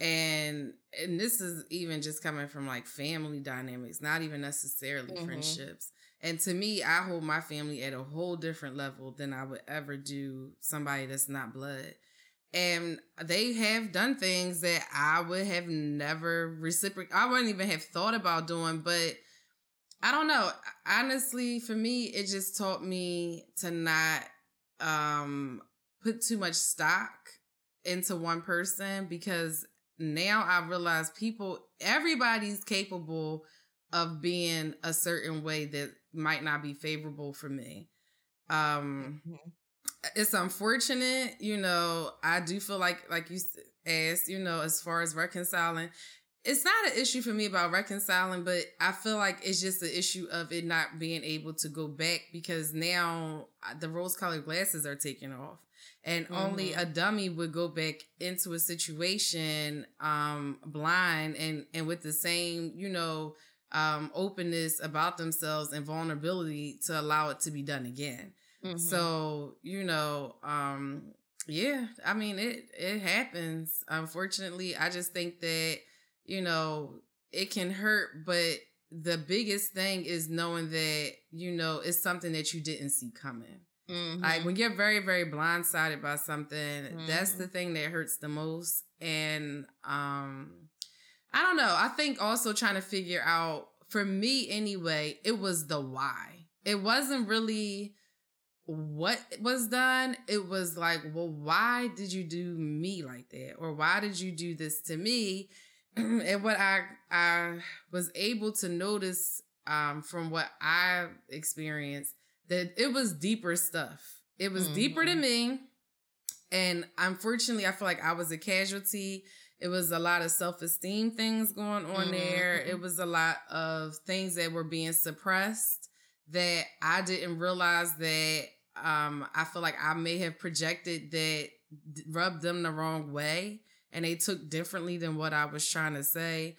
and 0.00 0.72
and 1.02 1.18
this 1.18 1.40
is 1.40 1.64
even 1.70 2.02
just 2.02 2.22
coming 2.22 2.48
from 2.48 2.66
like 2.66 2.86
family 2.86 3.40
dynamics 3.40 4.00
not 4.00 4.22
even 4.22 4.40
necessarily 4.40 5.12
mm-hmm. 5.12 5.26
friendships. 5.26 5.90
And 6.20 6.40
to 6.40 6.54
me 6.54 6.82
i 6.82 7.02
hold 7.02 7.22
my 7.22 7.40
family 7.40 7.82
at 7.82 7.92
a 7.92 8.02
whole 8.02 8.36
different 8.36 8.76
level 8.76 9.12
than 9.12 9.32
i 9.32 9.44
would 9.44 9.62
ever 9.66 9.96
do 9.96 10.52
somebody 10.60 11.06
that's 11.06 11.28
not 11.28 11.52
blood. 11.52 11.94
And 12.54 12.98
they 13.22 13.52
have 13.52 13.92
done 13.92 14.16
things 14.16 14.60
that 14.62 14.84
i 14.94 15.20
would 15.20 15.46
have 15.46 15.66
never 15.66 16.56
reciprocated 16.60 17.14
i 17.14 17.26
wouldn't 17.26 17.48
even 17.50 17.68
have 17.68 17.82
thought 17.82 18.14
about 18.14 18.46
doing 18.46 18.78
but 18.78 19.16
i 20.02 20.12
don't 20.12 20.28
know. 20.28 20.50
Honestly 20.86 21.58
for 21.58 21.74
me 21.74 22.04
it 22.04 22.28
just 22.28 22.56
taught 22.56 22.84
me 22.84 23.44
to 23.58 23.70
not 23.72 24.22
um 24.80 25.60
put 26.02 26.22
too 26.22 26.38
much 26.38 26.54
stock 26.54 27.10
into 27.84 28.14
one 28.16 28.42
person 28.42 29.06
because 29.06 29.66
now 29.98 30.44
I 30.46 30.66
realize 30.66 31.10
people, 31.10 31.58
everybody's 31.80 32.62
capable 32.64 33.44
of 33.92 34.20
being 34.20 34.74
a 34.82 34.92
certain 34.92 35.42
way 35.42 35.64
that 35.66 35.90
might 36.12 36.44
not 36.44 36.62
be 36.62 36.74
favorable 36.74 37.32
for 37.32 37.48
me. 37.48 37.88
Um, 38.50 39.22
mm-hmm. 39.26 39.36
It's 40.14 40.34
unfortunate, 40.34 41.36
you 41.40 41.56
know. 41.56 42.10
I 42.22 42.40
do 42.40 42.60
feel 42.60 42.78
like, 42.78 43.10
like 43.10 43.30
you 43.30 43.38
asked, 43.86 44.28
you 44.28 44.38
know, 44.38 44.60
as 44.60 44.80
far 44.80 45.02
as 45.02 45.14
reconciling, 45.14 45.90
it's 46.44 46.64
not 46.64 46.86
an 46.86 47.00
issue 47.00 47.20
for 47.20 47.30
me 47.30 47.46
about 47.46 47.72
reconciling, 47.72 48.44
but 48.44 48.62
I 48.80 48.92
feel 48.92 49.16
like 49.16 49.38
it's 49.42 49.60
just 49.60 49.82
an 49.82 49.90
issue 49.94 50.28
of 50.30 50.52
it 50.52 50.64
not 50.64 50.98
being 50.98 51.24
able 51.24 51.54
to 51.54 51.68
go 51.68 51.88
back 51.88 52.20
because 52.32 52.72
now 52.72 53.48
uh, 53.68 53.74
the 53.78 53.88
rose 53.88 54.16
colored 54.16 54.44
glasses 54.44 54.86
are 54.86 54.96
taken 54.96 55.32
off 55.32 55.58
and 56.08 56.24
mm-hmm. 56.24 56.34
only 56.34 56.72
a 56.72 56.86
dummy 56.86 57.28
would 57.28 57.52
go 57.52 57.68
back 57.68 57.96
into 58.18 58.54
a 58.54 58.58
situation 58.58 59.86
um 60.00 60.58
blind 60.64 61.36
and 61.36 61.66
and 61.74 61.86
with 61.86 62.02
the 62.02 62.12
same 62.12 62.72
you 62.74 62.88
know 62.88 63.34
um 63.72 64.10
openness 64.14 64.82
about 64.82 65.18
themselves 65.18 65.72
and 65.72 65.84
vulnerability 65.84 66.80
to 66.84 66.98
allow 66.98 67.28
it 67.28 67.38
to 67.38 67.50
be 67.50 67.62
done 67.62 67.84
again 67.84 68.32
mm-hmm. 68.64 68.78
so 68.78 69.54
you 69.62 69.84
know 69.84 70.34
um 70.42 71.02
yeah 71.46 71.86
i 72.04 72.14
mean 72.14 72.38
it 72.38 72.64
it 72.76 73.00
happens 73.00 73.84
unfortunately 73.88 74.74
i 74.76 74.88
just 74.88 75.12
think 75.12 75.40
that 75.40 75.78
you 76.24 76.40
know 76.40 76.94
it 77.32 77.50
can 77.50 77.70
hurt 77.70 78.24
but 78.24 78.56
the 78.90 79.18
biggest 79.18 79.72
thing 79.72 80.06
is 80.06 80.30
knowing 80.30 80.70
that 80.70 81.12
you 81.30 81.50
know 81.50 81.80
it's 81.84 82.02
something 82.02 82.32
that 82.32 82.54
you 82.54 82.60
didn't 82.62 82.90
see 82.90 83.10
coming 83.10 83.60
Mm-hmm. 83.88 84.22
Like 84.22 84.44
when 84.44 84.56
you're 84.56 84.74
very, 84.74 85.00
very 85.00 85.24
blindsided 85.24 86.02
by 86.02 86.16
something, 86.16 86.58
mm-hmm. 86.58 87.06
that's 87.06 87.32
the 87.32 87.46
thing 87.46 87.74
that 87.74 87.84
hurts 87.86 88.18
the 88.18 88.28
most. 88.28 88.84
And 89.00 89.66
um 89.84 90.52
I 91.32 91.42
don't 91.42 91.56
know. 91.56 91.74
I 91.76 91.88
think 91.88 92.22
also 92.22 92.52
trying 92.52 92.74
to 92.74 92.80
figure 92.80 93.22
out 93.24 93.68
for 93.88 94.04
me 94.04 94.48
anyway, 94.50 95.18
it 95.24 95.38
was 95.38 95.66
the 95.66 95.80
why. 95.80 96.46
It 96.64 96.82
wasn't 96.82 97.28
really 97.28 97.94
what 98.66 99.18
was 99.40 99.68
done. 99.68 100.16
It 100.26 100.46
was 100.46 100.76
like, 100.76 101.00
well, 101.14 101.28
why 101.28 101.88
did 101.96 102.12
you 102.12 102.24
do 102.24 102.54
me 102.58 103.02
like 103.02 103.30
that? 103.30 103.54
Or 103.58 103.72
why 103.72 104.00
did 104.00 104.20
you 104.20 104.32
do 104.32 104.54
this 104.54 104.82
to 104.82 104.96
me? 104.96 105.48
and 105.96 106.42
what 106.42 106.58
I 106.58 106.82
I 107.10 107.58
was 107.90 108.10
able 108.14 108.52
to 108.52 108.68
notice 108.68 109.42
um, 109.66 110.02
from 110.02 110.30
what 110.30 110.50
I 110.60 111.06
experienced 111.28 112.14
that 112.48 112.74
it 112.76 112.92
was 112.92 113.12
deeper 113.12 113.56
stuff. 113.56 114.20
It 114.38 114.52
was 114.52 114.64
mm-hmm. 114.64 114.74
deeper 114.74 115.04
than 115.04 115.20
me. 115.20 115.60
And 116.50 116.86
unfortunately, 116.96 117.66
I 117.66 117.72
feel 117.72 117.86
like 117.86 118.02
I 118.02 118.12
was 118.12 118.30
a 118.30 118.38
casualty. 118.38 119.24
It 119.60 119.68
was 119.68 119.90
a 119.90 119.98
lot 119.98 120.22
of 120.22 120.30
self 120.30 120.62
esteem 120.62 121.10
things 121.10 121.52
going 121.52 121.84
on 121.84 122.06
mm-hmm. 122.06 122.12
there. 122.12 122.60
It 122.60 122.80
was 122.80 122.98
a 122.98 123.06
lot 123.06 123.36
of 123.50 123.96
things 124.06 124.36
that 124.36 124.52
were 124.52 124.64
being 124.64 124.92
suppressed 124.92 125.88
that 126.30 126.64
I 126.82 127.02
didn't 127.02 127.38
realize 127.38 127.94
that 127.96 128.44
um, 128.82 129.26
I 129.34 129.44
feel 129.44 129.62
like 129.62 129.76
I 129.82 129.94
may 129.94 130.18
have 130.18 130.38
projected 130.38 131.10
that 131.10 131.48
rubbed 132.08 132.42
them 132.42 132.62
the 132.62 132.70
wrong 132.70 133.12
way 133.12 133.60
and 133.92 134.04
they 134.04 134.14
took 134.14 134.48
differently 134.48 134.98
than 134.98 135.16
what 135.16 135.32
I 135.32 135.46
was 135.46 135.68
trying 135.68 135.94
to 135.94 136.04
say. 136.04 136.56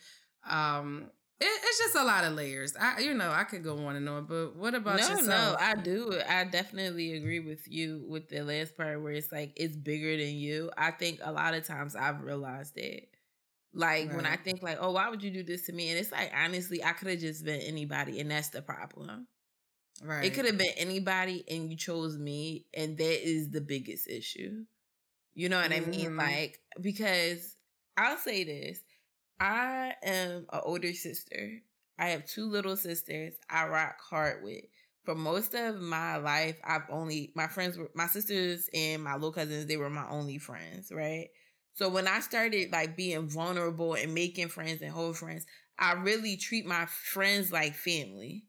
Um, 0.47 1.09
it, 1.41 1.61
it's 1.63 1.77
just 1.77 1.95
a 1.95 2.03
lot 2.03 2.25
of 2.25 2.33
layers. 2.33 2.75
I, 2.75 2.99
you 2.99 3.13
know, 3.13 3.31
I 3.31 3.45
could 3.45 3.63
go 3.63 3.85
on 3.85 3.95
and 3.95 4.09
on, 4.09 4.25
but 4.25 4.57
what 4.57 4.75
about 4.75 4.99
no, 4.99 5.07
yourself? 5.07 5.27
No, 5.27 5.55
I 5.59 5.75
do. 5.75 6.19
I 6.27 6.43
definitely 6.43 7.13
agree 7.13 7.39
with 7.39 7.65
you 7.65 8.03
with 8.07 8.27
the 8.27 8.41
last 8.41 8.75
part 8.75 9.01
where 9.01 9.13
it's 9.13 9.31
like 9.31 9.53
it's 9.55 9.77
bigger 9.77 10.17
than 10.17 10.35
you. 10.35 10.69
I 10.77 10.91
think 10.91 11.19
a 11.23 11.31
lot 11.31 11.53
of 11.53 11.65
times 11.65 11.95
I've 11.95 12.21
realized 12.21 12.75
that. 12.75 13.03
Like 13.71 14.07
right. 14.07 14.15
when 14.15 14.25
I 14.25 14.35
think 14.35 14.63
like, 14.63 14.79
oh, 14.81 14.91
why 14.91 15.09
would 15.09 15.23
you 15.23 15.29
do 15.29 15.43
this 15.43 15.67
to 15.67 15.73
me? 15.73 15.89
And 15.89 15.99
it's 15.99 16.11
like 16.11 16.31
honestly, 16.35 16.83
I 16.83 16.91
could 16.91 17.07
have 17.07 17.19
just 17.19 17.45
been 17.45 17.61
anybody, 17.61 18.19
and 18.19 18.31
that's 18.31 18.49
the 18.49 18.61
problem. 18.61 19.27
Right. 20.03 20.25
It 20.25 20.33
could 20.33 20.45
have 20.45 20.57
been 20.57 20.73
anybody, 20.75 21.43
and 21.47 21.69
you 21.69 21.77
chose 21.77 22.17
me, 22.17 22.65
and 22.73 22.97
that 22.97 23.27
is 23.27 23.51
the 23.51 23.61
biggest 23.61 24.09
issue. 24.09 24.65
You 25.35 25.47
know 25.47 25.61
what 25.61 25.71
mm-hmm. 25.71 25.87
I 25.87 25.95
mean? 25.95 26.05
Mm-hmm. 26.07 26.19
Like 26.19 26.59
because 26.81 27.55
I'll 27.95 28.17
say 28.17 28.43
this 28.43 28.79
I 29.39 29.93
am 30.03 30.45
an 30.51 30.61
older 30.63 30.93
sister. 30.93 31.61
I 31.97 32.09
have 32.09 32.25
two 32.25 32.45
little 32.45 32.77
sisters 32.77 33.33
I 33.49 33.67
rock 33.67 33.99
hard 34.01 34.43
with. 34.43 34.63
For 35.05 35.15
most 35.15 35.53
of 35.55 35.81
my 35.81 36.17
life, 36.17 36.57
I've 36.63 36.89
only 36.89 37.31
my 37.35 37.47
friends 37.47 37.77
were 37.77 37.89
my 37.95 38.07
sisters 38.07 38.69
and 38.73 39.03
my 39.03 39.13
little 39.15 39.31
cousins, 39.31 39.65
they 39.65 39.77
were 39.77 39.89
my 39.89 40.07
only 40.09 40.37
friends, 40.37 40.91
right? 40.91 41.29
So 41.73 41.89
when 41.89 42.07
I 42.07 42.19
started 42.19 42.71
like 42.71 42.97
being 42.97 43.27
vulnerable 43.29 43.93
and 43.93 44.13
making 44.13 44.49
friends 44.49 44.81
and 44.81 44.91
hold 44.91 45.17
friends, 45.17 45.45
I 45.77 45.93
really 45.93 46.35
treat 46.37 46.65
my 46.65 46.85
friends 46.85 47.51
like 47.51 47.73
family. 47.75 48.43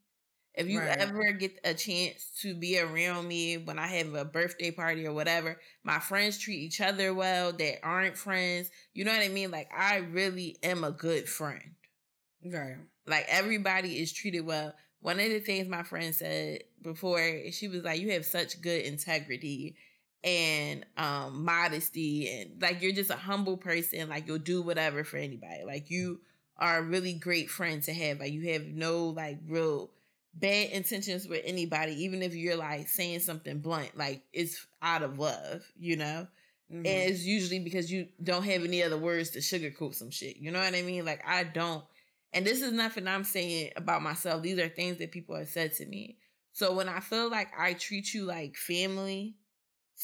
If 0.61 0.68
you 0.68 0.78
right. 0.78 0.98
ever 0.98 1.32
get 1.32 1.58
a 1.64 1.72
chance 1.72 2.32
to 2.42 2.54
be 2.54 2.78
around 2.78 3.26
me 3.26 3.56
when 3.56 3.78
I 3.78 3.86
have 3.86 4.12
a 4.12 4.26
birthday 4.26 4.70
party 4.70 5.06
or 5.06 5.12
whatever, 5.14 5.58
my 5.84 5.98
friends 5.98 6.36
treat 6.36 6.58
each 6.58 6.82
other 6.82 7.14
well 7.14 7.52
that 7.52 7.78
aren't 7.82 8.18
friends. 8.18 8.70
You 8.92 9.06
know 9.06 9.12
what 9.12 9.22
I 9.22 9.28
mean? 9.28 9.50
Like 9.50 9.70
I 9.74 9.96
really 9.96 10.58
am 10.62 10.84
a 10.84 10.90
good 10.90 11.26
friend. 11.26 11.62
Right. 12.44 12.76
Like 13.06 13.24
everybody 13.30 14.02
is 14.02 14.12
treated 14.12 14.44
well. 14.44 14.74
One 15.00 15.18
of 15.18 15.30
the 15.30 15.40
things 15.40 15.66
my 15.66 15.82
friend 15.82 16.14
said 16.14 16.64
before, 16.82 17.50
she 17.52 17.68
was 17.68 17.82
like, 17.82 17.98
You 17.98 18.12
have 18.12 18.26
such 18.26 18.61
good 18.61 18.82
integrity 18.82 19.76
and 20.22 20.84
um 20.98 21.46
modesty 21.46 22.28
and 22.28 22.61
like 22.61 22.82
you're 22.82 22.92
just 22.92 23.08
a 23.08 23.16
humble 23.16 23.56
person, 23.56 24.11
like 24.11 24.26
you'll 24.26 24.36
do 24.36 24.61
whatever 24.61 25.04
for 25.04 25.16
anybody. 25.16 25.64
Like 25.64 25.90
you 25.90 26.20
are 26.58 26.80
a 26.80 26.82
really 26.82 27.14
great 27.14 27.48
friend 27.48 27.82
to 27.84 27.94
have. 27.94 28.20
Like 28.20 28.34
you 28.34 28.52
have 28.52 28.66
no 28.66 29.06
like 29.06 29.38
real 29.48 29.90
bad 30.35 30.70
intentions 30.70 31.26
with 31.26 31.43
anybody, 31.45 32.05
even 32.05 32.22
if 32.22 32.35
you're 32.35 32.57
like 32.57 32.89
saying 32.89 33.20
something 33.20 33.61
blunt, 33.61 33.97
like 33.97 34.22
it's 34.33 34.66
out 34.83 35.03
of 35.03 35.18
love, 35.18 35.62
you 35.78 35.97
know? 35.97 36.26
Mm-hmm. 36.72 36.87
And 36.87 37.11
it's 37.11 37.24
usually 37.24 37.59
because 37.59 37.91
you 37.91 38.09
don't 38.22 38.45
have 38.45 38.64
any 38.64 38.83
other 38.83 38.99
words 38.99 39.31
to 39.31 39.41
sugarcoat 39.41 39.95
some 39.95 40.11
shit. 40.11 40.37
You 40.37 40.53
know 40.53 40.61
what 40.61 40.74
I 40.74 40.83
mean? 40.83 41.05
Like 41.05 41.22
I 41.26 41.45
don't 41.45 41.85
and 42.33 42.47
this 42.47 42.62
is 42.62 42.72
nothing 42.72 43.09
I'm 43.09 43.24
saying 43.24 43.72
about 43.76 44.03
myself. 44.03 44.43
These 44.43 44.59
are 44.59 44.68
things 44.68 44.99
that 44.99 45.11
people 45.11 45.37
have 45.37 45.49
said 45.49 45.74
to 45.74 45.87
me. 45.87 46.16
So 46.53 46.74
when 46.74 46.89
I 46.89 47.01
feel 47.01 47.31
like 47.31 47.49
I 47.59 47.74
treat 47.74 48.14
you 48.14 48.24
like 48.24 48.57
family 48.57 49.37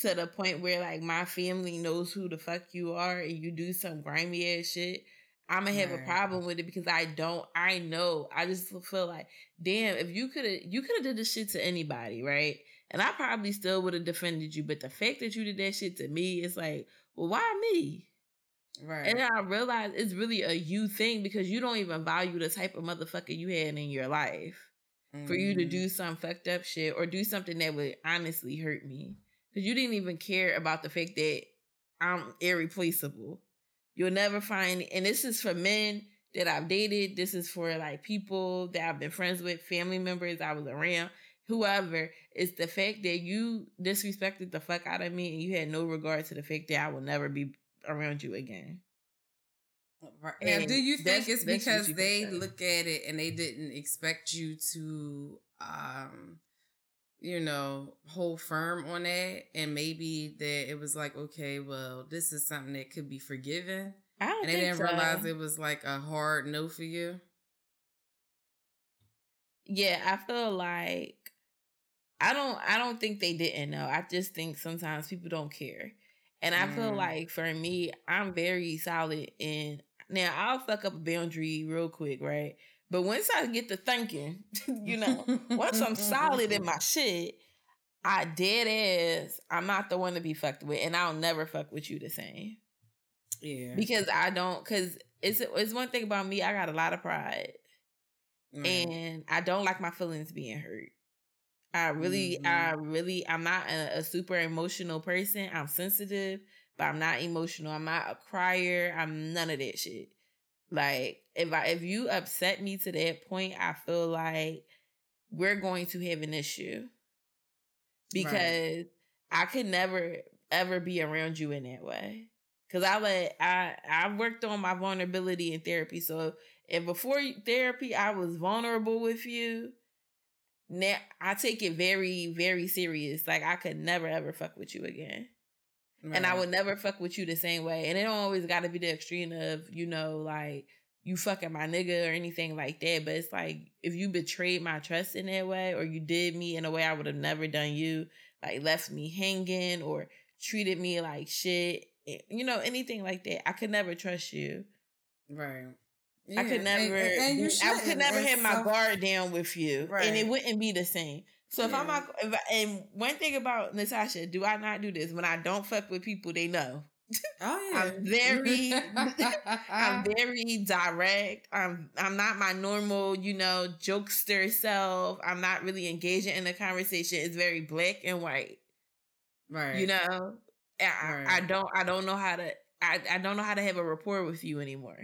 to 0.00 0.14
the 0.14 0.26
point 0.26 0.60
where 0.60 0.80
like 0.80 1.02
my 1.02 1.24
family 1.24 1.78
knows 1.78 2.12
who 2.12 2.28
the 2.28 2.38
fuck 2.38 2.62
you 2.72 2.92
are 2.94 3.20
and 3.20 3.32
you 3.32 3.50
do 3.50 3.72
some 3.72 4.02
grimy 4.02 4.58
ass 4.58 4.66
shit, 4.66 5.04
I'm 5.48 5.64
gonna 5.64 5.76
have 5.78 5.92
right. 5.92 6.00
a 6.00 6.04
problem 6.04 6.44
with 6.44 6.58
it 6.58 6.66
because 6.66 6.86
I 6.86 7.04
don't. 7.04 7.46
I 7.54 7.78
know. 7.78 8.28
I 8.34 8.46
just 8.46 8.68
feel 8.84 9.06
like, 9.06 9.28
damn, 9.62 9.96
if 9.96 10.10
you 10.10 10.28
could 10.28 10.44
have, 10.44 10.60
you 10.64 10.82
could 10.82 10.96
have 10.96 11.04
did 11.04 11.16
this 11.16 11.32
shit 11.32 11.50
to 11.50 11.64
anybody, 11.64 12.22
right? 12.22 12.58
And 12.90 13.00
I 13.00 13.12
probably 13.12 13.52
still 13.52 13.82
would 13.82 13.94
have 13.94 14.04
defended 14.04 14.54
you. 14.54 14.64
But 14.64 14.80
the 14.80 14.90
fact 14.90 15.20
that 15.20 15.34
you 15.34 15.44
did 15.44 15.58
that 15.58 15.74
shit 15.74 15.96
to 15.98 16.08
me, 16.08 16.40
it's 16.40 16.56
like, 16.56 16.86
well, 17.14 17.28
why 17.28 17.60
me? 17.72 18.06
Right. 18.84 19.06
And 19.06 19.22
I 19.22 19.40
realized 19.40 19.94
it's 19.96 20.12
really 20.12 20.42
a 20.42 20.52
you 20.52 20.88
thing 20.88 21.22
because 21.22 21.48
you 21.48 21.60
don't 21.60 21.78
even 21.78 22.04
value 22.04 22.38
the 22.38 22.48
type 22.48 22.76
of 22.76 22.84
motherfucker 22.84 23.36
you 23.36 23.48
had 23.48 23.78
in 23.78 23.90
your 23.90 24.08
life. 24.08 24.56
Mm-hmm. 25.14 25.26
For 25.26 25.34
you 25.34 25.54
to 25.54 25.60
mm-hmm. 25.60 25.70
do 25.70 25.88
some 25.88 26.16
fucked 26.16 26.48
up 26.48 26.64
shit 26.64 26.94
or 26.96 27.06
do 27.06 27.24
something 27.24 27.58
that 27.58 27.74
would 27.74 27.96
honestly 28.04 28.56
hurt 28.56 28.84
me. 28.84 29.14
Because 29.52 29.66
you 29.66 29.74
didn't 29.74 29.94
even 29.94 30.16
care 30.18 30.56
about 30.56 30.82
the 30.82 30.90
fact 30.90 31.12
that 31.16 31.42
I'm 32.00 32.34
irreplaceable. 32.40 33.40
You'll 33.96 34.10
never 34.10 34.40
find, 34.40 34.84
and 34.92 35.06
this 35.06 35.24
is 35.24 35.40
for 35.40 35.54
men 35.54 36.06
that 36.34 36.46
I've 36.46 36.68
dated. 36.68 37.16
This 37.16 37.34
is 37.34 37.48
for 37.48 37.76
like 37.76 38.02
people 38.02 38.68
that 38.68 38.88
I've 38.88 39.00
been 39.00 39.10
friends 39.10 39.42
with, 39.42 39.62
family 39.62 39.98
members 39.98 40.40
I 40.40 40.52
was 40.52 40.66
around, 40.66 41.10
whoever. 41.48 42.10
It's 42.32 42.52
the 42.52 42.66
fact 42.66 43.02
that 43.04 43.20
you 43.20 43.66
disrespected 43.82 44.52
the 44.52 44.60
fuck 44.60 44.86
out 44.86 45.00
of 45.00 45.12
me 45.12 45.32
and 45.32 45.42
you 45.42 45.56
had 45.56 45.70
no 45.70 45.84
regard 45.84 46.26
to 46.26 46.34
the 46.34 46.42
fact 46.42 46.68
that 46.68 46.86
I 46.86 46.92
will 46.92 47.00
never 47.00 47.30
be 47.30 47.54
around 47.88 48.22
you 48.22 48.34
again. 48.34 48.80
Right. 50.20 50.34
Now, 50.42 50.58
do 50.66 50.74
you 50.74 50.98
think 50.98 51.26
it's 51.28 51.44
because 51.44 51.86
they 51.88 52.26
look 52.26 52.60
at 52.60 52.86
it 52.86 53.04
and 53.08 53.18
they 53.18 53.30
didn't 53.30 53.72
expect 53.72 54.34
you 54.34 54.56
to, 54.72 55.40
um, 55.60 56.38
you 57.20 57.40
know, 57.40 57.94
hold 58.06 58.40
firm 58.40 58.86
on 58.86 59.04
that, 59.04 59.44
and 59.54 59.74
maybe 59.74 60.34
that 60.38 60.70
it 60.70 60.78
was 60.78 60.94
like, 60.94 61.16
okay, 61.16 61.60
well, 61.60 62.06
this 62.08 62.32
is 62.32 62.46
something 62.46 62.74
that 62.74 62.90
could 62.90 63.08
be 63.08 63.18
forgiven, 63.18 63.94
I 64.20 64.26
don't 64.26 64.44
and 64.44 64.48
they 64.48 64.60
didn't 64.60 64.76
so. 64.76 64.84
realize 64.84 65.24
it 65.24 65.36
was 65.36 65.58
like 65.58 65.84
a 65.84 65.98
hard 65.98 66.46
no 66.46 66.68
for 66.68 66.84
you. 66.84 67.20
Yeah, 69.64 70.00
I 70.06 70.16
feel 70.16 70.52
like 70.52 71.32
I 72.20 72.32
don't. 72.32 72.58
I 72.66 72.78
don't 72.78 73.00
think 73.00 73.20
they 73.20 73.34
didn't 73.34 73.70
know. 73.70 73.84
I 73.84 74.04
just 74.10 74.34
think 74.34 74.56
sometimes 74.56 75.08
people 75.08 75.28
don't 75.28 75.52
care. 75.52 75.92
And 76.42 76.54
I 76.54 76.66
mm. 76.66 76.74
feel 76.74 76.94
like 76.94 77.30
for 77.30 77.52
me, 77.52 77.92
I'm 78.06 78.32
very 78.32 78.78
solid 78.78 79.30
in 79.38 79.82
now 80.08 80.32
I'll 80.36 80.58
fuck 80.60 80.84
up 80.84 80.94
a 80.94 80.98
boundary 80.98 81.64
real 81.64 81.88
quick, 81.88 82.20
right? 82.20 82.56
But 82.90 83.02
once 83.02 83.28
I 83.34 83.46
get 83.46 83.68
to 83.68 83.76
thinking, 83.76 84.44
you 84.68 84.96
know, 84.96 85.24
once 85.50 85.80
I'm 85.80 85.96
solid 85.96 86.52
in 86.52 86.64
my 86.64 86.78
shit, 86.78 87.34
I 88.04 88.24
dead 88.24 89.26
ass, 89.26 89.40
I'm 89.50 89.66
not 89.66 89.90
the 89.90 89.98
one 89.98 90.14
to 90.14 90.20
be 90.20 90.34
fucked 90.34 90.62
with, 90.62 90.80
and 90.82 90.96
I'll 90.96 91.12
never 91.12 91.46
fuck 91.46 91.72
with 91.72 91.90
you 91.90 91.98
the 91.98 92.08
same. 92.08 92.58
Yeah. 93.42 93.74
Because 93.74 94.08
I 94.12 94.30
don't 94.30 94.64
cause 94.64 94.96
it's 95.20 95.40
it's 95.40 95.74
one 95.74 95.88
thing 95.88 96.04
about 96.04 96.26
me, 96.26 96.42
I 96.42 96.52
got 96.52 96.68
a 96.68 96.72
lot 96.72 96.92
of 96.92 97.02
pride. 97.02 97.52
Mm. 98.54 98.66
And 98.66 99.24
I 99.28 99.40
don't 99.40 99.64
like 99.64 99.80
my 99.80 99.90
feelings 99.90 100.32
being 100.32 100.58
hurt. 100.58 100.90
I 101.74 101.88
really, 101.88 102.38
mm-hmm. 102.42 102.46
I 102.46 102.70
really, 102.72 103.28
I'm 103.28 103.42
not 103.42 103.68
a, 103.68 103.98
a, 103.98 104.02
super 104.02 104.38
emotional 104.38 105.00
person. 105.00 105.50
I'm 105.52 105.66
sensitive, 105.66 106.40
but 106.78 106.84
I'm 106.84 106.98
not 106.98 107.20
emotional. 107.20 107.72
I'm 107.72 107.84
not 107.84 108.10
a 108.10 108.16
crier. 108.30 108.94
I'm 108.96 109.34
none 109.34 109.50
of 109.50 109.58
that 109.58 109.78
shit. 109.78 110.08
Like 110.70 111.22
if 111.34 111.52
I 111.52 111.66
if 111.66 111.82
you 111.82 112.08
upset 112.08 112.62
me 112.62 112.76
to 112.78 112.92
that 112.92 113.28
point, 113.28 113.54
I 113.58 113.72
feel 113.72 114.08
like 114.08 114.64
we're 115.30 115.56
going 115.56 115.86
to 115.86 116.10
have 116.10 116.22
an 116.22 116.34
issue 116.34 116.86
because 118.12 118.76
right. 118.76 118.86
I 119.30 119.46
could 119.46 119.66
never 119.66 120.16
ever 120.50 120.80
be 120.80 121.02
around 121.02 121.38
you 121.38 121.52
in 121.52 121.64
that 121.64 121.82
way. 121.82 122.26
Cause 122.70 122.82
I 122.82 122.98
let 122.98 123.36
I 123.40 123.76
I 123.88 124.14
worked 124.16 124.44
on 124.44 124.60
my 124.60 124.74
vulnerability 124.74 125.52
in 125.54 125.60
therapy. 125.60 126.00
So 126.00 126.34
and 126.68 126.84
before 126.84 127.20
therapy, 127.44 127.94
I 127.94 128.10
was 128.10 128.36
vulnerable 128.36 129.00
with 129.00 129.24
you 129.24 129.72
now 130.68 130.96
I 131.20 131.34
take 131.34 131.62
it 131.62 131.74
very, 131.74 132.34
very 132.36 132.66
serious. 132.68 133.26
Like 133.26 133.42
I 133.42 133.56
could 133.56 133.76
never 133.76 134.06
ever 134.06 134.32
fuck 134.32 134.56
with 134.56 134.74
you 134.74 134.84
again. 134.84 135.28
Right. 136.02 136.16
And 136.16 136.26
I 136.26 136.38
would 136.38 136.50
never 136.50 136.76
fuck 136.76 137.00
with 137.00 137.18
you 137.18 137.26
the 137.26 137.36
same 137.36 137.64
way. 137.64 137.86
And 137.86 137.98
it 137.98 138.04
don't 138.04 138.16
always 138.16 138.46
gotta 138.46 138.68
be 138.68 138.78
the 138.78 138.90
extreme 138.90 139.32
of, 139.32 139.68
you 139.70 139.86
know, 139.86 140.18
like 140.18 140.66
you 141.02 141.16
fucking 141.16 141.52
my 141.52 141.66
nigga 141.66 142.08
or 142.08 142.12
anything 142.12 142.56
like 142.56 142.80
that. 142.80 143.04
But 143.04 143.14
it's 143.14 143.32
like 143.32 143.72
if 143.82 143.94
you 143.94 144.08
betrayed 144.08 144.62
my 144.62 144.78
trust 144.78 145.16
in 145.16 145.26
that 145.26 145.46
way 145.46 145.74
or 145.74 145.84
you 145.84 146.00
did 146.00 146.36
me 146.36 146.56
in 146.56 146.64
a 146.64 146.70
way 146.70 146.84
I 146.84 146.92
would 146.92 147.06
have 147.06 147.16
never 147.16 147.46
done 147.46 147.72
you, 147.72 148.06
like 148.42 148.62
left 148.62 148.90
me 148.90 149.08
hanging 149.08 149.82
or 149.82 150.08
treated 150.40 150.78
me 150.78 151.00
like 151.00 151.28
shit, 151.28 151.86
eh, 152.06 152.18
you 152.28 152.44
know, 152.44 152.58
anything 152.58 153.02
like 153.02 153.24
that, 153.24 153.48
I 153.48 153.52
could 153.52 153.70
never 153.70 153.94
trust 153.94 154.32
you. 154.32 154.64
Right. 155.28 155.66
Yeah, 156.28 156.40
I 156.40 156.44
could 156.44 156.64
never, 156.64 156.96
and, 156.96 157.40
and 157.40 157.52
I 157.62 157.80
could 157.80 157.98
never 157.98 158.20
have 158.20 158.42
my 158.42 158.62
guard 158.64 159.00
down 159.00 159.30
with 159.30 159.56
you, 159.56 159.86
right. 159.88 160.06
and 160.06 160.16
it 160.16 160.26
wouldn't 160.26 160.58
be 160.58 160.72
the 160.72 160.84
same. 160.84 161.22
So 161.48 161.64
if 161.64 161.70
yeah. 161.70 161.80
I'm 161.80 161.86
not, 161.86 162.04
if 162.22 162.34
I, 162.34 162.38
and 162.54 162.84
one 162.92 163.14
thing 163.16 163.36
about 163.36 163.74
Natasha, 163.74 164.26
do 164.26 164.44
I 164.44 164.56
not 164.56 164.82
do 164.82 164.92
this 164.92 165.12
when 165.12 165.24
I 165.24 165.36
don't 165.36 165.64
fuck 165.64 165.90
with 165.90 166.02
people? 166.02 166.32
They 166.32 166.48
know. 166.48 166.82
Oh 167.40 167.70
yeah, 167.72 167.82
I'm 167.84 168.04
very, 168.04 168.74
I'm 169.70 170.04
very 170.04 170.64
direct. 170.66 171.48
I'm, 171.52 171.90
I'm 171.96 172.16
not 172.16 172.36
my 172.38 172.52
normal, 172.52 173.16
you 173.16 173.34
know, 173.34 173.68
jokester 173.80 174.50
self. 174.50 175.18
I'm 175.24 175.40
not 175.40 175.62
really 175.62 175.88
engaging 175.88 176.34
in 176.34 176.44
the 176.44 176.52
conversation. 176.52 177.18
It's 177.22 177.36
very 177.36 177.60
black 177.62 178.00
and 178.04 178.20
white. 178.22 178.58
Right. 179.50 179.76
You 179.76 179.86
know, 179.88 180.34
I, 180.80 181.12
right. 181.12 181.26
I 181.28 181.40
don't, 181.40 181.68
I 181.74 181.84
don't 181.84 182.06
know 182.06 182.16
how 182.16 182.36
to, 182.36 182.50
I, 182.82 183.00
I 183.10 183.18
don't 183.18 183.36
know 183.36 183.42
how 183.42 183.54
to 183.54 183.62
have 183.62 183.76
a 183.76 183.84
rapport 183.84 184.24
with 184.24 184.44
you 184.44 184.60
anymore. 184.60 184.98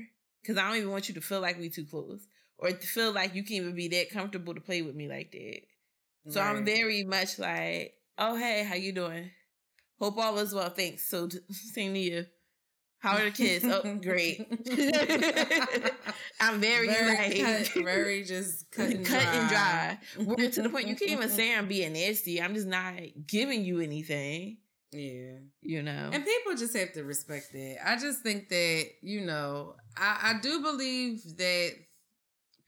Cause 0.47 0.57
I 0.57 0.66
don't 0.66 0.76
even 0.76 0.90
want 0.90 1.09
you 1.09 1.14
to 1.14 1.20
feel 1.20 1.40
like 1.40 1.59
we 1.59 1.68
too 1.70 1.84
close 1.84 2.26
or 2.59 2.70
to 2.70 2.86
feel 2.86 3.12
like 3.12 3.34
you 3.34 3.45
can 3.45 3.57
even 3.57 3.74
be 3.76 3.88
that 3.88 4.11
comfortable 4.11 4.55
to 4.55 4.61
play 4.61 4.82
with 4.82 4.97
me 4.97 5.09
like 5.09 5.30
that. 5.32 5.61
So 6.29 6.41
right. 6.41 6.51
I'm 6.51 6.64
very 6.64 7.05
much 7.05 7.39
like, 7.39 7.95
oh 8.18 8.37
hey, 8.37 8.64
how 8.64 8.75
you 8.75 8.93
doing? 8.93 9.31
Hope 9.99 10.18
all 10.18 10.39
is 10.39 10.55
well. 10.55 10.70
Thanks. 10.70 11.09
So 11.09 11.29
same 11.51 11.95
to 11.95 12.01
you. 12.01 12.27
How 13.03 13.16
are 13.16 13.25
the 13.25 13.31
kids? 13.33 13.64
oh, 13.64 13.99
great. 14.01 14.41
I'm 16.41 16.61
very, 16.61 16.87
very 16.87 17.16
like 17.16 17.73
cut, 17.73 17.85
very 17.85 18.23
just 18.25 18.70
cut 18.70 18.91
and 18.91 19.05
cut 19.05 19.23
dry. 19.23 19.33
and 19.33 19.49
dry. 19.49 19.99
We're 20.25 20.51
to 20.51 20.62
the 20.62 20.68
point 20.68 20.87
you 20.87 20.95
can't 20.95 21.11
even 21.11 21.29
say 21.29 21.53
I'm 21.53 21.66
being 21.66 21.95
nasty. 21.95 22.41
I'm 22.41 22.55
just 22.55 22.68
not 22.68 22.95
giving 23.27 23.64
you 23.64 23.81
anything. 23.81 24.59
Yeah. 24.93 25.39
You 25.62 25.83
know. 25.83 26.11
And 26.12 26.25
people 26.25 26.55
just 26.57 26.77
have 26.77 26.93
to 26.93 27.03
respect 27.03 27.53
that. 27.53 27.79
I 27.85 27.97
just 27.99 28.20
think 28.20 28.49
that, 28.51 28.85
you 29.01 29.23
know, 29.23 29.75
I, 29.97 30.35
I 30.35 30.41
do 30.41 30.62
believe 30.62 31.23
that 31.39 31.73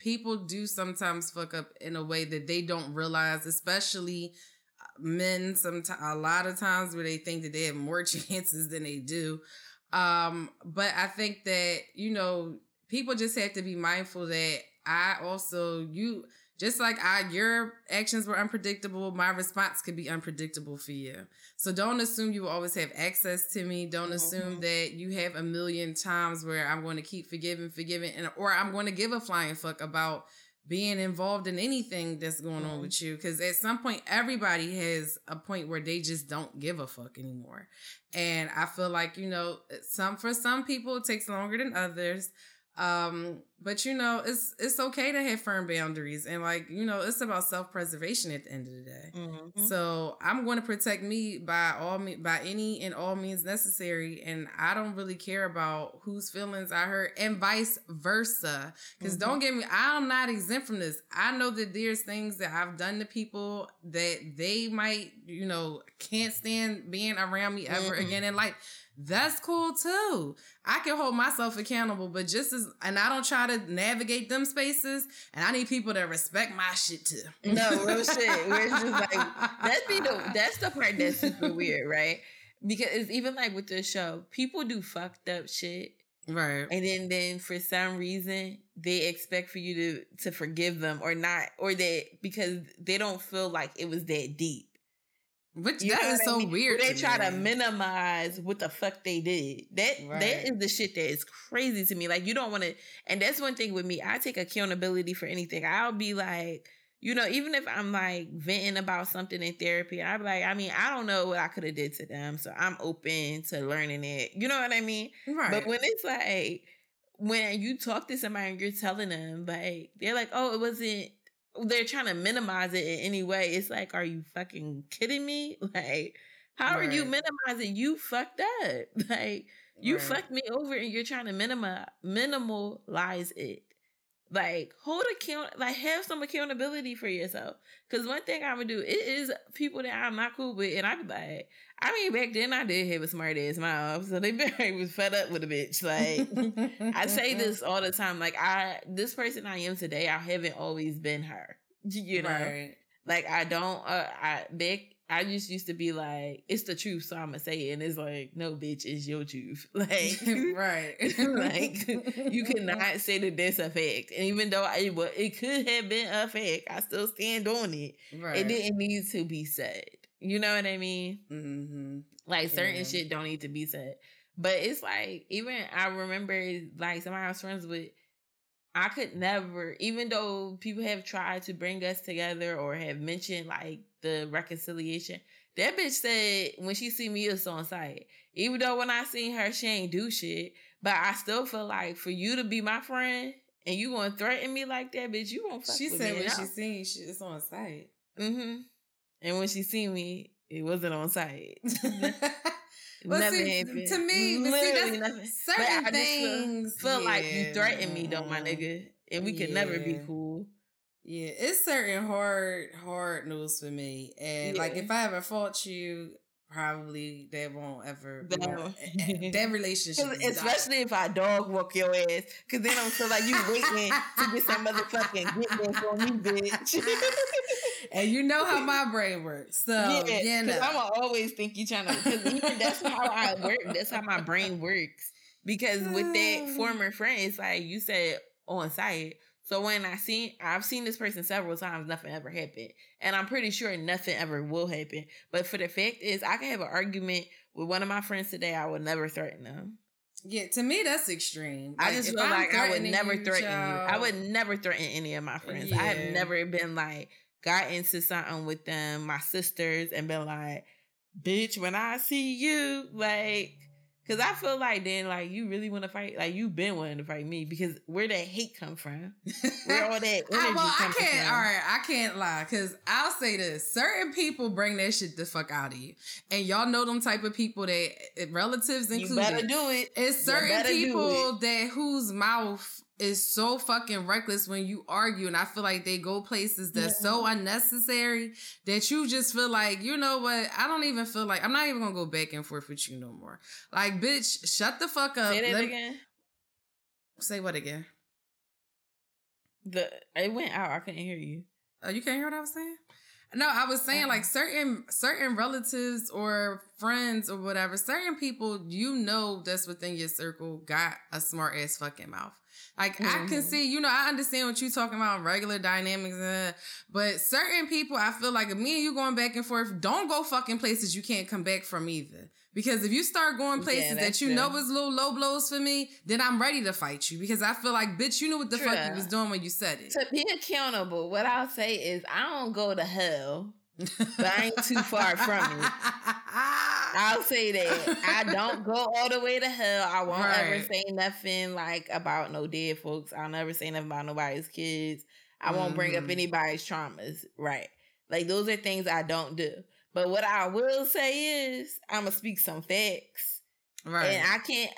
people 0.04 0.36
do 0.36 0.66
sometimes 0.66 1.30
fuck 1.30 1.54
up 1.54 1.70
in 1.80 1.96
a 1.96 2.04
way 2.04 2.26
that 2.26 2.46
they 2.46 2.60
don't 2.60 2.92
realize, 2.92 3.46
especially 3.46 4.34
uh, 4.78 4.84
men 4.98 5.56
sometimes 5.56 5.98
a 6.02 6.14
lot 6.14 6.46
of 6.46 6.60
times 6.60 6.94
where 6.94 7.04
they 7.04 7.16
think 7.16 7.42
that 7.42 7.54
they 7.54 7.64
have 7.64 7.74
more 7.74 8.04
chances 8.04 8.68
than 8.68 8.82
they 8.82 8.98
do. 8.98 9.40
Um, 9.94 10.50
but 10.62 10.92
I 10.94 11.06
think 11.06 11.44
that, 11.44 11.78
you 11.94 12.10
know, 12.10 12.58
people 12.88 13.14
just 13.14 13.38
have 13.38 13.54
to 13.54 13.62
be 13.62 13.76
mindful 13.76 14.26
that 14.26 14.58
I 14.84 15.16
also 15.22 15.86
you 15.90 16.26
just 16.58 16.78
like 16.78 17.02
I, 17.04 17.28
your 17.30 17.74
actions 17.90 18.26
were 18.26 18.38
unpredictable, 18.38 19.10
my 19.10 19.30
response 19.30 19.82
could 19.82 19.96
be 19.96 20.08
unpredictable 20.08 20.76
for 20.76 20.92
you. 20.92 21.26
So 21.56 21.72
don't 21.72 22.00
assume 22.00 22.32
you 22.32 22.42
will 22.42 22.48
always 22.48 22.74
have 22.74 22.92
access 22.94 23.52
to 23.52 23.64
me. 23.64 23.86
Don't 23.86 24.04
mm-hmm. 24.04 24.14
assume 24.14 24.60
that 24.60 24.92
you 24.92 25.10
have 25.18 25.34
a 25.34 25.42
million 25.42 25.94
times 25.94 26.44
where 26.44 26.66
I'm 26.68 26.82
going 26.82 26.96
to 26.96 27.02
keep 27.02 27.28
forgiving, 27.28 27.70
forgiving, 27.70 28.12
and 28.16 28.30
or 28.36 28.52
I'm 28.52 28.70
going 28.70 28.86
to 28.86 28.92
give 28.92 29.12
a 29.12 29.20
flying 29.20 29.56
fuck 29.56 29.80
about 29.80 30.26
being 30.66 30.98
involved 30.98 31.46
in 31.46 31.58
anything 31.58 32.18
that's 32.18 32.40
going 32.40 32.62
mm-hmm. 32.62 32.70
on 32.70 32.80
with 32.80 33.02
you. 33.02 33.16
Because 33.16 33.40
at 33.40 33.56
some 33.56 33.78
point, 33.78 34.02
everybody 34.06 34.76
has 34.76 35.18
a 35.26 35.36
point 35.36 35.68
where 35.68 35.80
they 35.80 36.00
just 36.00 36.28
don't 36.28 36.58
give 36.60 36.78
a 36.78 36.86
fuck 36.86 37.18
anymore. 37.18 37.68
And 38.14 38.48
I 38.56 38.66
feel 38.66 38.88
like 38.88 39.16
you 39.16 39.28
know, 39.28 39.58
some 39.88 40.16
for 40.16 40.32
some 40.32 40.64
people 40.64 40.96
it 40.96 41.04
takes 41.04 41.28
longer 41.28 41.58
than 41.58 41.74
others. 41.74 42.30
Um, 42.76 43.42
but 43.64 43.86
you 43.86 43.94
know, 43.94 44.22
it's 44.24 44.54
it's 44.58 44.78
okay 44.78 45.10
to 45.10 45.22
have 45.22 45.40
firm 45.40 45.66
boundaries 45.66 46.26
and 46.26 46.42
like, 46.42 46.68
you 46.68 46.84
know, 46.84 47.00
it's 47.00 47.22
about 47.22 47.44
self-preservation 47.44 48.30
at 48.30 48.44
the 48.44 48.52
end 48.52 48.66
of 48.66 48.74
the 48.74 48.82
day. 48.82 49.10
Mm-hmm. 49.14 49.64
So 49.64 50.18
I'm 50.20 50.44
going 50.44 50.60
to 50.60 50.66
protect 50.66 51.02
me 51.02 51.38
by 51.38 51.72
all 51.80 51.98
me 51.98 52.16
by 52.16 52.40
any 52.44 52.82
and 52.82 52.94
all 52.94 53.16
means 53.16 53.42
necessary. 53.42 54.22
And 54.22 54.48
I 54.58 54.74
don't 54.74 54.94
really 54.94 55.14
care 55.14 55.46
about 55.46 56.00
whose 56.02 56.28
feelings 56.28 56.72
I 56.72 56.82
hurt 56.82 57.12
and 57.16 57.38
vice 57.38 57.78
versa. 57.88 58.74
because 58.98 59.16
mm-hmm. 59.16 59.30
don't 59.30 59.38
get 59.38 59.54
me, 59.54 59.64
I'm 59.70 60.08
not 60.08 60.28
exempt 60.28 60.66
from 60.66 60.78
this. 60.78 61.00
I 61.10 61.34
know 61.36 61.50
that 61.50 61.72
there's 61.72 62.02
things 62.02 62.36
that 62.38 62.52
I've 62.52 62.76
done 62.76 62.98
to 62.98 63.06
people 63.06 63.70
that 63.84 64.36
they 64.36 64.68
might, 64.68 65.12
you 65.26 65.46
know, 65.46 65.82
can't 65.98 66.34
stand 66.34 66.90
being 66.90 67.16
around 67.16 67.54
me 67.54 67.66
ever 67.66 67.94
mm-hmm. 67.94 68.06
again 68.06 68.24
in 68.24 68.36
life 68.36 68.54
that's 68.96 69.40
cool 69.40 69.72
too. 69.74 70.36
I 70.64 70.80
can 70.80 70.96
hold 70.96 71.14
myself 71.14 71.58
accountable, 71.58 72.08
but 72.08 72.28
just 72.28 72.52
as, 72.52 72.68
and 72.82 72.98
I 72.98 73.08
don't 73.08 73.24
try 73.24 73.46
to 73.46 73.72
navigate 73.72 74.28
them 74.28 74.44
spaces, 74.44 75.06
and 75.32 75.44
I 75.44 75.50
need 75.50 75.68
people 75.68 75.92
that 75.94 76.08
respect 76.08 76.54
my 76.54 76.72
shit 76.74 77.04
too. 77.04 77.22
No, 77.44 77.84
real 77.84 78.04
shit. 78.04 78.48
We're 78.48 78.68
just 78.68 78.86
like, 78.86 79.10
that's 79.62 79.86
be 79.88 80.00
the, 80.00 80.30
that's 80.34 80.58
the 80.58 80.70
part 80.70 80.96
that's 80.98 81.18
super 81.18 81.52
weird, 81.52 81.88
right? 81.88 82.20
Because 82.64 82.88
it's 82.92 83.10
even 83.10 83.34
like 83.34 83.54
with 83.54 83.66
the 83.66 83.82
show, 83.82 84.22
people 84.30 84.64
do 84.64 84.80
fucked 84.80 85.28
up 85.28 85.48
shit. 85.48 85.92
Right. 86.26 86.66
And 86.70 86.84
then 86.84 87.08
then 87.08 87.38
for 87.38 87.58
some 87.58 87.98
reason 87.98 88.58
they 88.76 89.08
expect 89.08 89.50
for 89.50 89.58
you 89.58 89.74
to 89.74 90.04
to 90.22 90.30
forgive 90.30 90.80
them 90.80 91.00
or 91.02 91.14
not 91.14 91.48
or 91.58 91.74
that 91.74 92.04
because 92.22 92.60
they 92.78 92.96
don't 92.96 93.20
feel 93.20 93.50
like 93.50 93.72
it 93.76 93.90
was 93.90 94.06
that 94.06 94.36
deep. 94.38 94.73
Which 95.54 95.82
you 95.82 95.94
that 95.94 96.04
is 96.04 96.22
so 96.24 96.36
I 96.36 96.38
mean? 96.38 96.50
weird. 96.50 96.80
They 96.80 96.94
try 96.94 97.18
me. 97.18 97.26
to 97.26 97.30
minimize 97.30 98.40
what 98.40 98.58
the 98.58 98.68
fuck 98.68 99.04
they 99.04 99.20
did. 99.20 99.66
That 99.72 99.94
right. 100.08 100.20
that 100.20 100.48
is 100.48 100.58
the 100.58 100.68
shit 100.68 100.94
that 100.96 101.10
is 101.10 101.24
crazy 101.24 101.84
to 101.86 101.94
me. 101.94 102.08
Like 102.08 102.26
you 102.26 102.34
don't 102.34 102.50
want 102.50 102.64
to, 102.64 102.74
and 103.06 103.22
that's 103.22 103.40
one 103.40 103.54
thing 103.54 103.72
with 103.72 103.86
me. 103.86 104.02
I 104.04 104.18
take 104.18 104.36
accountability 104.36 105.14
for 105.14 105.26
anything. 105.26 105.64
I'll 105.64 105.92
be 105.92 106.12
like, 106.14 106.68
you 107.00 107.14
know, 107.14 107.26
even 107.28 107.54
if 107.54 107.64
I'm 107.68 107.92
like 107.92 108.32
venting 108.32 108.78
about 108.78 109.06
something 109.08 109.40
in 109.42 109.54
therapy, 109.54 110.02
I'm 110.02 110.24
like, 110.24 110.42
I 110.42 110.54
mean, 110.54 110.72
I 110.76 110.90
don't 110.90 111.06
know 111.06 111.26
what 111.28 111.38
I 111.38 111.48
could 111.48 111.64
have 111.64 111.76
did 111.76 111.94
to 111.94 112.06
them, 112.06 112.36
so 112.36 112.52
I'm 112.56 112.76
open 112.80 113.42
to 113.50 113.60
learning 113.60 114.02
it. 114.02 114.32
You 114.34 114.48
know 114.48 114.58
what 114.58 114.72
I 114.72 114.80
mean? 114.80 115.10
Right. 115.28 115.52
But 115.52 115.66
when 115.66 115.80
it's 115.82 116.02
like 116.02 116.64
when 117.18 117.60
you 117.60 117.78
talk 117.78 118.08
to 118.08 118.18
somebody 118.18 118.50
and 118.50 118.60
you're 118.60 118.72
telling 118.72 119.10
them, 119.10 119.46
like, 119.46 119.90
they're 120.00 120.14
like, 120.14 120.30
oh, 120.32 120.54
it 120.54 120.60
wasn't 120.60 121.10
they're 121.62 121.84
trying 121.84 122.06
to 122.06 122.14
minimize 122.14 122.72
it 122.74 122.84
in 122.86 123.00
any 123.00 123.22
way. 123.22 123.54
It's 123.54 123.70
like, 123.70 123.94
are 123.94 124.04
you 124.04 124.22
fucking 124.34 124.84
kidding 124.90 125.24
me? 125.24 125.58
Like, 125.74 126.18
how 126.56 126.78
right. 126.78 126.88
are 126.88 126.92
you 126.92 127.04
minimizing? 127.04 127.76
You 127.76 127.98
fucked 127.98 128.40
up. 128.40 128.86
Like, 129.10 129.46
you 129.80 129.96
right. 129.96 130.02
fucked 130.02 130.30
me 130.30 130.42
over 130.52 130.74
and 130.74 130.90
you're 130.90 131.04
trying 131.04 131.26
to 131.26 131.32
minimize 131.32 131.86
minimalize 132.04 133.32
it. 133.36 133.63
Like, 134.34 134.72
hold 134.82 135.04
account, 135.12 135.58
like, 135.58 135.76
have 135.76 136.04
some 136.04 136.22
accountability 136.22 136.96
for 136.96 137.06
yourself. 137.06 137.56
Because 137.88 138.06
one 138.06 138.22
thing 138.22 138.42
I'm 138.42 138.56
gonna 138.56 138.64
do, 138.64 138.80
it 138.80 138.88
is 138.88 139.32
people 139.54 139.82
that 139.82 139.94
I'm 139.94 140.16
not 140.16 140.36
cool 140.36 140.56
with, 140.56 140.76
and 140.76 140.84
I 140.84 140.96
be 140.96 141.06
like, 141.08 141.48
I 141.80 141.92
mean, 141.92 142.12
back 142.12 142.32
then 142.32 142.52
I 142.52 142.64
did 142.64 142.90
have 142.92 143.02
a 143.02 143.08
smart 143.08 143.36
ass 143.38 143.58
mouth, 143.58 144.08
so 144.08 144.18
they 144.18 144.30
very 144.32 144.72
was 144.72 144.92
fed 144.92 145.14
up 145.14 145.30
with 145.30 145.44
a 145.44 145.46
bitch. 145.46 145.82
Like, 145.82 146.94
I 146.96 147.06
say 147.06 147.34
this 147.38 147.62
all 147.62 147.80
the 147.80 147.92
time. 147.92 148.18
Like, 148.18 148.36
I 148.36 148.80
this 148.88 149.14
person 149.14 149.46
I 149.46 149.58
am 149.58 149.76
today, 149.76 150.08
I 150.08 150.18
haven't 150.18 150.56
always 150.58 150.98
been 150.98 151.22
her. 151.22 151.56
You 151.86 152.22
know, 152.22 152.30
right. 152.30 152.76
like 153.06 153.28
I 153.28 153.44
don't. 153.44 153.86
Uh, 153.86 154.08
I 154.22 154.46
back 154.50 154.93
I 155.14 155.22
just 155.22 155.48
used 155.48 155.66
to 155.68 155.74
be 155.74 155.92
like, 155.92 156.42
it's 156.48 156.64
the 156.64 156.74
truth, 156.74 157.04
so 157.04 157.16
I'ma 157.16 157.38
say 157.38 157.68
it. 157.68 157.74
And 157.74 157.82
it's 157.82 157.96
like, 157.96 158.32
no, 158.34 158.54
bitch, 158.54 158.84
it's 158.84 159.06
your 159.06 159.24
truth. 159.24 159.66
Like, 159.74 160.18
right. 160.56 160.96
like, 161.18 161.88
you 162.32 162.44
cannot 162.44 163.00
say 163.00 163.18
that 163.18 163.36
that's 163.36 163.58
a 163.60 163.70
fact. 163.70 164.12
And 164.16 164.24
even 164.26 164.50
though 164.50 164.64
I, 164.64 164.90
well, 164.92 165.10
it 165.16 165.38
could 165.38 165.68
have 165.68 165.88
been 165.88 166.12
a 166.12 166.26
fact, 166.26 166.62
I 166.68 166.80
still 166.80 167.06
stand 167.06 167.46
on 167.46 167.72
it. 167.74 167.94
Right. 168.18 168.38
It 168.38 168.48
didn't 168.48 168.76
need 168.76 169.08
to 169.12 169.24
be 169.24 169.44
said. 169.44 169.84
You 170.20 170.38
know 170.40 170.54
what 170.56 170.66
I 170.66 170.78
mean? 170.78 171.20
Mm-hmm. 171.30 171.98
Like, 172.26 172.50
certain 172.50 172.76
yeah. 172.76 172.84
shit 172.84 173.08
don't 173.08 173.24
need 173.24 173.42
to 173.42 173.48
be 173.48 173.66
said. 173.66 173.96
But 174.36 174.54
it's 174.54 174.82
like, 174.82 175.26
even 175.28 175.56
I 175.76 175.86
remember, 175.88 176.60
like, 176.76 177.02
somebody 177.02 177.24
I 177.24 177.28
was 177.28 177.40
friends 177.40 177.66
with, 177.66 177.90
I 178.74 178.88
could 178.88 179.14
never, 179.14 179.76
even 179.78 180.08
though 180.08 180.56
people 180.60 180.82
have 180.82 181.04
tried 181.04 181.42
to 181.44 181.52
bring 181.52 181.84
us 181.84 182.00
together 182.00 182.58
or 182.58 182.74
have 182.74 182.98
mentioned 182.98 183.46
like 183.46 183.80
the 184.02 184.28
reconciliation, 184.30 185.20
that 185.56 185.76
bitch 185.76 185.92
said 185.92 186.64
when 186.64 186.74
she 186.74 186.90
see 186.90 187.08
me, 187.08 187.26
it's 187.26 187.46
on 187.46 187.64
sight. 187.64 188.06
Even 188.34 188.58
though 188.58 188.78
when 188.78 188.90
I 188.90 189.04
seen 189.04 189.36
her, 189.36 189.52
she 189.52 189.68
ain't 189.68 189.92
do 189.92 190.10
shit. 190.10 190.54
But 190.82 190.94
I 190.94 191.12
still 191.12 191.46
feel 191.46 191.66
like 191.66 191.96
for 191.96 192.10
you 192.10 192.36
to 192.36 192.44
be 192.44 192.60
my 192.60 192.80
friend 192.80 193.32
and 193.66 193.76
you 193.76 193.92
gonna 193.92 194.10
threaten 194.10 194.52
me 194.52 194.64
like 194.64 194.92
that, 194.92 195.12
bitch, 195.12 195.30
you 195.30 195.46
won't 195.48 195.64
fuck 195.64 195.76
She 195.76 195.90
with 195.90 196.00
said 196.00 196.14
me 196.14 196.20
when 196.20 196.30
she 196.30 196.44
seen 196.44 196.84
she, 196.84 197.00
it's 197.00 197.22
on 197.22 197.40
sight. 197.40 197.88
Mm-hmm. 198.18 198.56
And 199.22 199.38
when 199.38 199.48
she 199.48 199.62
seen 199.62 199.94
me, 199.94 200.32
it 200.50 200.62
wasn't 200.62 200.94
on 200.94 201.08
sight. 201.08 201.60
But 203.04 203.20
nothing 203.20 203.44
see, 203.44 203.58
happened. 203.58 203.88
To 203.88 203.98
me, 203.98 204.50
but 204.50 204.60
see, 204.60 204.72
that's 204.72 204.98
nothing. 204.98 205.30
certain 205.44 205.84
but 205.84 205.92
things 205.92 206.74
feel, 206.78 206.90
feel 206.90 207.00
yeah. 207.02 207.08
like 207.08 207.32
you 207.32 207.54
threatened 207.54 207.94
me, 207.94 208.06
though, 208.06 208.24
my 208.24 208.40
nigga, 208.40 208.86
and 209.12 209.24
we 209.24 209.32
could 209.32 209.48
yeah. 209.50 209.54
never 209.54 209.78
be 209.78 210.00
cool. 210.06 210.46
Yeah, 211.04 211.28
it's 211.36 211.64
certain 211.64 212.06
hard, 212.06 212.70
hard 212.82 213.28
news 213.28 213.60
for 213.60 213.66
me. 213.66 214.14
And 214.18 214.56
yeah. 214.56 214.62
like, 214.62 214.76
if 214.76 214.90
I 214.90 215.04
ever 215.04 215.20
fought 215.20 215.66
you, 215.66 216.12
probably 216.54 217.28
that 217.32 217.52
won't 217.52 217.84
ever 217.84 218.26
that, 218.30 218.38
that 219.32 219.48
relationship 219.50 220.04
especially 220.24 220.82
if 220.82 220.92
I 220.92 221.08
dog 221.08 221.50
walk 221.50 221.74
your 221.74 221.92
ass 221.92 222.22
because 222.46 222.64
then 222.64 222.76
I'm 222.78 222.90
feel 222.90 223.08
like 223.08 223.24
you 223.24 223.36
waiting 223.48 223.92
to 224.18 224.30
get 224.32 224.42
some 224.44 224.64
motherfucking 224.66 225.34
goodness 225.34 225.82
on 225.90 225.98
me 225.98 226.10
bitch 226.12 226.74
and 227.94 228.10
you 228.10 228.22
know 228.22 228.44
how 228.44 228.60
my 228.60 228.84
brain 228.90 229.24
works 229.24 229.64
so 229.64 230.02
yeah 230.06 230.20
you 230.20 230.46
know. 230.46 230.58
I'm 230.60 230.90
always 231.02 231.32
think 231.32 231.56
you 231.56 231.66
trying 231.66 231.86
to 231.86 231.94
because 231.94 232.58
that's 232.58 232.82
how 232.82 233.06
I 233.06 233.34
work 233.42 233.58
that's 233.66 233.90
how 233.90 234.02
my 234.02 234.20
brain 234.20 234.60
works 234.60 235.12
because 235.44 235.80
with 235.88 236.12
that 236.12 236.54
former 236.56 236.90
friend 236.90 237.20
it's 237.20 237.38
like 237.38 237.62
you 237.62 237.80
said 237.80 238.18
on 238.46 238.70
sight 238.70 239.14
so 239.44 239.60
when 239.60 239.84
I 239.84 239.96
seen 239.96 240.32
I've 240.42 240.64
seen 240.64 240.84
this 240.84 240.96
person 240.96 241.22
several 241.22 241.56
times, 241.56 241.86
nothing 241.86 242.10
ever 242.10 242.30
happened. 242.30 242.70
And 243.00 243.14
I'm 243.14 243.26
pretty 243.26 243.50
sure 243.50 243.76
nothing 243.76 244.16
ever 244.16 244.42
will 244.42 244.66
happen. 244.66 245.04
But 245.30 245.46
for 245.46 245.58
the 245.58 245.68
fact 245.68 245.96
is 246.00 246.22
I 246.22 246.38
can 246.38 246.50
have 246.50 246.62
an 246.62 246.68
argument 246.70 247.26
with 247.54 247.68
one 247.68 247.82
of 247.82 247.88
my 247.88 248.00
friends 248.00 248.30
today, 248.30 248.54
I 248.54 248.66
would 248.66 248.82
never 248.82 249.08
threaten 249.08 249.44
them. 249.44 249.78
Yeah, 250.24 250.46
to 250.54 250.62
me 250.62 250.82
that's 250.82 251.10
extreme. 251.10 251.74
Like, 251.78 251.88
I 251.88 251.92
just 251.92 252.08
feel 252.08 252.20
I'm 252.20 252.30
like 252.30 252.54
I 252.54 252.70
would 252.70 252.82
never 252.82 253.12
you, 253.12 253.24
threaten 253.24 253.44
child, 253.44 253.90
you. 253.90 253.94
I 253.94 253.98
would 253.98 254.14
never 254.30 254.56
threaten 254.56 254.86
any 254.86 255.14
of 255.14 255.24
my 255.24 255.38
friends. 255.38 255.70
Yeah. 255.70 255.82
I 255.82 255.84
have 255.84 256.12
never 256.14 256.46
been 256.46 256.74
like 256.74 257.10
got 257.44 257.70
into 257.70 258.00
something 258.00 258.46
with 258.46 258.64
them, 258.64 259.06
my 259.06 259.18
sisters, 259.18 259.92
and 259.92 260.08
been 260.08 260.26
like, 260.26 260.64
bitch, 261.20 261.58
when 261.58 261.74
I 261.74 261.98
see 261.98 262.34
you, 262.36 262.88
like 262.92 263.52
Cause 264.06 264.20
I 264.20 264.34
feel 264.34 264.58
like 264.58 264.84
then 264.84 265.08
like 265.08 265.30
you 265.30 265.48
really 265.48 265.70
want 265.70 265.82
to 265.84 265.88
fight, 265.88 266.18
like 266.18 266.34
you've 266.34 266.54
been 266.54 266.76
wanting 266.76 266.98
to 266.98 267.04
fight 267.04 267.26
me 267.26 267.46
because 267.46 267.78
where 267.86 268.06
that 268.06 268.14
hate 268.14 268.54
come 268.60 268.76
from, 268.76 269.14
where 269.66 269.84
all 269.86 269.98
that 269.98 270.04
energy 270.04 270.26
I, 270.30 270.52
well, 270.54 270.74
I 270.78 270.92
can't. 270.98 271.26
From. 271.26 271.34
All 271.34 271.40
right, 271.40 271.62
I 271.66 271.78
can't 271.86 272.18
lie. 272.18 272.46
Cause 272.50 272.76
I'll 272.86 273.12
say 273.12 273.38
this: 273.38 273.72
certain 273.72 274.12
people 274.12 274.50
bring 274.50 274.76
that 274.76 274.92
shit 274.92 275.16
the 275.16 275.24
fuck 275.24 275.50
out 275.50 275.72
of 275.72 275.78
you, 275.78 275.94
and 276.30 276.44
y'all 276.44 276.66
know 276.66 276.84
them 276.84 277.00
type 277.00 277.24
of 277.24 277.32
people 277.32 277.64
that 277.64 277.72
eh, 277.72 278.26
relatives 278.30 278.90
included. 278.90 279.08
You 279.08 279.16
better 279.16 279.46
do 279.46 279.70
it. 279.70 279.88
It's 279.96 280.22
certain 280.22 280.64
people 280.64 281.38
that 281.38 281.70
whose 281.70 282.12
mouth 282.12 282.83
is 282.98 283.34
so 283.34 283.58
fucking 283.58 284.06
reckless 284.06 284.46
when 284.46 284.66
you 284.66 284.84
argue 284.88 285.26
and 285.26 285.36
I 285.36 285.44
feel 285.44 285.62
like 285.62 285.84
they 285.84 285.98
go 285.98 286.22
places 286.22 286.70
that's 286.72 287.02
yeah. 287.02 287.10
so 287.10 287.26
unnecessary 287.26 288.32
that 288.66 288.90
you 288.90 289.08
just 289.08 289.34
feel 289.34 289.48
like, 289.48 289.82
you 289.82 289.96
know 289.96 290.18
what, 290.18 290.48
I 290.56 290.68
don't 290.68 290.84
even 290.84 291.04
feel 291.04 291.26
like 291.26 291.44
I'm 291.44 291.52
not 291.52 291.66
even 291.66 291.80
gonna 291.80 291.94
go 291.94 292.06
back 292.06 292.32
and 292.32 292.46
forth 292.46 292.68
with 292.68 292.88
you 292.88 292.98
no 292.98 293.12
more. 293.12 293.40
Like, 293.72 294.00
bitch, 294.00 294.46
shut 294.46 294.78
the 294.78 294.86
fuck 294.86 295.18
up. 295.18 295.32
Say 295.32 295.52
that 295.52 295.64
again. 295.64 295.98
Say 297.20 297.40
what 297.40 297.54
again? 297.54 297.86
The 299.64 299.90
it 300.14 300.32
went 300.32 300.56
out. 300.56 300.70
I 300.70 300.78
couldn't 300.78 301.00
hear 301.00 301.16
you. 301.16 301.44
Oh, 301.82 301.90
you 301.90 302.02
can't 302.02 302.16
hear 302.16 302.26
what 302.26 302.34
I 302.34 302.40
was 302.40 302.52
saying? 302.52 302.76
No, 303.34 303.48
I 303.50 303.66
was 303.66 303.82
saying 303.82 304.04
uh-uh. 304.04 304.08
like 304.08 304.24
certain 304.24 304.84
certain 304.90 305.36
relatives 305.36 306.10
or 306.10 306.62
friends 306.78 307.28
or 307.28 307.40
whatever, 307.40 307.76
certain 307.76 308.16
people 308.16 308.64
you 308.68 308.94
know 308.96 309.42
that's 309.42 309.66
within 309.66 309.96
your 309.96 310.08
circle 310.08 310.58
got 310.58 310.94
a 311.12 311.20
smart 311.20 311.56
ass 311.56 311.76
fucking 311.78 312.10
mouth. 312.10 312.38
Like 312.78 312.94
mm-hmm. 312.94 313.06
I 313.06 313.28
can 313.28 313.38
mm-hmm. 313.38 313.40
see, 313.40 313.70
you 313.70 313.80
know, 313.80 313.88
I 313.90 314.08
understand 314.08 314.48
what 314.48 314.60
you're 314.60 314.70
talking 314.70 314.98
about, 314.98 315.22
regular 315.22 315.58
dynamics, 315.58 316.16
uh, 316.16 316.52
but 316.90 317.20
certain 317.20 317.68
people, 317.68 317.96
I 317.96 318.10
feel 318.12 318.32
like 318.32 318.50
if 318.50 318.58
me 318.58 318.74
and 318.74 318.82
you 318.82 318.94
going 318.94 319.14
back 319.14 319.36
and 319.36 319.46
forth, 319.46 319.80
don't 319.80 320.08
go 320.08 320.22
fucking 320.22 320.58
places 320.58 320.94
you 320.94 321.02
can't 321.02 321.28
come 321.28 321.42
back 321.42 321.64
from 321.64 321.88
either. 321.88 322.30
Because 322.54 322.84
if 322.84 322.92
you 322.92 323.02
start 323.02 323.36
going 323.36 323.62
places 323.62 323.96
yeah, 323.96 324.04
that 324.04 324.20
you 324.20 324.28
true. 324.28 324.36
know 324.36 324.56
is 324.56 324.68
little 324.68 324.92
low 324.92 325.12
blows 325.12 325.48
for 325.48 325.58
me, 325.58 325.90
then 326.06 326.20
I'm 326.20 326.40
ready 326.40 326.62
to 326.62 326.72
fight 326.72 327.10
you. 327.10 327.18
Because 327.18 327.42
I 327.42 327.52
feel 327.52 327.72
like, 327.72 327.98
bitch, 327.98 328.20
you 328.20 328.28
knew 328.28 328.38
what 328.38 328.50
the 328.50 328.58
true. 328.58 328.68
fuck 328.68 328.88
you 328.88 328.94
was 328.94 329.06
doing 329.06 329.30
when 329.30 329.42
you 329.42 329.50
said 329.50 329.80
it. 329.80 329.90
To 329.90 330.06
be 330.10 330.24
accountable, 330.32 331.10
what 331.10 331.26
I'll 331.26 331.48
say 331.48 331.74
is 331.74 332.04
I 332.08 332.22
don't 332.30 332.52
go 332.52 332.72
to 332.72 332.84
hell, 332.84 333.52
but 333.76 334.26
I 334.26 334.44
ain't 334.44 334.64
too 334.64 334.82
far 334.82 335.16
from 335.16 335.60
it. 335.60 335.70
I'll 336.96 337.22
say 337.22 337.52
that. 337.52 337.98
I 338.06 338.24
don't 338.32 338.64
go 338.64 338.72
all 338.96 339.08
the 339.08 339.20
way 339.20 339.38
to 339.38 339.48
hell. 339.48 339.88
I 339.90 340.02
won't 340.02 340.20
right. 340.20 340.38
ever 340.38 340.62
say 340.62 340.84
nothing 340.90 341.54
like 341.54 341.88
about 341.92 342.32
no 342.32 342.46
dead 342.46 342.78
folks. 342.78 343.12
I'll 343.12 343.28
never 343.28 343.52
say 343.52 343.70
nothing 343.70 343.86
about 343.86 344.06
nobody's 344.06 344.48
kids. 344.48 345.04
I 345.40 345.52
won't 345.52 345.68
mm-hmm. 345.68 345.76
bring 345.76 345.96
up 345.96 346.02
mm-hmm. 346.02 346.10
anybody's 346.12 346.66
traumas. 346.66 347.24
Right. 347.38 347.68
Like 348.10 348.26
those 348.26 348.48
are 348.48 348.56
things 348.56 348.86
I 348.86 349.02
don't 349.02 349.36
do. 349.36 349.52
But 349.92 350.10
what 350.10 350.24
I 350.24 350.48
will 350.48 350.86
say 350.86 351.56
is 351.56 351.78
I'm 351.88 352.00
gonna 352.00 352.12
speak 352.12 352.38
some 352.38 352.62
facts. 352.62 353.42
Right. 353.84 354.06
And 354.06 354.32
I 354.32 354.38
can't 354.38 354.72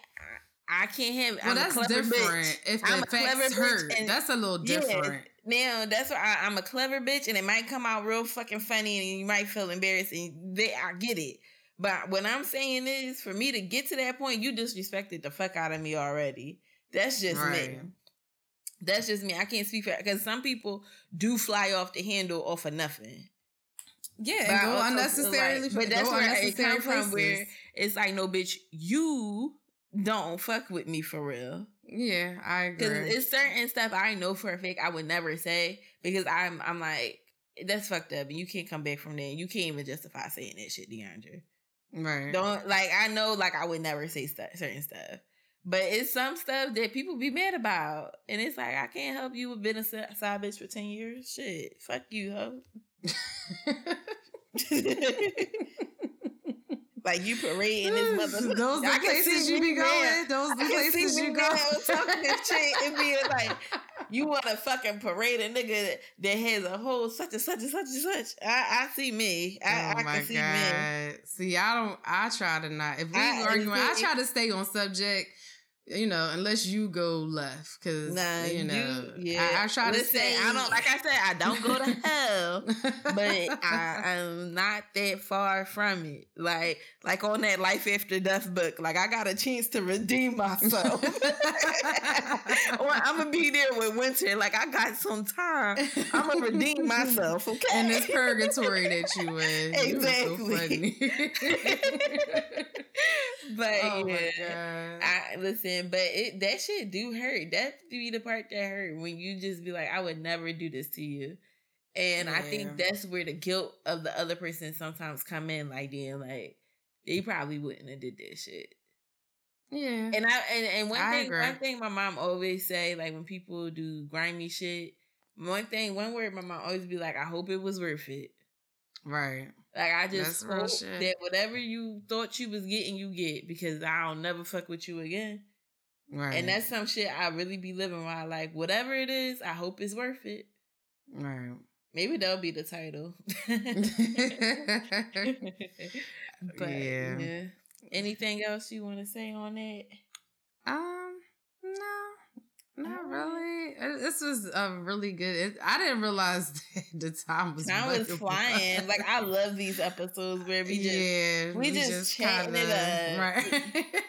I 0.69 0.87
can't 0.87 1.15
have 1.15 1.35
Well 1.45 1.51
I'm 1.51 1.75
that's 1.75 1.89
different. 1.89 2.13
Bitch. 2.13 2.59
If 2.67 2.81
the 2.83 2.89
I'm 2.89 3.03
facts 3.05 3.55
hurt, 3.55 3.93
that's 4.07 4.29
a 4.29 4.37
little 4.37 4.59
different. 4.59 5.25
Yeah, 5.47 5.81
now 5.81 5.87
that's 5.87 6.11
why 6.11 6.37
I, 6.43 6.47
am 6.47 6.59
a 6.59 6.63
clever 6.63 7.01
bitch 7.01 7.29
and 7.29 7.37
it 7.37 7.45
might 7.45 7.69
come 7.69 7.87
out 7.87 8.05
real 8.05 8.25
fucking 8.25 8.61
funny 8.61 8.99
and 8.99 9.21
you 9.21 9.27
might 9.27 9.47
feel 9.47 9.71
embarrassed 9.71 10.13
and 10.13 10.57
they 10.57 10.75
I 10.75 10.95
get 10.95 11.19
it. 11.19 11.39
But 11.79 12.09
what 12.09 12.25
I'm 12.25 12.45
saying 12.45 12.87
is, 12.87 13.21
for 13.21 13.33
me 13.33 13.53
to 13.53 13.61
get 13.61 13.89
to 13.89 13.97
that 13.97 14.19
point, 14.19 14.43
you 14.43 14.53
disrespected 14.53 15.23
the 15.23 15.31
fuck 15.31 15.57
out 15.57 15.73
of 15.73 15.81
me 15.81 15.97
already. 15.97 16.61
That's 16.93 17.21
just 17.21 17.41
right. 17.41 17.83
me. 17.83 17.91
That's 18.81 19.07
just 19.07 19.23
me. 19.23 19.35
I 19.39 19.45
can't 19.45 19.67
speak 19.67 19.85
for 19.85 19.95
because 19.97 20.23
some 20.23 20.43
people 20.43 20.85
do 21.17 21.39
fly 21.39 21.73
off 21.73 21.93
the 21.93 22.03
handle 22.03 22.43
off 22.47 22.65
of 22.65 22.75
nothing. 22.75 23.29
Yeah, 24.19 24.65
go 24.65 24.81
unnecessarily. 24.83 25.69
Like, 25.69 25.75
but 25.75 25.91
that's 25.91 26.11
where 26.11 26.47
it 26.47 26.57
comes 26.57 26.85
from. 26.85 27.11
Where 27.11 27.47
it's 27.75 27.97
like, 27.97 28.15
no, 28.15 28.29
bitch, 28.29 28.57
you 28.71 29.55
don't 30.03 30.41
fuck 30.41 30.71
with 30.71 30.87
me 30.87 31.03
for 31.03 31.25
real. 31.25 31.67
Yeah, 31.85 32.37
I 32.45 32.65
agree. 32.65 32.89
Because 32.89 33.15
it's 33.15 33.31
certain 33.31 33.69
stuff 33.69 33.93
I 33.93 34.15
know 34.15 34.35
for 34.35 34.53
a 34.53 34.59
fact 34.59 34.81
I 34.83 34.89
would 34.89 35.07
never 35.07 35.37
say 35.37 35.81
because 36.03 36.27
I'm 36.27 36.63
I'm 36.65 36.81
like 36.81 37.21
that's 37.67 37.89
fucked 37.89 38.13
up, 38.13 38.29
and 38.29 38.39
you 38.39 38.47
can't 38.47 38.69
come 38.69 38.83
back 38.83 38.99
from 38.99 39.17
there. 39.17 39.31
You 39.31 39.47
can't 39.49 39.67
even 39.67 39.85
justify 39.85 40.29
saying 40.29 40.55
that 40.57 40.71
shit, 40.71 40.91
DeAndre. 40.91 41.43
Right. 41.97 42.33
Don't 42.33 42.69
like 42.69 42.91
I 42.97 43.09
know 43.09 43.35
like 43.35 43.55
I 43.55 43.65
would 43.65 43.81
never 43.81 44.07
say 44.09 44.27
stuff, 44.27 44.51
certain 44.55 44.83
stuff. 44.83 45.21
But 45.69 45.81
it's 45.83 46.13
some 46.13 46.37
stuff 46.37 46.75
that 46.75 46.93
people 46.93 47.17
be 47.19 47.31
mad 47.31 47.55
about. 47.55 48.13
And 48.29 48.41
it's 48.41 48.57
like, 48.57 48.77
I 48.77 48.87
can't 48.87 49.19
help 49.19 49.35
you 49.35 49.51
with 49.51 49.63
being 49.63 49.77
a 49.77 49.83
side 49.83 50.07
bitch 50.41 50.59
for 50.59 50.69
10 50.69 50.85
years. 50.85 51.29
Shit. 51.29 51.83
Fuck 51.83 52.03
you, 52.11 52.33
ho. 52.33 52.61
like 57.07 57.25
you 57.25 57.37
parading 57.37 57.95
this 57.95 58.17
mother. 58.17 58.55
Those 58.55 58.83
the 58.83 58.99
places 59.01 59.49
you 59.49 59.61
be 59.61 59.75
going. 59.75 60.29
Those 60.29 60.51
the 60.51 60.65
places 60.65 61.17
you 61.19 61.33
go. 61.33 61.41
I 61.41 61.73
was 61.73 61.87
talking 61.87 62.23
this 62.23 62.49
shit 62.49 62.83
and 62.85 62.97
being 62.97 63.17
like, 63.31 63.57
you 64.11 64.27
want 64.27 64.43
to 64.43 64.57
fucking 64.57 64.99
parade 64.99 65.41
a 65.41 65.49
nigga 65.49 65.97
that 66.19 66.37
has 66.37 66.65
a 66.65 66.77
whole 66.77 67.09
such 67.09 67.33
and 67.33 67.41
such 67.41 67.61
and 67.61 67.71
such 67.71 67.87
and 67.87 68.03
such. 68.03 68.27
I, 68.45 68.83
I 68.83 68.89
see 68.95 69.13
me. 69.13 69.59
I, 69.65 69.69
oh 69.69 69.99
I 69.99 70.03
my 70.03 70.17
can 70.17 70.25
see 70.25 70.35
God. 70.35 71.13
me. 71.13 71.19
See, 71.25 71.57
I 71.57 71.75
don't. 71.77 71.99
I 72.05 72.29
try 72.37 72.59
to 72.61 72.69
not. 72.69 72.99
If 72.99 73.13
we 73.13 73.19
I, 73.19 73.47
arguing, 73.49 73.71
I 73.71 73.95
try 73.99 74.15
to 74.17 74.25
stay 74.25 74.51
on 74.51 74.65
subject 74.65 75.31
you 75.89 76.07
know, 76.07 76.31
unless 76.33 76.67
you 76.67 76.89
go 76.89 77.19
left, 77.19 77.79
because 77.81 78.13
nah, 78.13 78.45
you 78.45 78.65
know, 78.65 78.75
you, 79.17 79.33
yeah. 79.33 79.49
I, 79.57 79.65
I 79.65 79.67
try 79.69 79.91
Listen, 79.91 80.05
to 80.05 80.19
say 80.19 80.37
I 80.37 80.53
don't. 80.53 80.71
Like 80.71 80.85
I 80.89 80.99
said, 80.99 81.21
I 81.25 81.35
don't 81.35 81.63
go 81.63 81.79
to 81.79 82.09
hell, 82.09 82.65
but 83.15 83.65
I, 83.65 84.17
am 84.17 84.53
not 84.53 84.83
that 84.95 85.21
far 85.21 85.65
from 85.65 86.05
it. 86.05 86.27
Like, 86.37 86.79
like 87.07 87.23
on 87.23 87.41
that 87.43 87.61
life 87.61 87.87
after 87.87 88.19
death 88.19 88.53
book, 88.53 88.81
like 88.81 88.97
I 88.97 89.07
got 89.07 89.29
a 89.29 89.35
chance 89.37 89.69
to 89.69 89.81
redeem 89.81 90.37
myself. 90.37 91.01
or 92.81 92.91
I'm 92.91 93.19
gonna 93.19 93.31
be 93.31 93.51
there 93.51 93.69
with 93.77 93.97
winter. 93.97 94.35
Like 94.37 94.57
I 94.57 94.67
got 94.67 94.97
some 94.97 95.25
time. 95.25 95.79
I'm 96.13 96.27
gonna 96.27 96.41
redeem 96.41 96.89
myself. 96.89 97.47
Okay, 97.47 97.79
in 97.81 97.87
this 97.87 98.11
purgatory 98.11 98.89
that 98.89 99.09
you 99.17 99.39
in. 99.39 99.75
Exactly. 99.77 100.97
So 100.99 101.47
but 103.57 103.75
oh 103.85 104.07
yeah, 104.09 104.99
I 105.01 105.37
listen 105.37 105.89
but 105.91 106.01
it 106.03 106.41
that 106.41 106.61
shit 106.61 106.91
do 106.91 107.13
hurt. 107.13 107.53
That 107.53 107.75
be 107.89 108.11
the 108.11 108.19
part 108.19 108.47
that 108.51 108.69
hurt 108.69 109.01
when 109.01 109.17
you 109.17 109.41
just 109.41 109.65
be 109.65 109.71
like, 109.71 109.91
I 109.95 110.01
would 110.01 110.21
never 110.21 110.53
do 110.53 110.69
this 110.69 110.89
to 110.91 111.03
you. 111.03 111.37
And 111.95 112.29
yeah. 112.29 112.35
I 112.35 112.43
think 112.43 112.77
that's 112.77 113.07
where 113.07 113.25
the 113.25 113.33
guilt 113.33 113.73
of 113.87 114.03
the 114.03 114.19
other 114.19 114.35
person 114.35 114.75
sometimes 114.75 115.23
come 115.23 115.49
in, 115.51 115.71
like 115.71 115.93
then 115.93 116.21
like 116.21 116.57
they 117.07 117.21
probably 117.21 117.59
wouldn't 117.59 117.89
have 117.89 118.01
did 118.01 118.17
that 118.19 118.39
shit. 118.39 118.75
Yeah. 119.71 120.11
And 120.15 120.27
I 120.27 120.41
and, 120.53 120.67
and 120.67 120.91
one 120.91 121.01
I 121.01 121.11
thing 121.11 121.27
agree. 121.27 121.41
one 121.41 121.55
thing 121.57 121.79
my 121.79 121.89
mom 121.89 122.19
always 122.19 122.67
say, 122.67 122.95
like 122.95 123.13
when 123.13 123.25
people 123.25 123.71
do 123.71 124.05
grimy 124.05 124.49
shit, 124.49 124.95
one 125.37 125.67
thing, 125.67 125.95
one 125.95 126.15
word 126.15 126.35
my 126.35 126.41
mom 126.41 126.63
always 126.65 126.87
be 126.87 126.99
like, 126.99 127.17
I 127.17 127.25
hope 127.25 127.51
it 127.51 127.61
was 127.61 127.81
worth 127.81 128.09
it. 128.09 128.31
Right. 129.05 129.49
Like 129.75 129.93
I 129.93 130.09
just 130.09 130.45
hope 130.45 130.71
that 131.01 131.17
whatever 131.21 131.57
you 131.57 132.03
thought 132.09 132.39
you 132.39 132.49
was 132.49 132.65
getting, 132.65 132.97
you 132.97 133.11
get 133.11 133.47
because 133.47 133.83
I'll 133.83 134.15
never 134.15 134.45
fuck 134.45 134.69
with 134.69 134.89
you 134.89 135.01
again. 135.01 135.43
Right. 136.13 136.37
And 136.37 136.49
that's 136.49 136.69
some 136.69 136.87
shit 136.87 137.09
I 137.09 137.29
really 137.29 137.57
be 137.57 137.73
living 137.73 138.05
by. 138.05 138.25
Like, 138.25 138.53
whatever 138.53 138.95
it 138.95 139.11
is, 139.11 139.43
I 139.43 139.49
hope 139.49 139.81
it's 139.81 139.95
worth 139.95 140.25
it. 140.25 140.47
Right. 141.13 141.51
Maybe 141.95 142.17
that'll 142.17 142.39
be 142.39 142.53
the 142.53 142.63
title. 142.63 143.15
but 146.59 146.69
yeah. 146.69 147.19
yeah. 147.19 147.43
Anything 147.93 148.43
else 148.45 148.71
you 148.71 148.85
want 148.85 148.99
to 148.99 149.07
say 149.07 149.33
on 149.33 149.55
that? 149.55 149.85
Um, 150.67 151.19
no, 151.63 152.85
not 152.89 153.09
really. 153.09 153.75
This 153.99 154.21
was 154.21 154.51
a 154.53 154.73
really 154.81 155.13
good. 155.13 155.37
It, 155.37 155.59
I 155.65 155.79
didn't 155.79 156.01
realize 156.01 156.53
the 156.95 157.11
time 157.27 157.55
was 157.55 157.67
time 157.67 157.99
was 157.99 158.11
flying. 158.11 158.87
like 158.87 159.03
I 159.09 159.21
love 159.21 159.57
these 159.57 159.79
episodes 159.79 160.47
where 160.47 160.65
we 160.65 160.83
just 160.83 160.97
yeah, 160.97 161.53
we, 161.53 161.71
we 161.71 161.71
just, 161.71 161.91
just 161.91 162.17
chatting 162.17 162.55
kinda, 162.55 162.71
it 162.71 163.19
up. 163.19 163.21
Right. 163.21 163.85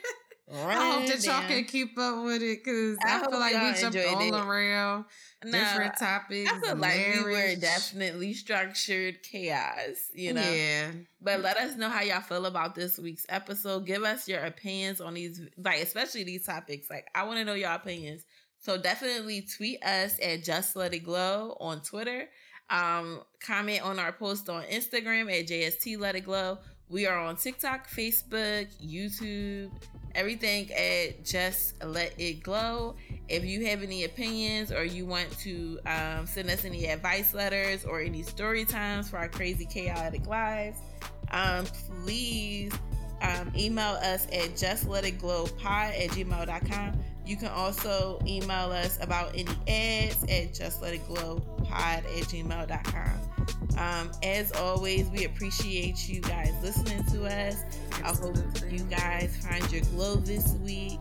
I 0.49 0.91
hope 0.91 1.07
that 1.07 1.25
y'all 1.25 1.45
can 1.45 1.65
keep 1.65 1.97
up 1.97 2.23
with 2.23 2.41
it 2.41 2.63
because 2.63 2.97
I, 3.05 3.19
I 3.19 3.25
feel 3.25 3.39
like 3.39 3.53
we 3.53 3.81
jumped 3.81 3.97
all 3.97 4.21
it. 4.21 4.33
around 4.33 5.05
no, 5.43 5.51
different 5.51 5.97
topics. 5.99 6.49
I 6.49 6.59
feel 6.59 6.75
like 6.77 6.97
marriage. 6.97 7.25
we 7.25 7.31
were 7.31 7.55
definitely 7.59 8.33
structured 8.33 9.21
chaos, 9.23 10.09
you 10.13 10.33
know. 10.33 10.49
Yeah. 10.49 10.91
But 11.21 11.41
let 11.41 11.57
us 11.57 11.75
know 11.75 11.89
how 11.89 12.01
y'all 12.01 12.21
feel 12.21 12.45
about 12.45 12.75
this 12.75 12.97
week's 12.97 13.25
episode. 13.27 13.85
Give 13.85 14.03
us 14.03 14.27
your 14.27 14.39
opinions 14.39 15.01
on 15.01 15.15
these, 15.15 15.41
like 15.57 15.81
especially 15.81 16.23
these 16.23 16.45
topics. 16.45 16.89
Like 16.89 17.07
I 17.13 17.23
want 17.23 17.39
to 17.39 17.45
know 17.45 17.53
your 17.53 17.71
opinions. 17.71 18.23
So 18.59 18.77
definitely 18.77 19.41
tweet 19.41 19.83
us 19.83 20.17
at 20.23 20.43
Just 20.43 20.75
Let 20.75 20.93
It 20.93 20.99
Glow 20.99 21.57
on 21.59 21.81
Twitter. 21.81 22.29
Um, 22.69 23.21
comment 23.39 23.81
on 23.81 23.99
our 23.99 24.11
post 24.11 24.49
on 24.49 24.63
Instagram 24.63 25.31
at 25.37 25.47
JST 25.47 25.99
Let 25.99 26.15
It 26.15 26.21
Glow. 26.21 26.57
We 26.89 27.05
are 27.05 27.17
on 27.17 27.35
TikTok, 27.35 27.89
Facebook, 27.89 28.67
YouTube, 28.81 29.71
everything 30.15 30.71
at 30.71 31.25
Just 31.25 31.83
Let 31.83 32.13
It 32.17 32.41
Glow. 32.41 32.95
If 33.27 33.43
you 33.43 33.65
have 33.65 33.83
any 33.83 34.05
opinions 34.05 34.71
or 34.71 34.85
you 34.85 35.05
want 35.05 35.29
to 35.39 35.79
um, 35.85 36.25
send 36.25 36.49
us 36.49 36.63
any 36.63 36.85
advice 36.87 37.33
letters 37.33 37.83
or 37.83 37.99
any 37.99 38.23
story 38.23 38.63
times 38.63 39.09
for 39.09 39.17
our 39.17 39.27
crazy, 39.27 39.65
chaotic 39.65 40.27
lives, 40.27 40.79
um, 41.31 41.65
please 42.05 42.71
um, 43.21 43.51
email 43.57 43.95
us 43.95 44.25
at 44.27 44.51
justletitglowpod 44.55 45.65
at 45.65 46.09
gmail.com. 46.11 47.03
You 47.27 47.35
can 47.35 47.49
also 47.49 48.19
email 48.25 48.71
us 48.71 48.97
about 49.01 49.33
any 49.35 49.51
ads 49.67 50.23
at 50.23 50.53
justletitglowpod 50.53 51.71
at 51.71 52.03
gmail.com. 52.05 53.77
Um, 53.77 54.11
as 54.23 54.53
always, 54.53 55.09
we 55.09 55.25
appreciate 55.25 56.07
you 56.07 56.21
guys 56.21 56.53
listening 56.63 57.03
to 57.11 57.25
us. 57.25 57.57
I 58.01 58.15
hope 58.15 58.37
you 58.69 58.79
guys 58.85 59.35
find 59.45 59.69
your 59.71 59.81
glow 59.91 60.15
this 60.15 60.53
week. 60.63 60.99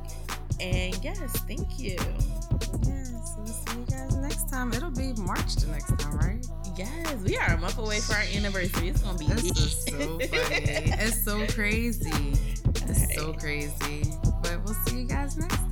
And 0.61 0.99
yes, 1.05 1.31
thank 1.47 1.79
you. 1.79 1.97
Yes, 2.83 3.35
we'll 3.39 3.47
see 3.47 3.79
you 3.79 3.87
guys 3.89 4.17
next 4.17 4.49
time. 4.51 4.73
It'll 4.73 4.91
be 4.91 5.13
March 5.13 5.55
the 5.57 5.69
next 5.69 5.97
time, 5.97 6.19
right? 6.19 6.45
Yes, 6.77 7.15
we 7.25 7.37
are 7.37 7.53
a 7.53 7.59
month 7.59 7.79
away 7.79 8.01
for 8.01 8.15
our 8.15 8.25
anniversary. 8.35 8.89
It's 8.89 9.01
gonna 9.01 9.17
be 9.17 9.27
this 9.27 9.45
is 9.45 9.85
so 9.87 9.97
funny. 9.97 10.29
it's 10.29 11.25
so 11.25 11.47
crazy. 11.47 12.11
It's 12.67 12.83
right. 12.85 13.13
so 13.15 13.33
crazy. 13.33 14.13
But 14.43 14.65
we'll 14.65 14.75
see 14.87 15.03
you 15.03 15.07
guys 15.07 15.37
next 15.37 15.55
time. 15.55 15.66